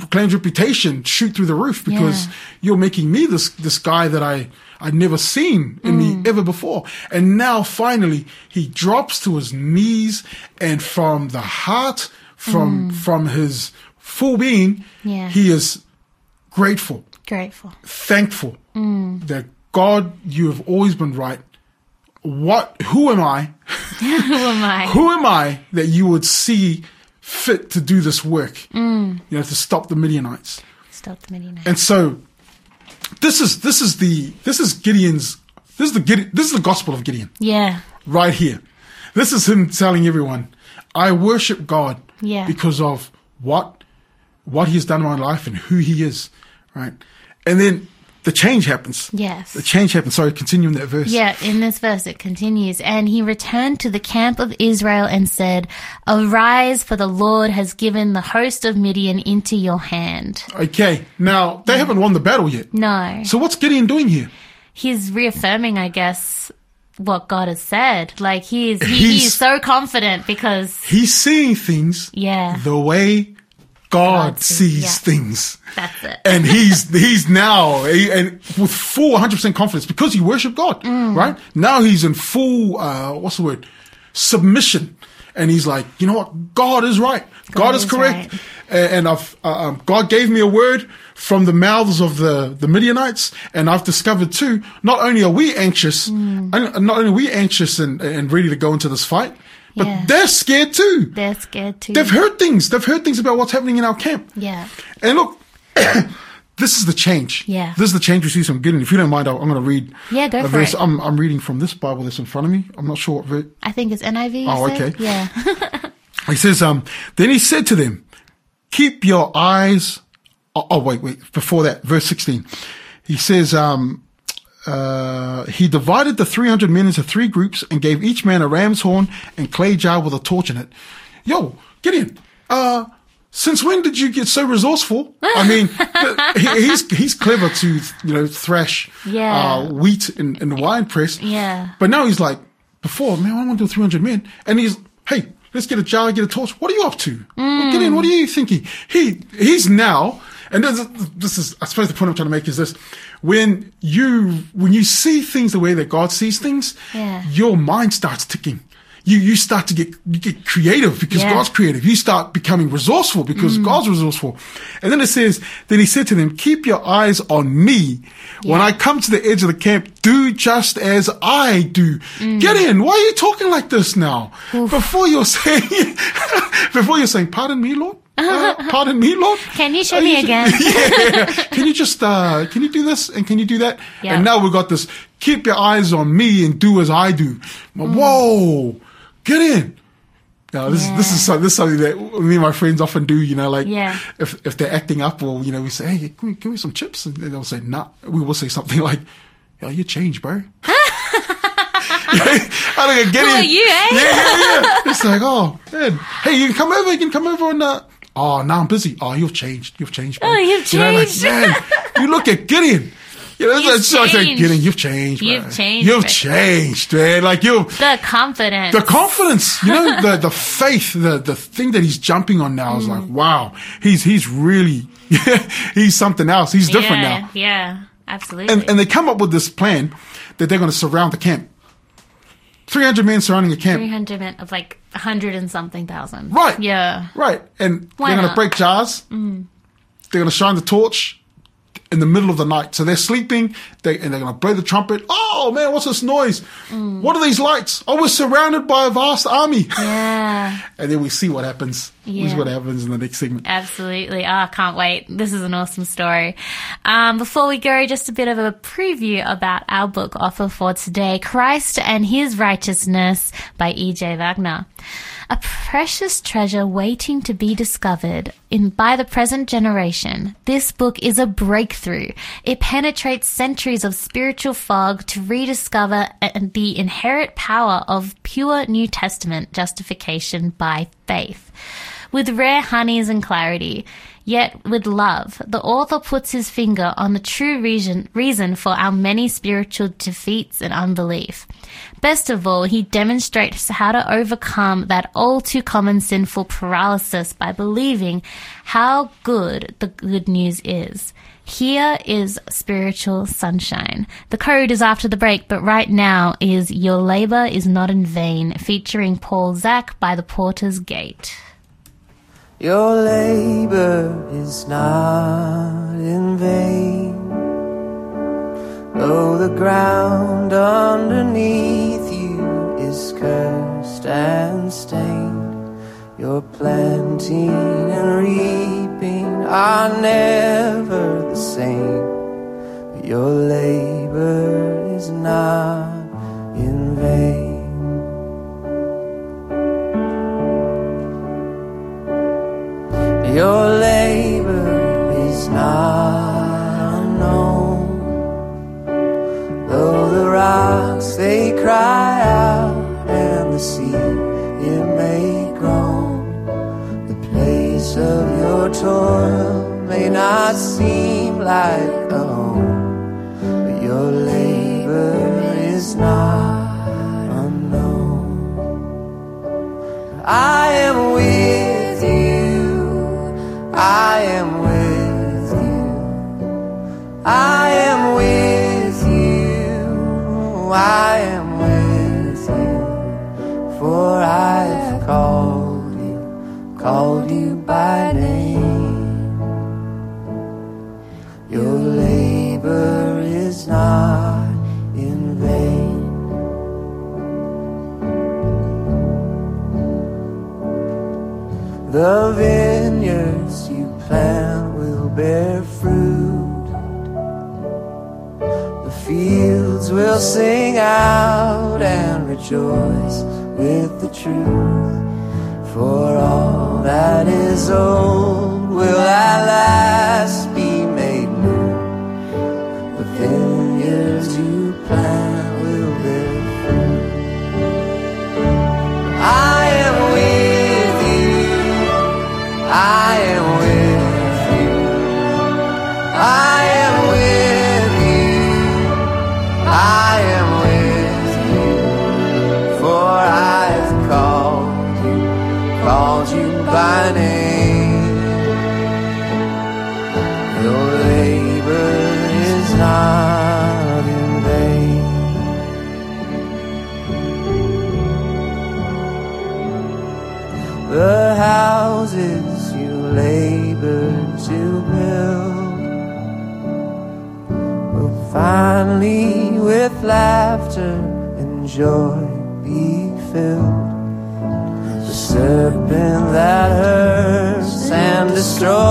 clan's 0.10 0.34
reputation 0.34 1.04
shoot 1.04 1.36
through 1.36 1.46
the 1.46 1.56
roof 1.56 1.84
because 1.86 2.26
Yeah. 2.26 2.34
you're 2.62 2.78
making 2.78 3.12
me 3.12 3.26
this, 3.26 3.50
this 3.50 3.80
guy 3.80 4.08
that 4.08 4.24
I, 4.24 4.50
I'd 4.80 4.94
never 4.94 5.18
seen 5.18 5.80
in 5.84 5.98
me 5.98 6.16
mm. 6.16 6.28
ever 6.28 6.44
before. 6.44 6.84
And 7.12 7.38
now 7.38 7.64
finally 7.64 8.26
he 8.50 8.68
drops 8.68 9.20
to 9.24 9.36
his 9.36 9.54
knees 9.54 10.24
and 10.60 10.82
from 10.84 11.30
the 11.30 11.42
heart, 11.42 12.10
from, 12.36 12.92
mm. 12.92 12.96
from 12.96 13.28
his 13.28 13.72
full 13.98 14.38
being, 14.38 14.84
Yeah. 15.04 15.30
he 15.30 15.52
is 15.52 15.84
grateful, 16.52 17.04
Grateful. 17.26 17.74
thankful 17.84 18.58
mm. 18.76 19.26
that 19.28 19.46
God, 19.72 20.14
you 20.26 20.48
have 20.48 20.68
always 20.68 20.96
been 20.96 21.14
right. 21.14 21.40
What, 22.24 22.82
who 22.82 23.12
am 23.12 23.22
I? 23.22 23.52
Who 24.00 24.06
am 24.06 24.64
I? 24.64 24.88
Who 24.94 25.12
am 25.12 25.26
I 25.26 25.60
that 25.74 25.88
you 25.88 26.08
would 26.08 26.26
see 26.26 26.84
fit 27.28 27.70
to 27.72 27.82
do 27.82 28.00
this 28.02 28.24
work? 28.24 28.54
Mm. 28.74 29.20
You 29.30 29.38
know, 29.38 29.44
to 29.44 29.56
stop 29.56 29.88
the 29.90 29.96
Midianites. 29.96 30.62
Stop 30.92 31.20
the 31.24 31.34
Midianites. 31.34 31.68
And 31.68 31.78
so 31.78 32.20
this 33.22 33.42
is 33.42 33.60
this 33.62 33.82
is 33.82 33.98
the 33.98 34.32
this 34.44 34.60
is 34.60 34.74
Gideon's 34.74 35.38
this 35.78 35.90
is 35.90 35.94
the 35.94 36.00
Gideon, 36.00 36.30
this 36.34 36.46
is 36.48 36.54
the 36.54 36.62
gospel 36.62 36.94
of 36.94 37.04
Gideon 37.04 37.30
Yeah. 37.40 37.82
right 38.06 38.34
here. 38.34 38.62
This 39.14 39.32
is 39.34 39.48
him 39.48 39.70
telling 39.70 40.08
everyone, 40.08 40.48
I 40.96 41.12
worship 41.12 41.68
God 41.68 41.98
Yeah. 42.22 42.48
because 42.48 42.80
of 42.82 43.12
what 43.42 43.84
what 44.46 44.70
he's 44.70 44.86
done 44.86 45.02
in 45.02 45.08
my 45.08 45.18
life 45.18 45.48
and 45.48 45.58
who 45.58 45.78
he 45.78 46.04
is, 46.04 46.30
right? 46.74 46.94
And 47.46 47.60
then 47.60 47.88
the 48.28 48.34
change 48.34 48.66
happens. 48.66 49.10
Yes. 49.14 49.54
The 49.54 49.62
change 49.62 49.94
happens. 49.94 50.16
Sorry, 50.16 50.34
continuing 50.34 50.76
that 50.76 50.88
verse. 50.88 51.08
Yeah, 51.08 51.34
in 51.42 51.62
this 51.62 51.80
verse 51.80 52.06
it 52.06 52.20
continues, 52.20 52.82
and 52.82 53.08
he 53.08 53.22
returned 53.22 53.80
to 53.80 53.90
the 53.90 54.02
camp 54.02 54.40
of 54.40 54.54
Israel 54.60 55.06
and 55.06 55.30
said, 55.30 55.68
Arise, 56.06 56.84
for 56.84 56.98
the 56.98 57.08
Lord 57.08 57.50
has 57.52 57.74
given 57.74 58.12
the 58.12 58.20
host 58.22 58.66
of 58.66 58.76
Midian 58.76 59.20
into 59.20 59.56
your 59.56 59.80
hand. 59.80 60.44
Okay. 60.56 61.06
Now 61.18 61.64
they 61.66 61.78
haven't 61.78 62.02
won 62.02 62.12
the 62.12 62.20
battle 62.20 62.50
yet. 62.50 62.74
No. 62.74 63.22
So 63.24 63.38
what's 63.38 63.56
Gideon 63.56 63.88
doing 63.88 64.10
here? 64.10 64.30
He's 64.74 65.10
reaffirming, 65.12 65.78
I 65.78 65.88
guess, 65.88 66.52
what 66.98 67.30
God 67.30 67.48
has 67.48 67.62
said. 67.62 68.20
Like 68.20 68.44
he's 68.44 68.84
he, 68.84 68.96
He's- 68.98 69.22
he's 69.24 69.34
so 69.34 69.60
confident 69.60 70.28
because 70.28 70.84
He's 70.84 71.14
seeing 71.16 71.56
things 71.56 72.12
yeah, 72.14 72.58
the 72.64 72.78
way 72.78 73.36
God, 73.90 74.34
God 74.34 74.40
sees- 74.42 74.84
yeah. 74.84 74.90
things. 74.90 75.58
that's 75.76 76.04
it. 76.04 76.18
and 76.26 76.46
he's 76.46 76.90
he's 77.06 77.30
now 77.30 77.84
he- 77.86 78.12
and 78.12 78.32
with 78.58 78.72
full 78.72 79.12
100 79.14 79.36
percent 79.36 79.56
confidence 79.56 79.86
because 79.86 80.14
he 80.14 80.20
worshiped 80.22 80.56
God, 80.56 80.84
Mm. 80.84 81.16
right? 81.16 81.38
Now 81.56 81.82
he's 81.82 82.04
in 82.04 82.14
full 82.14 82.78
uh, 82.78 83.14
what's 83.14 83.38
the 83.38 83.44
word 83.44 83.66
submission, 84.14 84.98
and 85.36 85.50
he's 85.52 85.68
like, 85.68 85.86
you 86.00 86.08
know 86.08 86.14
what, 86.14 86.54
God 86.56 86.84
is 86.84 87.00
right, 87.00 87.24
God, 87.52 87.62
God 87.64 87.76
is, 87.76 87.84
is 87.84 87.90
correct, 87.92 88.34
right. 88.34 88.42
and, 88.70 88.94
and 88.94 89.08
I've 89.08 89.36
uh, 89.44 89.50
um, 89.70 89.82
God 89.86 90.10
gave 90.10 90.30
me 90.30 90.40
a 90.40 90.48
word 90.48 90.90
from 91.16 91.46
the 91.46 91.54
mouths 91.54 92.02
of 92.02 92.18
the 92.18 92.50
the 92.60 92.68
Midianites, 92.68 93.32
and 93.54 93.70
I've 93.70 93.84
discovered 93.84 94.32
too. 94.32 94.62
Not 94.84 95.00
only 95.02 95.24
are 95.24 95.30
we 95.32 95.56
anxious, 95.56 96.10
Mm. 96.10 96.50
and 96.76 96.86
not 96.86 96.98
only 96.98 97.10
are 97.10 97.14
we 97.14 97.32
anxious 97.32 97.80
and 97.80 98.02
and 98.02 98.32
ready 98.32 98.50
to 98.50 98.56
go 98.56 98.74
into 98.74 98.90
this 98.90 99.06
fight, 99.06 99.36
but 99.78 99.88
Yeah. 99.88 100.06
they're 100.08 100.28
scared 100.28 100.74
too. 100.74 101.12
They're 101.14 101.36
scared 101.36 101.80
too. 101.80 101.94
They've 101.94 102.10
heard 102.10 102.38
things. 102.40 102.70
They've 102.70 102.84
heard 102.84 103.04
things 103.06 103.20
about 103.20 103.38
what's 103.38 103.52
happening 103.52 103.78
in 103.78 103.84
our 103.86 103.96
camp. 103.96 104.32
yeah, 104.36 104.68
And 105.02 105.18
look, 105.18 105.40
this 106.58 106.78
is 106.78 106.86
the 106.86 106.94
change. 106.94 107.44
Yeah. 107.48 107.74
This 107.78 107.86
is 107.88 107.94
the 107.94 108.00
change 108.00 108.24
we 108.24 108.30
see 108.32 108.44
from 108.44 108.62
Gideon. 108.62 108.82
If 108.82 108.92
you 108.92 108.98
don't 108.98 109.10
mind, 109.10 109.28
I'm 109.28 109.38
going 109.38 109.54
to 109.54 109.62
read 109.62 109.94
Yeah, 110.12 110.28
go 110.28 110.44
a 110.44 110.48
verse. 110.48 110.74
it. 110.74 110.80
I'm, 110.82 111.00
I'm 111.02 111.18
reading 111.18 111.40
from 111.40 111.60
this 111.60 111.74
Bible 111.74 112.04
that's 112.04 112.20
in 112.20 112.26
front 112.26 112.46
of 112.48 112.52
me. 112.52 112.66
I'm 112.78 112.88
not 112.88 112.98
sure 112.98 113.18
what 113.18 113.26
verse. 113.26 113.46
I 113.64 113.72
think 113.72 113.92
it's 113.92 114.02
NIV. 114.04 114.46
Oh, 114.50 114.68
said? 114.68 114.82
okay. 114.96 115.04
Yeah, 115.04 115.90
He 116.28 116.36
says, 116.36 116.62
um, 116.62 116.84
then 117.16 117.30
he 117.30 117.40
said 117.40 117.66
to 117.68 117.76
them, 117.76 118.06
keep 118.72 119.06
your 119.06 119.32
eyes. 119.36 120.00
Oh, 120.56 120.68
oh, 120.72 120.80
wait, 120.80 121.02
wait. 121.02 121.20
Before 121.32 121.64
that, 121.64 121.84
verse 121.84 122.06
16. 122.06 122.46
He 123.04 123.16
says, 123.16 123.54
um, 123.54 124.04
uh, 124.68 125.46
he 125.46 125.68
divided 125.68 126.18
the 126.18 126.26
300 126.26 126.70
men 126.70 126.88
into 126.88 127.02
three 127.04 127.28
groups 127.28 127.64
and 127.72 127.82
gave 127.82 128.04
each 128.04 128.26
man 128.26 128.42
a 128.42 128.48
ram's 128.48 128.82
horn 128.82 129.08
and 129.38 129.52
clay 129.52 129.76
jar 129.76 130.02
with 130.02 130.14
a 130.14 130.20
torch 130.20 130.50
in 130.50 130.58
it. 130.58 130.68
Yo, 131.24 131.56
Gideon, 131.82 132.18
uh, 132.50 132.86
since 133.32 133.64
when 133.64 133.82
did 133.82 133.98
you 133.98 134.12
get 134.12 134.28
so 134.28 134.46
resourceful? 134.46 135.16
I 135.22 135.48
mean, 135.48 135.68
he, 136.36 136.68
he's, 136.68 136.90
he's 136.90 137.14
clever 137.14 137.50
to, 137.50 137.80
you 138.04 138.14
know, 138.14 138.28
thrash, 138.28 138.90
Yeah. 139.06 139.36
uh, 139.56 139.72
wheat 139.72 140.10
in, 140.10 140.36
in 140.38 140.50
the 140.50 140.56
wine 140.56 140.86
press. 140.86 141.22
Yeah. 141.22 141.70
But 141.80 141.90
now 141.90 142.06
he's 142.06 142.20
like, 142.20 142.40
before, 142.82 143.18
man, 143.18 143.34
I 143.34 143.46
want 143.46 143.60
to 143.60 143.66
do 143.66 143.68
300 143.68 144.02
men. 144.02 144.28
And 144.46 144.60
he's, 144.60 144.78
hey, 145.08 145.28
let's 145.54 145.68
get 145.68 145.78
a 145.80 145.84
jar, 145.84 146.12
get 146.12 146.24
a 146.24 146.28
torch. 146.28 146.52
What 146.62 146.72
are 146.72 146.76
you 146.76 146.84
up 146.84 146.98
to? 147.00 147.26
Well, 147.36 147.82
in. 147.82 147.96
what 147.96 148.06
are 148.06 148.08
you 148.08 148.28
thinking? 148.28 148.66
He, 148.88 149.22
he's 149.38 149.70
now, 149.70 150.22
and 150.52 150.64
this, 150.64 150.86
this 151.16 151.38
is, 151.38 151.56
I 151.62 151.66
suppose 151.66 151.88
the 151.88 151.94
point 151.94 152.10
I'm 152.10 152.16
trying 152.16 152.28
to 152.28 152.32
make 152.32 152.48
is 152.48 152.58
this. 152.58 152.74
When 153.22 153.72
you, 153.82 154.32
when 154.54 154.74
you 154.74 154.84
see 154.84 155.22
things 155.22 155.52
the 155.52 155.60
way 155.60 155.74
that 155.74 155.90
God 155.90 156.12
sees 156.12 156.40
things, 156.40 156.76
Yeah. 156.94 157.24
your 157.30 157.58
mind 157.58 157.94
starts 157.94 158.26
ticking. 158.26 158.62
You, 159.04 159.20
you 159.20 159.38
start 159.38 159.68
to 159.68 159.74
get, 159.74 159.88
you 160.06 160.20
get 160.20 160.46
creative 160.46 161.00
because 161.00 161.24
Yeah. 161.24 161.34
God's 161.34 161.48
creative. 161.48 161.86
You 161.86 161.96
start 161.96 162.34
becoming 162.34 162.70
resourceful 162.70 163.24
because 163.24 163.58
mm. 163.58 163.64
God's 163.64 163.88
resourceful. 163.88 164.36
And 164.82 164.92
then 164.92 165.00
it 165.00 165.08
says, 165.08 165.42
then 165.70 165.80
he 165.80 165.86
said 165.86 166.08
to 166.08 166.16
them, 166.16 166.36
keep 166.36 166.66
your 166.66 166.86
eyes 166.86 167.22
on 167.22 167.64
me. 167.64 168.02
When 168.44 168.60
I 168.60 168.74
come 168.74 169.00
to 169.00 169.10
the 169.12 169.26
edge 169.26 169.44
of 169.44 169.48
the 169.48 169.54
camp, 169.54 170.02
do 170.02 170.34
just 170.34 170.78
as 170.78 171.10
I 171.22 171.62
do. 171.72 172.00
Mm. 172.20 172.42
Get 172.42 172.58
in. 172.58 172.84
Why 172.84 172.92
are 172.92 172.98
you 172.98 173.14
talking 173.14 173.50
like 173.50 173.70
this 173.70 173.96
now? 173.96 174.34
Before 174.52 175.08
you're 175.08 175.24
saying, 175.40 175.96
before 176.74 176.98
you're 176.98 177.08
saying, 177.08 177.32
pardon 177.32 177.62
me, 177.62 177.76
Lord? 177.76 177.98
Uh, 178.18 178.56
pardon 178.70 179.00
me, 179.00 179.16
Lord? 179.16 179.40
Can 179.54 179.76
you 179.76 179.84
show 179.84 179.98
Are 179.98 180.02
me 180.02 180.20
again? 180.20 180.52
yeah. 180.60 181.26
Can 181.52 181.68
you 181.68 181.74
just, 181.74 182.02
uh, 182.02 182.46
can 182.50 182.62
you 182.64 182.70
do 182.70 182.84
this 182.84 183.10
and 183.10 183.28
can 183.28 183.38
you 183.40 183.46
do 183.46 183.60
that? 183.60 183.80
Yeah. 184.02 184.16
And 184.16 184.26
now 184.26 184.40
we've 184.42 184.52
got 184.52 184.70
this, 184.70 184.88
keep 185.20 185.46
your 185.46 185.58
eyes 185.58 185.94
on 185.94 186.16
me 186.16 186.46
and 186.46 186.60
do 186.60 186.82
as 186.82 186.90
I 186.90 187.12
do. 187.12 187.40
Whoa, 187.76 188.76
get 189.24 189.42
in. 189.42 189.78
Yeah, 190.54 190.70
this, 190.70 190.82
is 190.90 190.98
this 190.98 191.12
is 191.12 191.28
this 191.42 191.52
is 191.52 191.56
something 191.56 191.78
that 191.82 191.98
me 192.22 192.36
and 192.36 192.42
my 192.42 192.54
friends 192.54 192.80
often 192.80 193.06
do. 193.06 193.22
You 193.22 193.36
know, 193.36 193.50
like 193.50 193.68
Yeah. 193.68 194.00
if 194.18 194.40
if 194.48 194.56
they're 194.56 194.72
acting 194.72 195.02
up, 195.02 195.22
or 195.22 195.44
you 195.44 195.52
know, 195.52 195.62
we 195.62 195.70
say, 195.70 195.86
"Hey, 195.88 196.08
give 196.08 196.24
me, 196.24 196.34
give 196.36 196.52
me 196.54 196.58
some 196.58 196.72
chips," 196.72 197.06
and 197.06 197.18
they'll 197.18 197.44
say, 197.44 197.60
"Nah." 197.60 197.90
We 198.08 198.22
will 198.22 198.34
say 198.34 198.48
something 198.48 198.80
like, 198.80 199.02
"Yo, 199.62 199.68
you 199.68 199.84
changed, 199.84 200.22
bro." 200.22 200.42
I 202.10 203.04
don't 203.04 203.12
get 203.12 203.26
Who 203.26 203.30
in. 203.30 203.36
are 203.36 203.44
you, 203.44 203.62
eh? 203.62 203.88
Yeah, 203.92 204.02
yeah, 204.02 204.62
yeah. 204.62 204.92
It's 204.92 205.04
like, 205.04 205.22
oh, 205.22 205.60
man. 205.74 205.92
hey, 206.24 206.36
you 206.38 206.48
can 206.48 206.56
come 206.56 206.72
over. 206.72 206.92
You 206.94 206.98
can 206.98 207.12
come 207.12 207.28
over 207.28 207.50
and. 207.50 207.62
Uh, 207.62 207.82
oh, 208.18 208.42
now 208.42 208.60
I'm 208.62 208.68
busy. 208.68 208.98
Oh, 209.00 209.14
you've 209.14 209.34
changed. 209.34 209.80
You've 209.80 209.92
changed. 209.92 210.20
bro." 210.20 210.30
Oh, 210.30 210.34
you've 210.38 210.72
You 210.74 210.80
know, 210.80 210.92
like, 210.92 211.08
changed. 211.08 211.24
man, 211.24 211.56
you 212.00 212.08
look 212.10 212.28
at 212.28 212.48
Gideon. 212.48 212.92
You 213.40 213.46
know, 213.48 213.58
You've 213.60 213.94
like. 213.94 214.12
Gideon. 214.38 214.62
You've 214.62 214.76
changed. 214.78 215.22
You've 215.22 215.52
changed, 215.54 215.88
You've 215.88 216.08
changed, 216.08 216.92
man. 216.94 217.22
Like 217.24 217.44
you. 217.44 217.66
the 217.66 218.00
confidence. 218.02 218.74
The 218.76 218.82
confidence, 218.82 219.62
you 219.64 219.70
know, 219.74 220.02
the 220.02 220.18
the 220.28 220.32
faith, 220.32 220.94
the 220.94 221.20
the 221.20 221.36
thing 221.36 221.70
that 221.74 221.84
he's 221.84 222.00
jumping 222.00 222.42
on 222.42 222.56
now 222.56 222.78
is 222.80 222.86
Mm. 222.88 222.90
like, 223.02 223.10
wow, 223.10 223.54
he's 223.82 224.04
he's 224.04 224.28
really, 224.28 224.88
he's 225.76 225.96
something 225.96 226.30
else. 226.30 226.52
He's 226.52 226.68
different 226.68 227.04
yeah, 227.04 227.20
now. 227.20 227.30
Yeah, 227.34 227.84
absolutely. 228.08 228.52
And 228.54 228.68
and 228.70 228.80
they 228.80 228.88
come 228.88 229.08
up 229.08 229.20
with 229.22 229.32
this 229.32 229.50
plan 229.50 229.94
that 230.38 230.50
they're 230.50 230.58
going 230.60 230.72
to 230.72 230.76
surround 230.78 231.14
the 231.14 231.18
camp. 231.18 231.48
Three 232.68 232.84
hundred 232.84 233.06
men 233.06 233.22
surrounding 233.22 233.52
a 233.54 233.56
camp, 233.58 233.80
300 233.80 234.20
men 234.20 234.36
of 234.40 234.52
like 234.52 234.78
100 234.92 235.34
and 235.36 235.50
something 235.50 235.88
thousand. 235.88 236.32
Right. 236.34 236.60
Yeah. 236.60 237.08
right? 237.16 237.42
And 237.60 237.92
Why 237.98 238.10
they're 238.10 238.18
going 238.18 238.28
to? 238.28 238.34
Mm. 238.34 238.36
break 238.36 238.56
jars. 238.56 239.04
They're 239.10 240.20
going 240.22 240.26
to 240.26 240.32
shine 240.32 240.56
the 240.56 240.62
torch, 240.62 241.17
in 241.92 242.00
the 242.00 242.06
middle 242.06 242.30
of 242.30 242.38
the 242.38 242.46
night. 242.46 242.76
So 242.76 242.84
they're 242.84 242.96
sleeping, 242.96 243.56
they, 243.84 243.98
and 244.00 244.14
they're 244.14 244.20
going 244.20 244.34
to 244.34 244.38
blow 244.38 244.54
the 244.54 244.62
trumpet. 244.62 245.04
Oh 245.10 245.52
man, 245.54 245.72
what's 245.72 245.86
this 245.86 246.04
noise? 246.04 246.42
What 246.70 247.16
are 247.16 247.24
these 247.24 247.40
lights? 247.40 247.84
Oh, 247.88 248.02
we're 248.02 248.08
surrounded 248.08 248.68
by 248.68 248.88
a 248.88 248.90
vast 248.90 249.28
army. 249.28 249.68
Yeah. 249.78 250.60
and 250.78 250.92
then 250.92 251.02
we 251.02 251.10
see 251.10 251.30
what 251.30 251.46
happens. 251.46 251.92
Yeah. 252.06 252.38
what 252.38 252.48
happens 252.48 252.86
in 252.86 252.92
the 252.92 252.98
next 252.98 253.18
segment. 253.18 253.46
Absolutely. 253.48 254.26
Oh, 254.26 254.30
I 254.30 254.48
can't 254.48 254.78
wait. 254.78 255.06
This 255.10 255.34
is 255.34 255.42
an 255.42 255.54
awesome 255.54 255.84
story. 255.84 256.36
Um, 256.86 257.18
before 257.18 257.48
we 257.48 257.58
go, 257.58 257.86
just 257.86 258.08
a 258.08 258.14
bit 258.14 258.30
of 258.30 258.38
a 258.38 258.52
preview 258.54 259.30
about 259.30 259.64
our 259.68 259.88
book 259.88 260.16
offer 260.16 260.48
for 260.48 260.74
today 260.74 261.20
Christ 261.20 261.80
and 261.80 262.06
His 262.06 262.38
Righteousness 262.38 263.32
by 263.58 263.72
E.J. 263.72 264.16
Waggoner. 264.18 264.66
A 265.30 265.38
precious 265.42 266.22
treasure 266.22 266.66
waiting 266.66 267.22
to 267.24 267.34
be 267.34 267.54
discovered 267.54 268.32
in 268.50 268.70
by 268.70 268.96
the 268.96 269.04
present 269.04 269.50
generation. 269.50 270.38
This 270.46 270.72
book 270.72 271.00
is 271.00 271.20
a 271.20 271.26
breakthrough. 271.26 272.12
It 272.46 272.62
penetrates 272.62 273.28
centuries 273.28 273.84
of 273.84 273.94
spiritual 273.94 274.54
fog 274.54 275.06
to 275.08 275.22
rediscover 275.22 276.08
the 276.22 276.80
inherent 276.80 277.36
power 277.36 277.84
of 277.90 278.16
pure 278.24 278.66
New 278.68 278.88
Testament 278.88 279.52
justification 279.52 280.52
by 280.52 280.88
faith. 281.08 281.52
With 282.14 282.30
rare 282.30 282.62
honeys 282.62 283.10
and 283.10 283.22
clarity, 283.22 283.86
yet 284.28 284.62
with 284.66 284.86
love, 284.86 285.42
the 285.48 285.62
author 285.62 286.02
puts 286.02 286.32
his 286.32 286.50
finger 286.50 286.94
on 286.98 287.14
the 287.14 287.20
true 287.20 287.62
reason, 287.62 288.10
reason 288.14 288.56
for 288.56 288.74
our 288.74 288.92
many 288.92 289.30
spiritual 289.30 289.90
defeats 289.98 290.62
and 290.62 290.74
unbelief. 290.74 291.48
Best 292.02 292.30
of 292.30 292.46
all, 292.46 292.64
he 292.64 292.84
demonstrates 292.84 293.70
how 293.70 293.94
to 293.94 294.14
overcome 294.14 294.88
that 294.88 295.10
all 295.16 295.40
too 295.40 295.64
common 295.64 296.02
sinful 296.02 296.44
paralysis 296.46 297.32
by 297.32 297.54
believing 297.54 298.22
how 298.66 299.10
good 299.24 299.74
the 299.80 299.88
good 299.88 300.28
news 300.28 300.62
is. 300.66 301.14
Here 301.46 301.98
is 302.06 302.38
spiritual 302.50 303.26
sunshine. 303.26 304.08
The 304.30 304.38
code 304.38 304.72
is 304.72 304.82
after 304.82 305.08
the 305.08 305.16
break, 305.16 305.48
but 305.48 305.64
right 305.64 305.90
now 305.90 306.34
is 306.42 306.70
Your 306.70 306.98
Labor 306.98 307.46
is 307.46 307.66
Not 307.66 307.90
in 307.90 308.06
Vain, 308.06 308.58
featuring 308.58 309.18
Paul 309.18 309.56
Zach 309.56 309.98
by 310.02 310.18
the 310.18 310.24
Porter's 310.24 310.80
Gate. 310.80 311.34
Your 312.60 312.96
labor 313.04 314.28
is 314.32 314.68
not 314.68 315.94
in 315.94 316.40
vain. 316.40 317.14
Though 318.96 319.38
the 319.38 319.54
ground 319.56 320.54
underneath 320.54 322.12
you 322.12 322.76
is 322.80 323.14
cursed 323.14 324.08
and 324.08 324.74
stained, 324.74 325.78
your 326.18 326.42
planting 326.42 327.52
and 327.92 328.26
reaping 328.26 329.46
are 329.46 330.02
never 330.02 331.30
the 331.30 331.36
same. 331.36 332.02
But 332.96 333.06
your 333.06 333.30
labor 333.30 334.96
is 334.96 335.12
not 335.12 336.10
in 336.56 336.96
vain. 336.96 337.37
Seem 360.58 361.38
like 361.38 362.12
a 362.12 362.24
home, 362.24 363.40
but 363.40 363.82
your 363.84 364.12
labor 364.12 365.14
is 365.60 365.96
not 365.96 366.90
unknown. 367.30 368.26
I 370.26 370.72
am 370.88 371.14
with 371.14 371.37
will 410.18 410.24
sing 410.24 410.80
out 410.80 411.80
and 411.80 412.28
rejoice 412.28 413.22
with 413.56 414.02
the 414.02 414.10
truth. 414.10 415.74
For 415.74 416.18
all 416.18 416.82
that 416.82 417.28
is 417.28 417.70
old 417.70 418.68
will 418.72 419.00
at 419.00 419.46
last 419.46 420.47
joy 471.78 472.26
be 472.64 473.14
filled. 473.32 473.86
The 475.06 475.14
serpent 475.14 476.32
that 476.34 476.72
hurts 476.72 477.92
and 477.92 478.30
destroys 478.32 478.87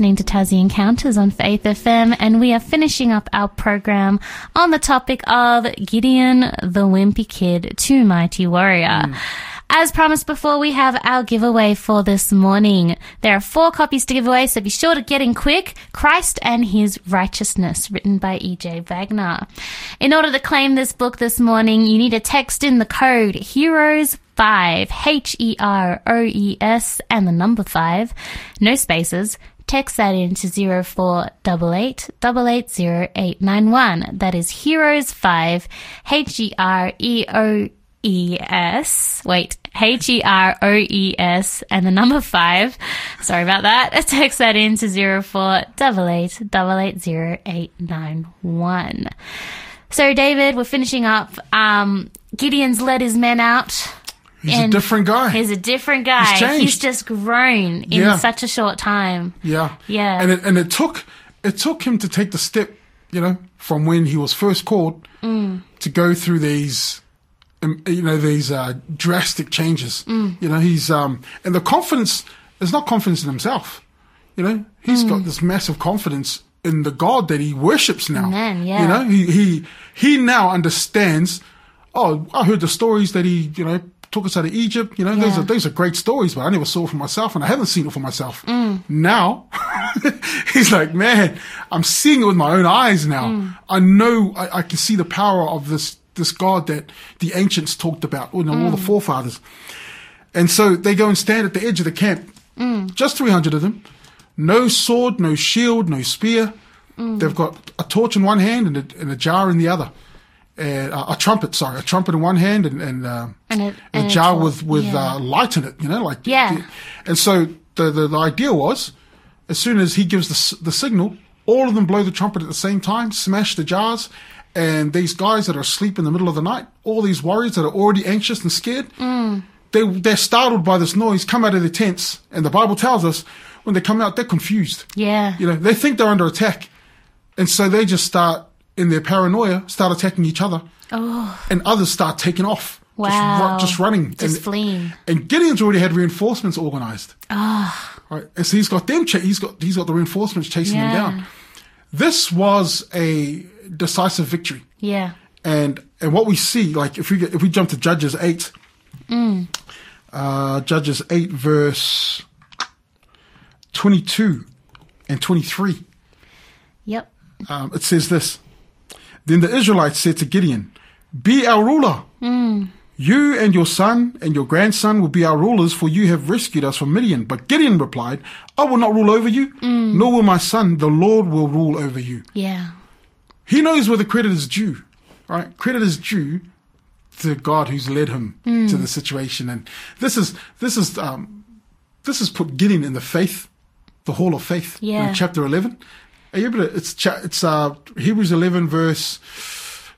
listening 0.00 0.16
to 0.16 0.24
Tassie 0.24 0.58
Encounters 0.58 1.18
on 1.18 1.30
Faith 1.30 1.64
FM, 1.64 2.16
and 2.18 2.40
we 2.40 2.54
are 2.54 2.58
finishing 2.58 3.12
up 3.12 3.28
our 3.34 3.48
program 3.48 4.18
on 4.56 4.70
the 4.70 4.78
topic 4.78 5.20
of 5.26 5.66
Gideon, 5.76 6.40
the 6.40 6.86
wimpy 6.86 7.28
kid 7.28 7.74
to 7.76 8.02
mighty 8.02 8.46
warrior. 8.46 9.02
Hmm. 9.08 9.14
As 9.68 9.92
promised 9.92 10.26
before, 10.26 10.58
we 10.58 10.72
have 10.72 10.98
our 11.04 11.22
giveaway 11.22 11.74
for 11.74 12.02
this 12.02 12.32
morning. 12.32 12.96
There 13.20 13.36
are 13.36 13.42
four 13.42 13.72
copies 13.72 14.06
to 14.06 14.14
give 14.14 14.26
away, 14.26 14.46
so 14.46 14.62
be 14.62 14.70
sure 14.70 14.94
to 14.94 15.02
get 15.02 15.20
in 15.20 15.34
quick. 15.34 15.74
Christ 15.92 16.38
and 16.40 16.64
His 16.64 16.98
Righteousness, 17.06 17.90
written 17.90 18.16
by 18.16 18.38
E.J. 18.38 18.80
Waggoner. 18.80 19.46
In 20.00 20.14
order 20.14 20.32
to 20.32 20.40
claim 20.40 20.76
this 20.76 20.92
book 20.92 21.18
this 21.18 21.38
morning, 21.38 21.86
you 21.86 21.98
need 21.98 22.10
to 22.10 22.20
text 22.20 22.64
in 22.64 22.78
the 22.78 22.86
code 22.86 23.34
HEROES 23.34 24.16
5, 24.40 24.90
H 25.06 25.36
E 25.38 25.54
R 25.60 26.00
O 26.06 26.22
E 26.22 26.56
S, 26.62 27.02
and 27.10 27.28
the 27.28 27.32
number 27.32 27.62
5, 27.62 28.14
no 28.58 28.74
spaces. 28.74 29.36
Text 29.70 29.98
that 29.98 30.16
in 30.16 30.34
to 30.34 30.82
0488 30.82 32.10
880891. 32.24 34.18
That 34.18 34.34
is 34.34 34.50
Heroes 34.50 35.12
5, 35.12 35.68
H 36.10 36.40
E 36.40 36.52
R 36.58 36.92
E 36.98 37.24
O 37.32 37.68
E 38.02 38.36
S. 38.40 39.22
Wait, 39.24 39.58
H 39.80 40.08
E 40.08 40.22
R 40.24 40.56
O 40.60 40.74
E 40.74 41.14
S 41.16 41.62
and 41.70 41.86
the 41.86 41.92
number 41.92 42.20
5. 42.20 42.78
Sorry 43.22 43.44
about 43.44 43.62
that. 43.62 43.90
Text 44.08 44.38
that 44.38 44.56
in 44.56 44.76
to 44.78 45.22
0488 45.22 46.42
880891. 46.52 49.08
So, 49.90 50.14
David, 50.14 50.56
we're 50.56 50.64
finishing 50.64 51.04
up. 51.04 51.32
Um, 51.52 52.10
Gideon's 52.36 52.80
led 52.80 53.02
his 53.02 53.16
men 53.16 53.38
out. 53.38 53.94
He's 54.42 54.56
And 54.56 54.72
a 54.72 54.76
different 54.78 55.06
guy. 55.06 55.28
He's 55.30 55.50
a 55.50 55.56
different 55.56 56.04
guy. 56.06 56.24
He's 56.24 56.38
changed. 56.40 56.80
just 56.82 57.06
grown 57.06 57.82
in 57.84 58.00
Yeah. 58.00 58.16
such 58.16 58.42
a 58.42 58.48
short 58.48 58.78
time. 58.78 59.34
Yeah. 59.42 59.76
Yeah. 59.86 60.20
And 60.22 60.30
it, 60.30 60.44
and 60.44 60.56
it 60.58 60.70
took 60.70 61.04
it 61.42 61.58
took 61.58 61.82
him 61.86 61.98
to 61.98 62.08
take 62.08 62.30
the 62.30 62.38
step, 62.38 62.70
you 63.10 63.20
know, 63.20 63.36
from 63.56 63.84
when 63.86 64.06
he 64.06 64.16
was 64.16 64.32
first 64.32 64.64
called 64.64 65.06
Mm. 65.22 65.60
to 65.80 65.88
go 65.90 66.14
through 66.14 66.38
these 66.38 67.02
um, 67.62 67.82
you 67.86 68.00
know 68.02 68.16
these 68.16 68.50
uh, 68.50 68.72
drastic 68.96 69.50
changes. 69.50 70.04
Mm. 70.08 70.36
You 70.40 70.48
know, 70.48 70.60
he's 70.60 70.90
um 70.90 71.20
and 71.44 71.54
the 71.54 71.60
confidence 71.60 72.24
is 72.60 72.72
not 72.72 72.86
confidence 72.86 73.22
in 73.22 73.28
himself. 73.28 73.82
You 74.36 74.44
know, 74.44 74.64
he's 74.80 75.04
Mm. 75.04 75.08
got 75.10 75.24
this 75.26 75.42
massive 75.42 75.78
confidence 75.78 76.42
in 76.64 76.82
the 76.84 76.90
God 76.90 77.28
that 77.28 77.40
he 77.40 77.52
worships 77.52 78.08
now. 78.08 78.26
Amen, 78.28 78.66
yeah. 78.66 78.82
You 78.82 78.88
know, 78.88 79.04
he 79.10 79.26
he 79.30 79.64
he 79.94 80.16
now 80.16 80.50
understands. 80.50 81.42
Oh, 81.94 82.26
I 82.32 82.44
heard 82.44 82.60
the 82.60 82.68
stories 82.68 83.12
that 83.12 83.24
he 83.26 83.50
you 83.56 83.64
know 83.66 83.80
took 84.12 84.26
us 84.26 84.36
out 84.36 84.44
of 84.44 84.52
Egypt. 84.54 84.98
You 84.98 85.04
know, 85.04 85.14
those 85.16 85.38
are 85.38 85.42
those 85.42 85.66
are 85.66 85.70
great 85.70 85.96
stories, 85.96 86.34
but 86.34 86.42
I 86.42 86.50
never 86.50 86.64
saw 86.64 86.84
it 86.84 86.90
for 86.90 86.96
myself, 86.96 87.34
and 87.34 87.44
I 87.44 87.46
haven't 87.46 87.66
seen 87.66 87.86
it 87.86 87.92
for 87.92 88.00
myself. 88.00 88.44
Mm. 88.46 88.82
Now, 88.88 89.46
he's 90.52 90.72
like, 90.72 90.94
man, 90.94 91.38
I'm 91.70 91.84
seeing 91.84 92.22
it 92.22 92.26
with 92.26 92.36
my 92.36 92.52
own 92.52 92.66
eyes 92.66 93.06
now. 93.06 93.26
Mm. 93.26 93.58
I 93.68 93.78
know 93.80 94.32
I, 94.36 94.58
I 94.58 94.62
can 94.62 94.78
see 94.78 94.96
the 94.96 95.04
power 95.04 95.48
of 95.48 95.68
this 95.68 95.96
this 96.14 96.32
God 96.32 96.66
that 96.66 96.90
the 97.20 97.32
ancients 97.34 97.76
talked 97.76 98.04
about, 98.04 98.34
you 98.34 98.42
know, 98.42 98.52
all 98.64 98.70
the 98.70 98.76
Mm. 98.76 98.86
forefathers. 98.86 99.40
And 100.34 100.50
so 100.50 100.76
they 100.76 100.94
go 100.94 101.08
and 101.08 101.16
stand 101.16 101.46
at 101.46 101.54
the 101.54 101.66
edge 101.66 101.80
of 101.80 101.84
the 101.84 101.92
camp, 101.92 102.34
Mm. 102.58 102.92
just 102.94 103.16
300 103.16 103.54
of 103.54 103.62
them. 103.62 103.82
No 104.36 104.68
sword, 104.68 105.20
no 105.20 105.34
shield, 105.34 105.88
no 105.88 106.02
spear. 106.02 106.52
Mm. 106.98 107.20
They've 107.20 107.34
got 107.34 107.70
a 107.78 107.84
torch 107.84 108.16
in 108.16 108.22
one 108.22 108.38
hand 108.40 108.66
and 108.66 108.76
a, 108.76 108.84
and 109.00 109.10
a 109.10 109.16
jar 109.16 109.50
in 109.50 109.58
the 109.58 109.68
other. 109.68 109.90
And, 110.60 110.92
uh, 110.92 111.06
a 111.08 111.16
trumpet, 111.16 111.54
sorry, 111.54 111.78
a 111.78 111.82
trumpet 111.82 112.14
in 112.14 112.20
one 112.20 112.36
hand 112.36 112.66
and, 112.66 112.82
and, 112.82 113.06
uh, 113.06 113.28
And 113.48 113.60
a- 113.62 113.68
a 113.68 113.74
and 113.94 114.06
a 114.06 114.10
jar 114.10 114.34
torch, 114.34 114.44
with, 114.44 114.62
with 114.64 114.84
yeah. 114.84 115.14
uh, 115.14 115.18
light 115.18 115.56
in 115.56 115.64
it, 115.64 115.74
you 115.80 115.88
know, 115.88 116.02
like. 116.04 116.26
Yeah. 116.26 116.62
And 117.06 117.16
so 117.16 117.46
the, 117.76 117.90
the, 117.90 118.08
the 118.08 118.18
idea 118.18 118.52
was, 118.52 118.92
as 119.48 119.58
soon 119.58 119.78
as 119.80 119.94
he 119.94 120.04
gives 120.04 120.28
the, 120.28 120.64
the 120.64 120.70
signal, 120.72 121.16
all 121.46 121.66
of 121.66 121.74
them 121.74 121.86
blow 121.86 122.02
the 122.02 122.10
trumpet 122.10 122.42
at 122.42 122.48
the 122.48 122.54
same 122.54 122.78
time, 122.80 123.10
smash 123.10 123.56
the 123.56 123.64
jars, 123.64 124.10
and 124.54 124.92
these 124.92 125.14
guys 125.14 125.46
that 125.46 125.56
are 125.56 125.60
asleep 125.60 125.98
in 125.98 126.04
the 126.04 126.10
middle 126.10 126.28
of 126.28 126.34
the 126.34 126.42
night, 126.42 126.66
all 126.84 127.00
these 127.00 127.22
warriors 127.22 127.54
that 127.54 127.64
are 127.64 127.72
already 127.72 128.04
anxious 128.04 128.42
and 128.42 128.52
scared, 128.52 128.86
Mm. 128.98 129.42
they, 129.72 129.86
they're 129.88 130.16
startled 130.16 130.62
by 130.64 130.76
this 130.76 130.94
noise, 130.94 131.24
come 131.24 131.42
out 131.44 131.54
of 131.54 131.62
their 131.62 131.70
tents, 131.70 132.20
and 132.30 132.44
the 132.44 132.50
Bible 132.50 132.76
tells 132.76 133.02
us 133.04 133.24
when 133.64 133.74
they 133.74 133.80
come 133.80 134.00
out, 134.02 134.14
they're 134.16 134.24
confused. 134.26 134.84
Yeah. 134.94 135.36
You 135.38 135.46
know, 135.46 135.56
they 135.56 135.72
think 135.74 135.96
they're 135.96 136.06
under 136.08 136.26
attack. 136.26 136.68
And 137.38 137.48
so 137.48 137.68
they 137.70 137.84
just 137.86 138.04
start, 138.04 138.46
in 138.80 138.88
their 138.88 139.00
paranoia, 139.00 139.62
start 139.68 139.96
attacking 139.96 140.24
each 140.24 140.40
other. 140.40 140.62
Oh, 140.92 141.46
And 141.50 141.62
others 141.64 141.90
start 141.90 142.18
taking 142.18 142.44
off. 142.44 142.78
Just, 142.80 143.10
Wow. 143.16 143.52
ru- 143.54 143.60
just 143.60 143.78
running. 143.78 144.10
Just 144.16 144.22
and, 144.36 144.44
fleeing. 144.44 144.92
And 145.06 145.28
Gideon's 145.28 145.62
already 145.62 145.78
had 145.78 145.92
reinforcements 145.92 146.58
organized. 146.58 147.14
Ah. 147.30 148.00
Right. 148.10 148.24
And 148.36 148.44
so 148.46 148.56
he's 148.56 148.68
got 148.68 148.86
them, 148.88 149.06
he's 149.06 149.38
got, 149.38 149.62
he's 149.62 149.76
got 149.76 149.86
the 149.86 149.94
reinforcements 149.94 150.48
chasing 150.48 150.76
Yeah. 150.78 150.92
them 150.92 151.16
down. 151.18 151.26
This 151.92 152.30
was 152.32 152.88
a 152.94 153.46
decisive 153.74 154.26
victory. 154.26 154.62
yeah. 154.78 155.12
And, 155.44 155.80
and 156.02 156.12
what 156.12 156.26
we 156.26 156.36
see, 156.36 156.74
like 156.74 156.98
if 156.98 157.10
we 157.10 157.16
get, 157.16 157.32
if 157.34 157.40
we 157.40 157.48
jump 157.48 157.70
to 157.70 157.76
Judges 157.78 158.14
8, 158.14 158.52
Mm. 159.08 159.46
uh, 160.12 160.60
Judges 160.60 161.00
8 161.08 161.30
verse 161.32 162.22
22 163.72 164.44
and 165.08 165.20
23. 165.22 165.82
Yep. 166.84 167.12
um, 167.48 167.70
it 167.74 167.82
says 167.82 168.08
this 168.10 168.38
Then 169.30 169.40
the 169.40 169.56
Israelites 169.56 170.00
said 170.00 170.16
to 170.16 170.24
Gideon, 170.24 170.72
Be 171.22 171.46
our 171.46 171.64
ruler. 171.64 172.02
Hmm. 172.18 172.64
You 172.96 173.38
and 173.38 173.54
your 173.54 173.64
son 173.64 174.18
and 174.20 174.34
your 174.34 174.44
grandson 174.44 175.00
will 175.00 175.08
be 175.08 175.24
our 175.24 175.38
rulers, 175.38 175.72
for 175.72 175.88
you 175.88 176.08
have 176.08 176.28
rescued 176.28 176.64
us 176.64 176.76
from 176.76 176.92
Midian. 176.92 177.24
But 177.24 177.46
Gideon 177.46 177.78
replied, 177.78 178.20
I 178.58 178.64
will 178.64 178.76
not 178.76 178.92
rule 178.92 179.08
over 179.08 179.28
you, 179.28 179.50
hmm. 179.60 179.96
nor 179.96 180.12
will 180.12 180.24
my 180.24 180.36
son. 180.38 180.78
The 180.78 180.88
Lord 180.88 181.28
will 181.28 181.46
rule 181.46 181.78
over 181.78 182.00
you. 182.00 182.24
Yeah. 182.34 182.72
He 183.46 183.62
knows 183.62 183.88
where 183.88 183.96
the 183.96 184.04
credit 184.04 184.32
is 184.32 184.48
due, 184.48 184.82
right? 185.28 185.56
Credit 185.58 185.80
is 185.80 185.96
due 185.96 186.40
to 187.20 187.36
God 187.36 187.68
who's 187.68 187.88
led 187.88 188.08
him 188.08 188.40
hmm. 188.42 188.66
to 188.66 188.76
the 188.76 188.88
situation. 188.88 189.48
And 189.48 189.70
this 190.00 190.16
is, 190.16 190.34
this 190.58 190.76
is, 190.76 190.98
um, 190.98 191.44
this 192.02 192.18
has 192.18 192.30
put 192.30 192.56
Gideon 192.56 192.82
in 192.82 192.94
the 192.94 193.00
faith, 193.00 193.48
the 194.06 194.14
hall 194.14 194.34
of 194.34 194.42
faith 194.42 194.78
Yeah. 194.80 195.08
in 195.08 195.14
chapter 195.14 195.44
11. 195.46 195.78
Able 196.32 196.58
to, 196.58 196.74
it's, 196.76 196.94
cha- 196.94 197.20
it's, 197.24 197.42
uh, 197.42 197.74
Hebrews 197.96 198.30
11 198.32 198.68
verse 198.68 199.18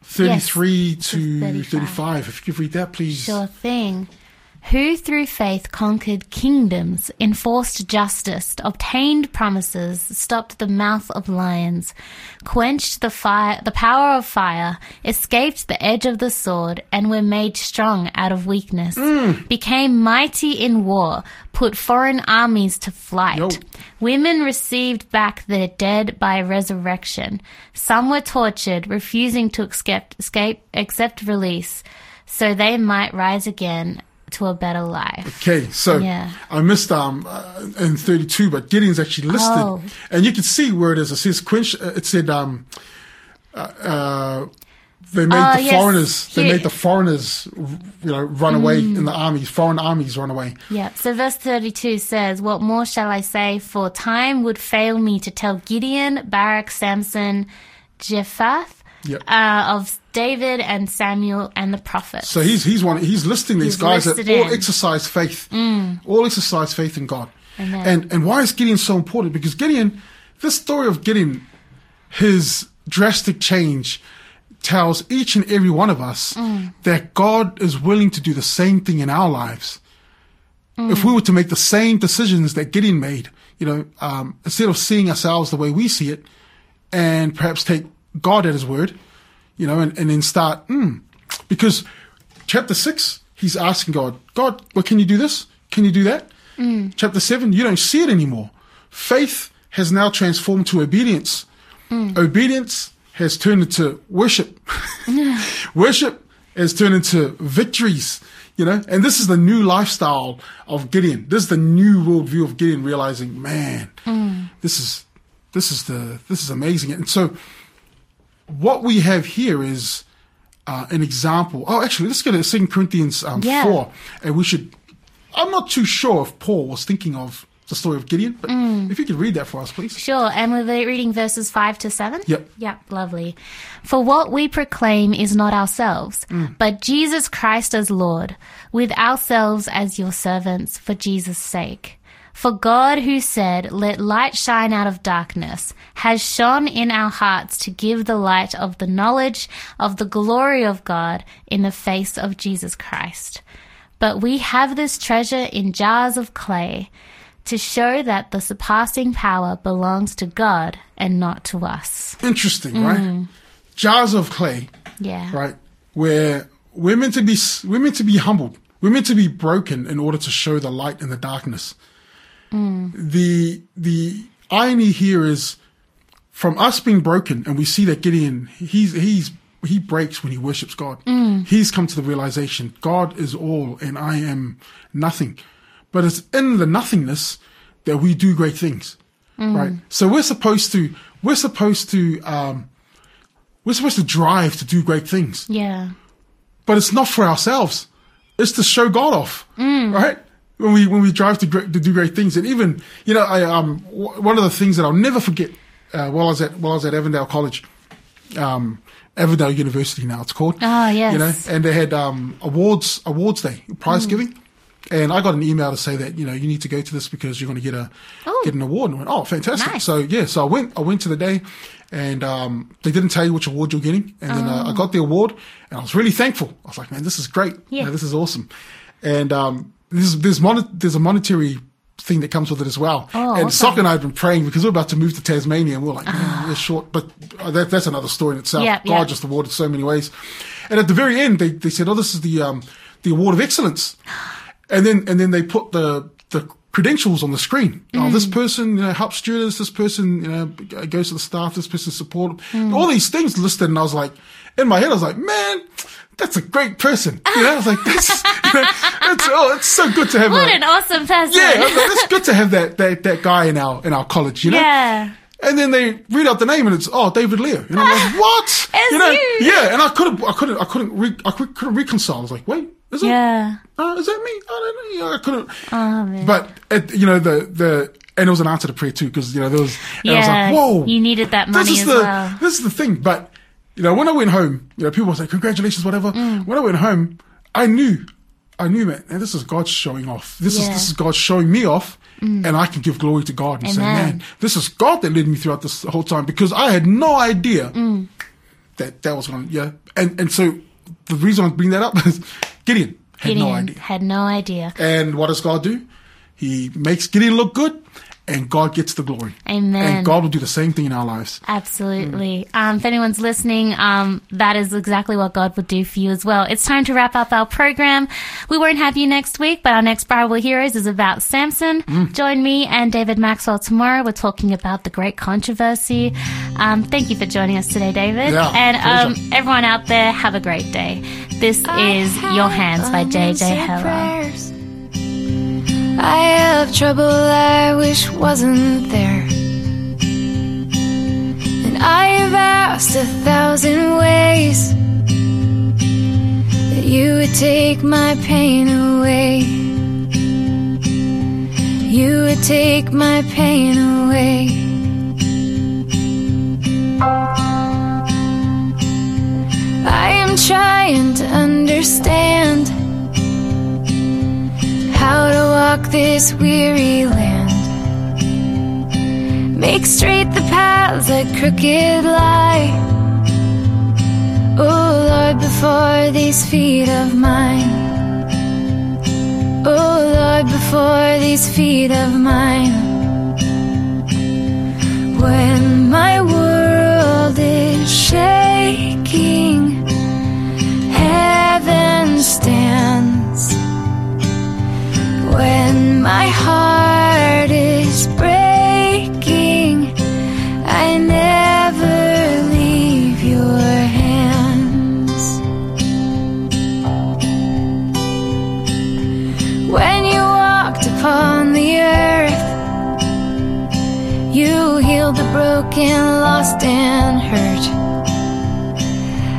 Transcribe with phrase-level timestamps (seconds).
[0.03, 1.70] 33 to 35.
[1.70, 2.28] 35.
[2.28, 3.24] If you could read that, please.
[3.24, 4.09] Sure thing.
[4.70, 11.94] Who through faith conquered kingdoms, enforced justice, obtained promises, stopped the mouth of lions,
[12.44, 17.22] quenched the fire, the power of fire, escaped the edge of the sword, and were
[17.22, 19.46] made strong out of weakness, mm.
[19.48, 23.38] became mighty in war, put foreign armies to flight.
[23.38, 23.50] Yo.
[24.00, 27.42] Women received back their dead by resurrection.
[27.74, 31.82] Some were tortured, refusing to escape, escape, accept release,
[32.26, 34.00] so they might rise again
[34.33, 35.26] to a better life.
[35.43, 36.30] Okay, so Yeah.
[36.51, 39.80] I missed um uh, in 32, but Gideon's actually listed, Oh.
[40.11, 41.11] and you can see where it is.
[41.12, 41.74] It says quench.
[41.80, 42.66] uh, It said um
[43.55, 44.47] uh, uh
[45.14, 45.74] they made Oh, the yes.
[45.74, 46.28] foreigners.
[46.35, 47.47] They Here- made the foreigners,
[48.03, 49.51] you know, run away in the armies.
[49.51, 50.55] Foreign armies run away.
[50.70, 50.89] Yeah.
[50.95, 53.59] So verse 32 says, What more shall I say?
[53.59, 57.47] For time would fail me to tell Gideon, Barak, Samson,
[57.99, 58.64] Jephthah,
[59.05, 59.22] Yep.
[59.26, 62.28] uh, of David and Samuel and the prophets.
[62.28, 62.98] So he's he's one.
[62.98, 64.48] He's listing these He's guys that all in.
[64.48, 64.53] Mm.
[64.55, 65.48] exercise faith,
[66.07, 67.28] all exercise faith in God.
[67.59, 67.86] Amen.
[67.86, 69.32] And and why is Gideon so important?
[69.32, 70.00] Because Gideon,
[70.40, 71.46] this story of Gideon,
[72.11, 74.00] his drastic change,
[74.62, 76.72] tells each and every one of us Mm.
[76.84, 79.80] that God is willing to do the same thing in our lives.
[80.78, 80.92] Mm.
[80.92, 83.28] If we were to make the same decisions that Gideon made,
[83.59, 86.24] you know, um, instead of seeing ourselves the way we see it,
[86.92, 87.84] and perhaps take
[88.20, 88.98] God at His word,
[89.56, 91.00] you know, and, and then start, mm,
[91.48, 91.84] because
[92.46, 95.46] chapter six, he's asking God, God, well, can you do this?
[95.70, 96.28] Can you do that?
[96.56, 96.92] Mm.
[96.96, 98.50] Chapter seven, you don't see it anymore.
[98.90, 101.46] faith has now transformed to obedience.
[101.90, 102.16] Mm.
[102.16, 104.60] Obedience has turned into worship.
[105.74, 108.20] worship has turned into victories.
[108.56, 110.38] You know, and this is the new lifestyle
[110.68, 111.24] of Gideon.
[111.28, 114.50] This is the new worldview of Gideon, realizing, man, mm.
[114.60, 115.06] this is
[115.52, 116.92] this is the this is amazing.
[116.92, 117.34] And so,
[118.59, 120.05] what we have here is
[120.66, 121.64] uh, an example.
[121.66, 123.64] Oh, actually, let's go to Second Corinthians um, Yeah.
[123.64, 123.92] four,
[124.22, 124.74] and we should.
[125.34, 128.50] I'm not too sure if Paul was thinking of the story of Gideon, but
[128.90, 129.98] if you could read that for us, please.
[129.98, 132.20] Sure, and we're reading verses 5 to 7?
[132.26, 132.50] Yep.
[132.59, 133.34] Yep, lovely.
[133.82, 136.26] For what we proclaim is not ourselves,
[136.59, 138.36] but Jesus Christ as Lord,
[138.72, 141.98] with ourselves as your servants for Jesus' sake.
[142.33, 147.59] For God, who said, Let light shine out of darkness, has shone in our hearts
[147.59, 152.16] to give the light of the knowledge of the glory of God in the face
[152.16, 153.43] of Jesus Christ.
[153.99, 156.91] But we have this treasure in jars of clay
[157.45, 162.16] to show that the surpassing power belongs to God and not to us.
[162.22, 162.99] Interesting, right?
[163.01, 163.28] Mm.
[163.74, 164.68] Jars of clay,
[164.99, 165.30] Yeah.
[165.35, 165.57] right?
[165.95, 168.59] Where we're meant to be, we're meant to be humbled.
[168.80, 171.74] We're meant to be broken in order to show the light in the darkness.
[172.53, 172.92] Mm.
[172.94, 175.57] The the irony here is
[176.30, 179.30] from us being broken, and we see that Gideon, he's he's
[179.66, 181.05] he breaks when he worships God.
[181.05, 181.46] Mm.
[181.46, 184.59] He's come to the realization God is all, and I am
[184.92, 185.38] nothing.
[185.92, 187.38] But it's in the nothingness
[187.84, 188.96] that we do great things,
[189.38, 189.55] mm.
[189.57, 189.72] right?
[189.88, 192.68] So we're supposed to we're supposed to um,
[193.64, 195.90] we're supposed to drive to do great things Yeah.
[196.66, 197.86] but it's not for ourselves.
[198.38, 200.18] It's to show God off, right?
[200.62, 203.24] When we when we drive to great, to do great things, and even you know,
[203.24, 205.50] I um w- one of the things that I'll never forget
[205.92, 207.64] uh, while I was at while I was at Avondale College,
[208.36, 208.78] um,
[209.16, 210.56] Avondale University now it's called.
[210.62, 211.12] Ah, yes.
[211.12, 214.38] You know, and they had um awards awards day prize giving.
[214.90, 216.92] And I got an email to say that you know you need to go to
[216.92, 217.88] this because you're going to get a
[218.26, 218.42] Oh.
[218.44, 218.90] get an award.
[218.90, 219.72] And I went, oh, fantastic!
[219.72, 219.84] Nice.
[219.84, 220.76] So yeah, so I went.
[220.76, 221.40] I went to the day,
[221.92, 224.12] and um, they didn't tell you which award you're getting.
[224.20, 225.34] And then uh, I got the award,
[225.70, 226.48] and I was really thankful.
[226.64, 227.54] I was like, man, this is great.
[227.70, 227.84] You Yeah.
[227.84, 228.48] know, this is awesome.
[229.04, 231.59] And um, there's there's mon- there's a monetary
[231.99, 233.09] thing that comes with it as well.
[233.14, 233.51] Oh, and awesome.
[233.51, 235.93] Sock and I have been praying because we're about to move to Tasmania, and we're
[235.93, 236.93] like, man, we're short.
[236.93, 238.64] But uh, that, that's another story in itself.
[238.64, 239.05] Yeah, God yeah.
[239.05, 240.11] just awarded so many ways.
[240.70, 242.62] And at the very end, they they said, oh, this is the um,
[243.03, 243.97] the award of excellence
[244.72, 247.84] and then and then they put the the credentials on the screen.
[247.95, 249.59] Oh, this person you know, helps students.
[249.59, 250.47] This person you know
[250.86, 251.55] goes to the staff.
[251.55, 252.40] This person support.
[252.55, 254.12] All these things listed, and I was like,
[254.59, 255.61] in my head, I was like, man.
[256.18, 257.20] That's a great person.
[257.34, 258.62] You know, I was like, this, you know,
[259.12, 261.32] it's, oh, it's so good to have What a, an awesome person.
[261.34, 264.44] yeah, like, it's good to have that, that, that guy in our, in our college,
[264.44, 264.58] you know?
[264.58, 265.14] Yeah.
[265.42, 267.64] And then they read out the name and it's, oh, David Leo.
[267.68, 268.68] And I'm like, what?
[268.92, 269.10] You know?
[269.10, 269.38] you.
[269.40, 269.72] Yeah.
[269.72, 272.18] And I couldn't, I couldn't, I couldn't, re- I couldn't reconcile.
[272.18, 273.06] I was like, wait, is it?
[273.06, 273.56] Yeah.
[273.78, 274.30] uh, is that me?
[274.48, 275.06] I don't know.
[275.08, 275.48] Yeah, I couldn't.
[275.72, 276.26] Oh, man.
[276.26, 279.34] But it, you know the the and it was an answer to prayer too because
[279.34, 279.76] you know there was.
[280.04, 280.44] And I was Yeah.
[280.50, 280.84] like, whoa.
[280.84, 282.36] You needed that this money is as the well.
[282.40, 282.96] this is the thing.
[282.96, 283.32] But
[283.76, 286.12] you know when I went home, you know people were saying congratulations, whatever.
[286.12, 286.46] Mm.
[286.46, 287.18] When I went home,
[287.54, 288.04] I knew,
[288.58, 289.04] I knew, man.
[289.10, 290.38] And this is God showing off.
[290.38, 290.70] This is Yeah.
[290.70, 290.72] Mm.
[290.74, 291.98] this is God showing me off.
[292.20, 295.26] And I can give glory to God and say, man, this is God that led
[295.26, 298.06] me throughout this whole time because I had no idea Mm.
[298.76, 299.70] that that was going to, yeah.
[299.96, 300.54] And, and so
[301.06, 302.20] the reason I bring that up is
[302.64, 303.78] Gideon had Gideon no idea.
[303.80, 304.72] had no idea.
[304.78, 305.82] And what does God do?
[306.36, 307.82] He makes Gideon look good,
[308.28, 309.34] and God gets the glory.
[309.48, 309.96] Amen.
[309.96, 311.40] And God will do the same thing in our lives.
[311.48, 312.48] Absolutely.
[312.54, 316.24] Um, if anyone's listening, um, that is exactly what God would do for you as
[316.24, 316.44] well.
[316.44, 318.08] It's time to wrap up our program.
[318.48, 321.82] We won't have you next week, but our next Bible Heroes is about Samson.
[321.82, 322.12] Mm.
[322.12, 324.04] Join me and David Maxwell tomorrow.
[324.04, 326.14] We're talking about the great controversy.
[326.56, 328.32] Um, thank you for joining us today, David.
[328.32, 331.02] Yeah, and um, everyone out there, have a great day.
[331.40, 334.61] This is Your Hands by JJ Heller.
[336.05, 339.22] I have trouble I wish wasn't there.
[341.66, 344.74] And I have asked a thousand ways
[346.74, 349.42] that you would take my pain away.
[351.88, 354.48] You would take my pain away.
[359.86, 362.82] I am trying to understand
[365.03, 367.50] how to walk this weary land.
[369.64, 372.68] Make straight the paths that crooked lie.
[374.66, 377.70] Oh Lord, before these feet of mine.
[379.74, 382.74] Oh Lord, before these feet of mine.
[385.24, 385.62] When
[385.98, 389.61] my world is shaking,
[391.03, 392.61] heaven stands.
[395.35, 399.76] When my heart is breaking,
[400.66, 401.99] I never
[402.57, 403.59] leave your
[404.01, 405.22] hands.
[409.76, 412.45] When you walked upon the earth,
[414.35, 417.64] you healed the broken, lost, and hurt.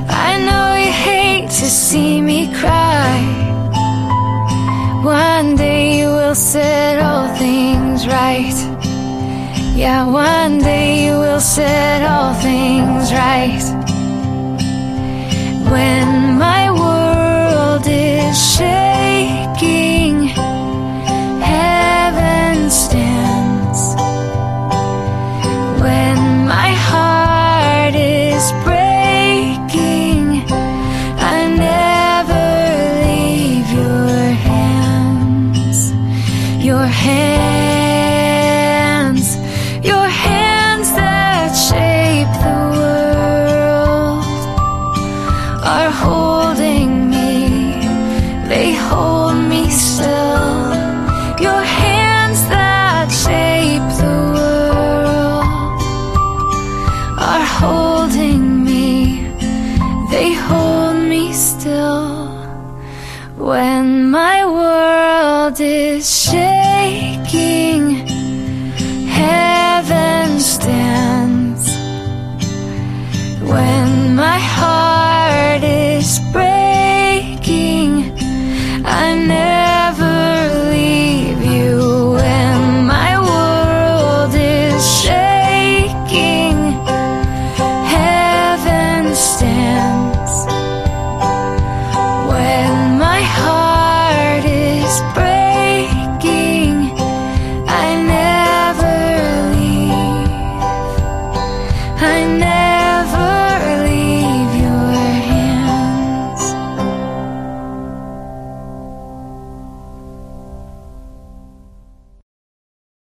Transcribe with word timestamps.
I 0.09 0.39
know 0.47 0.73
you 0.83 0.91
hate 0.91 1.49
to 1.61 1.67
see 1.69 2.19
me 2.19 2.51
cry. 2.59 3.21
One 5.03 5.55
day. 5.55 5.72
Yeah, 9.75 10.05
one 10.05 10.59
day 10.59 11.05
you 11.07 11.13
will 11.17 11.39
set 11.39 12.03
all 12.03 12.35
things 12.35 13.11
right. 13.11 13.63
When 15.71 16.12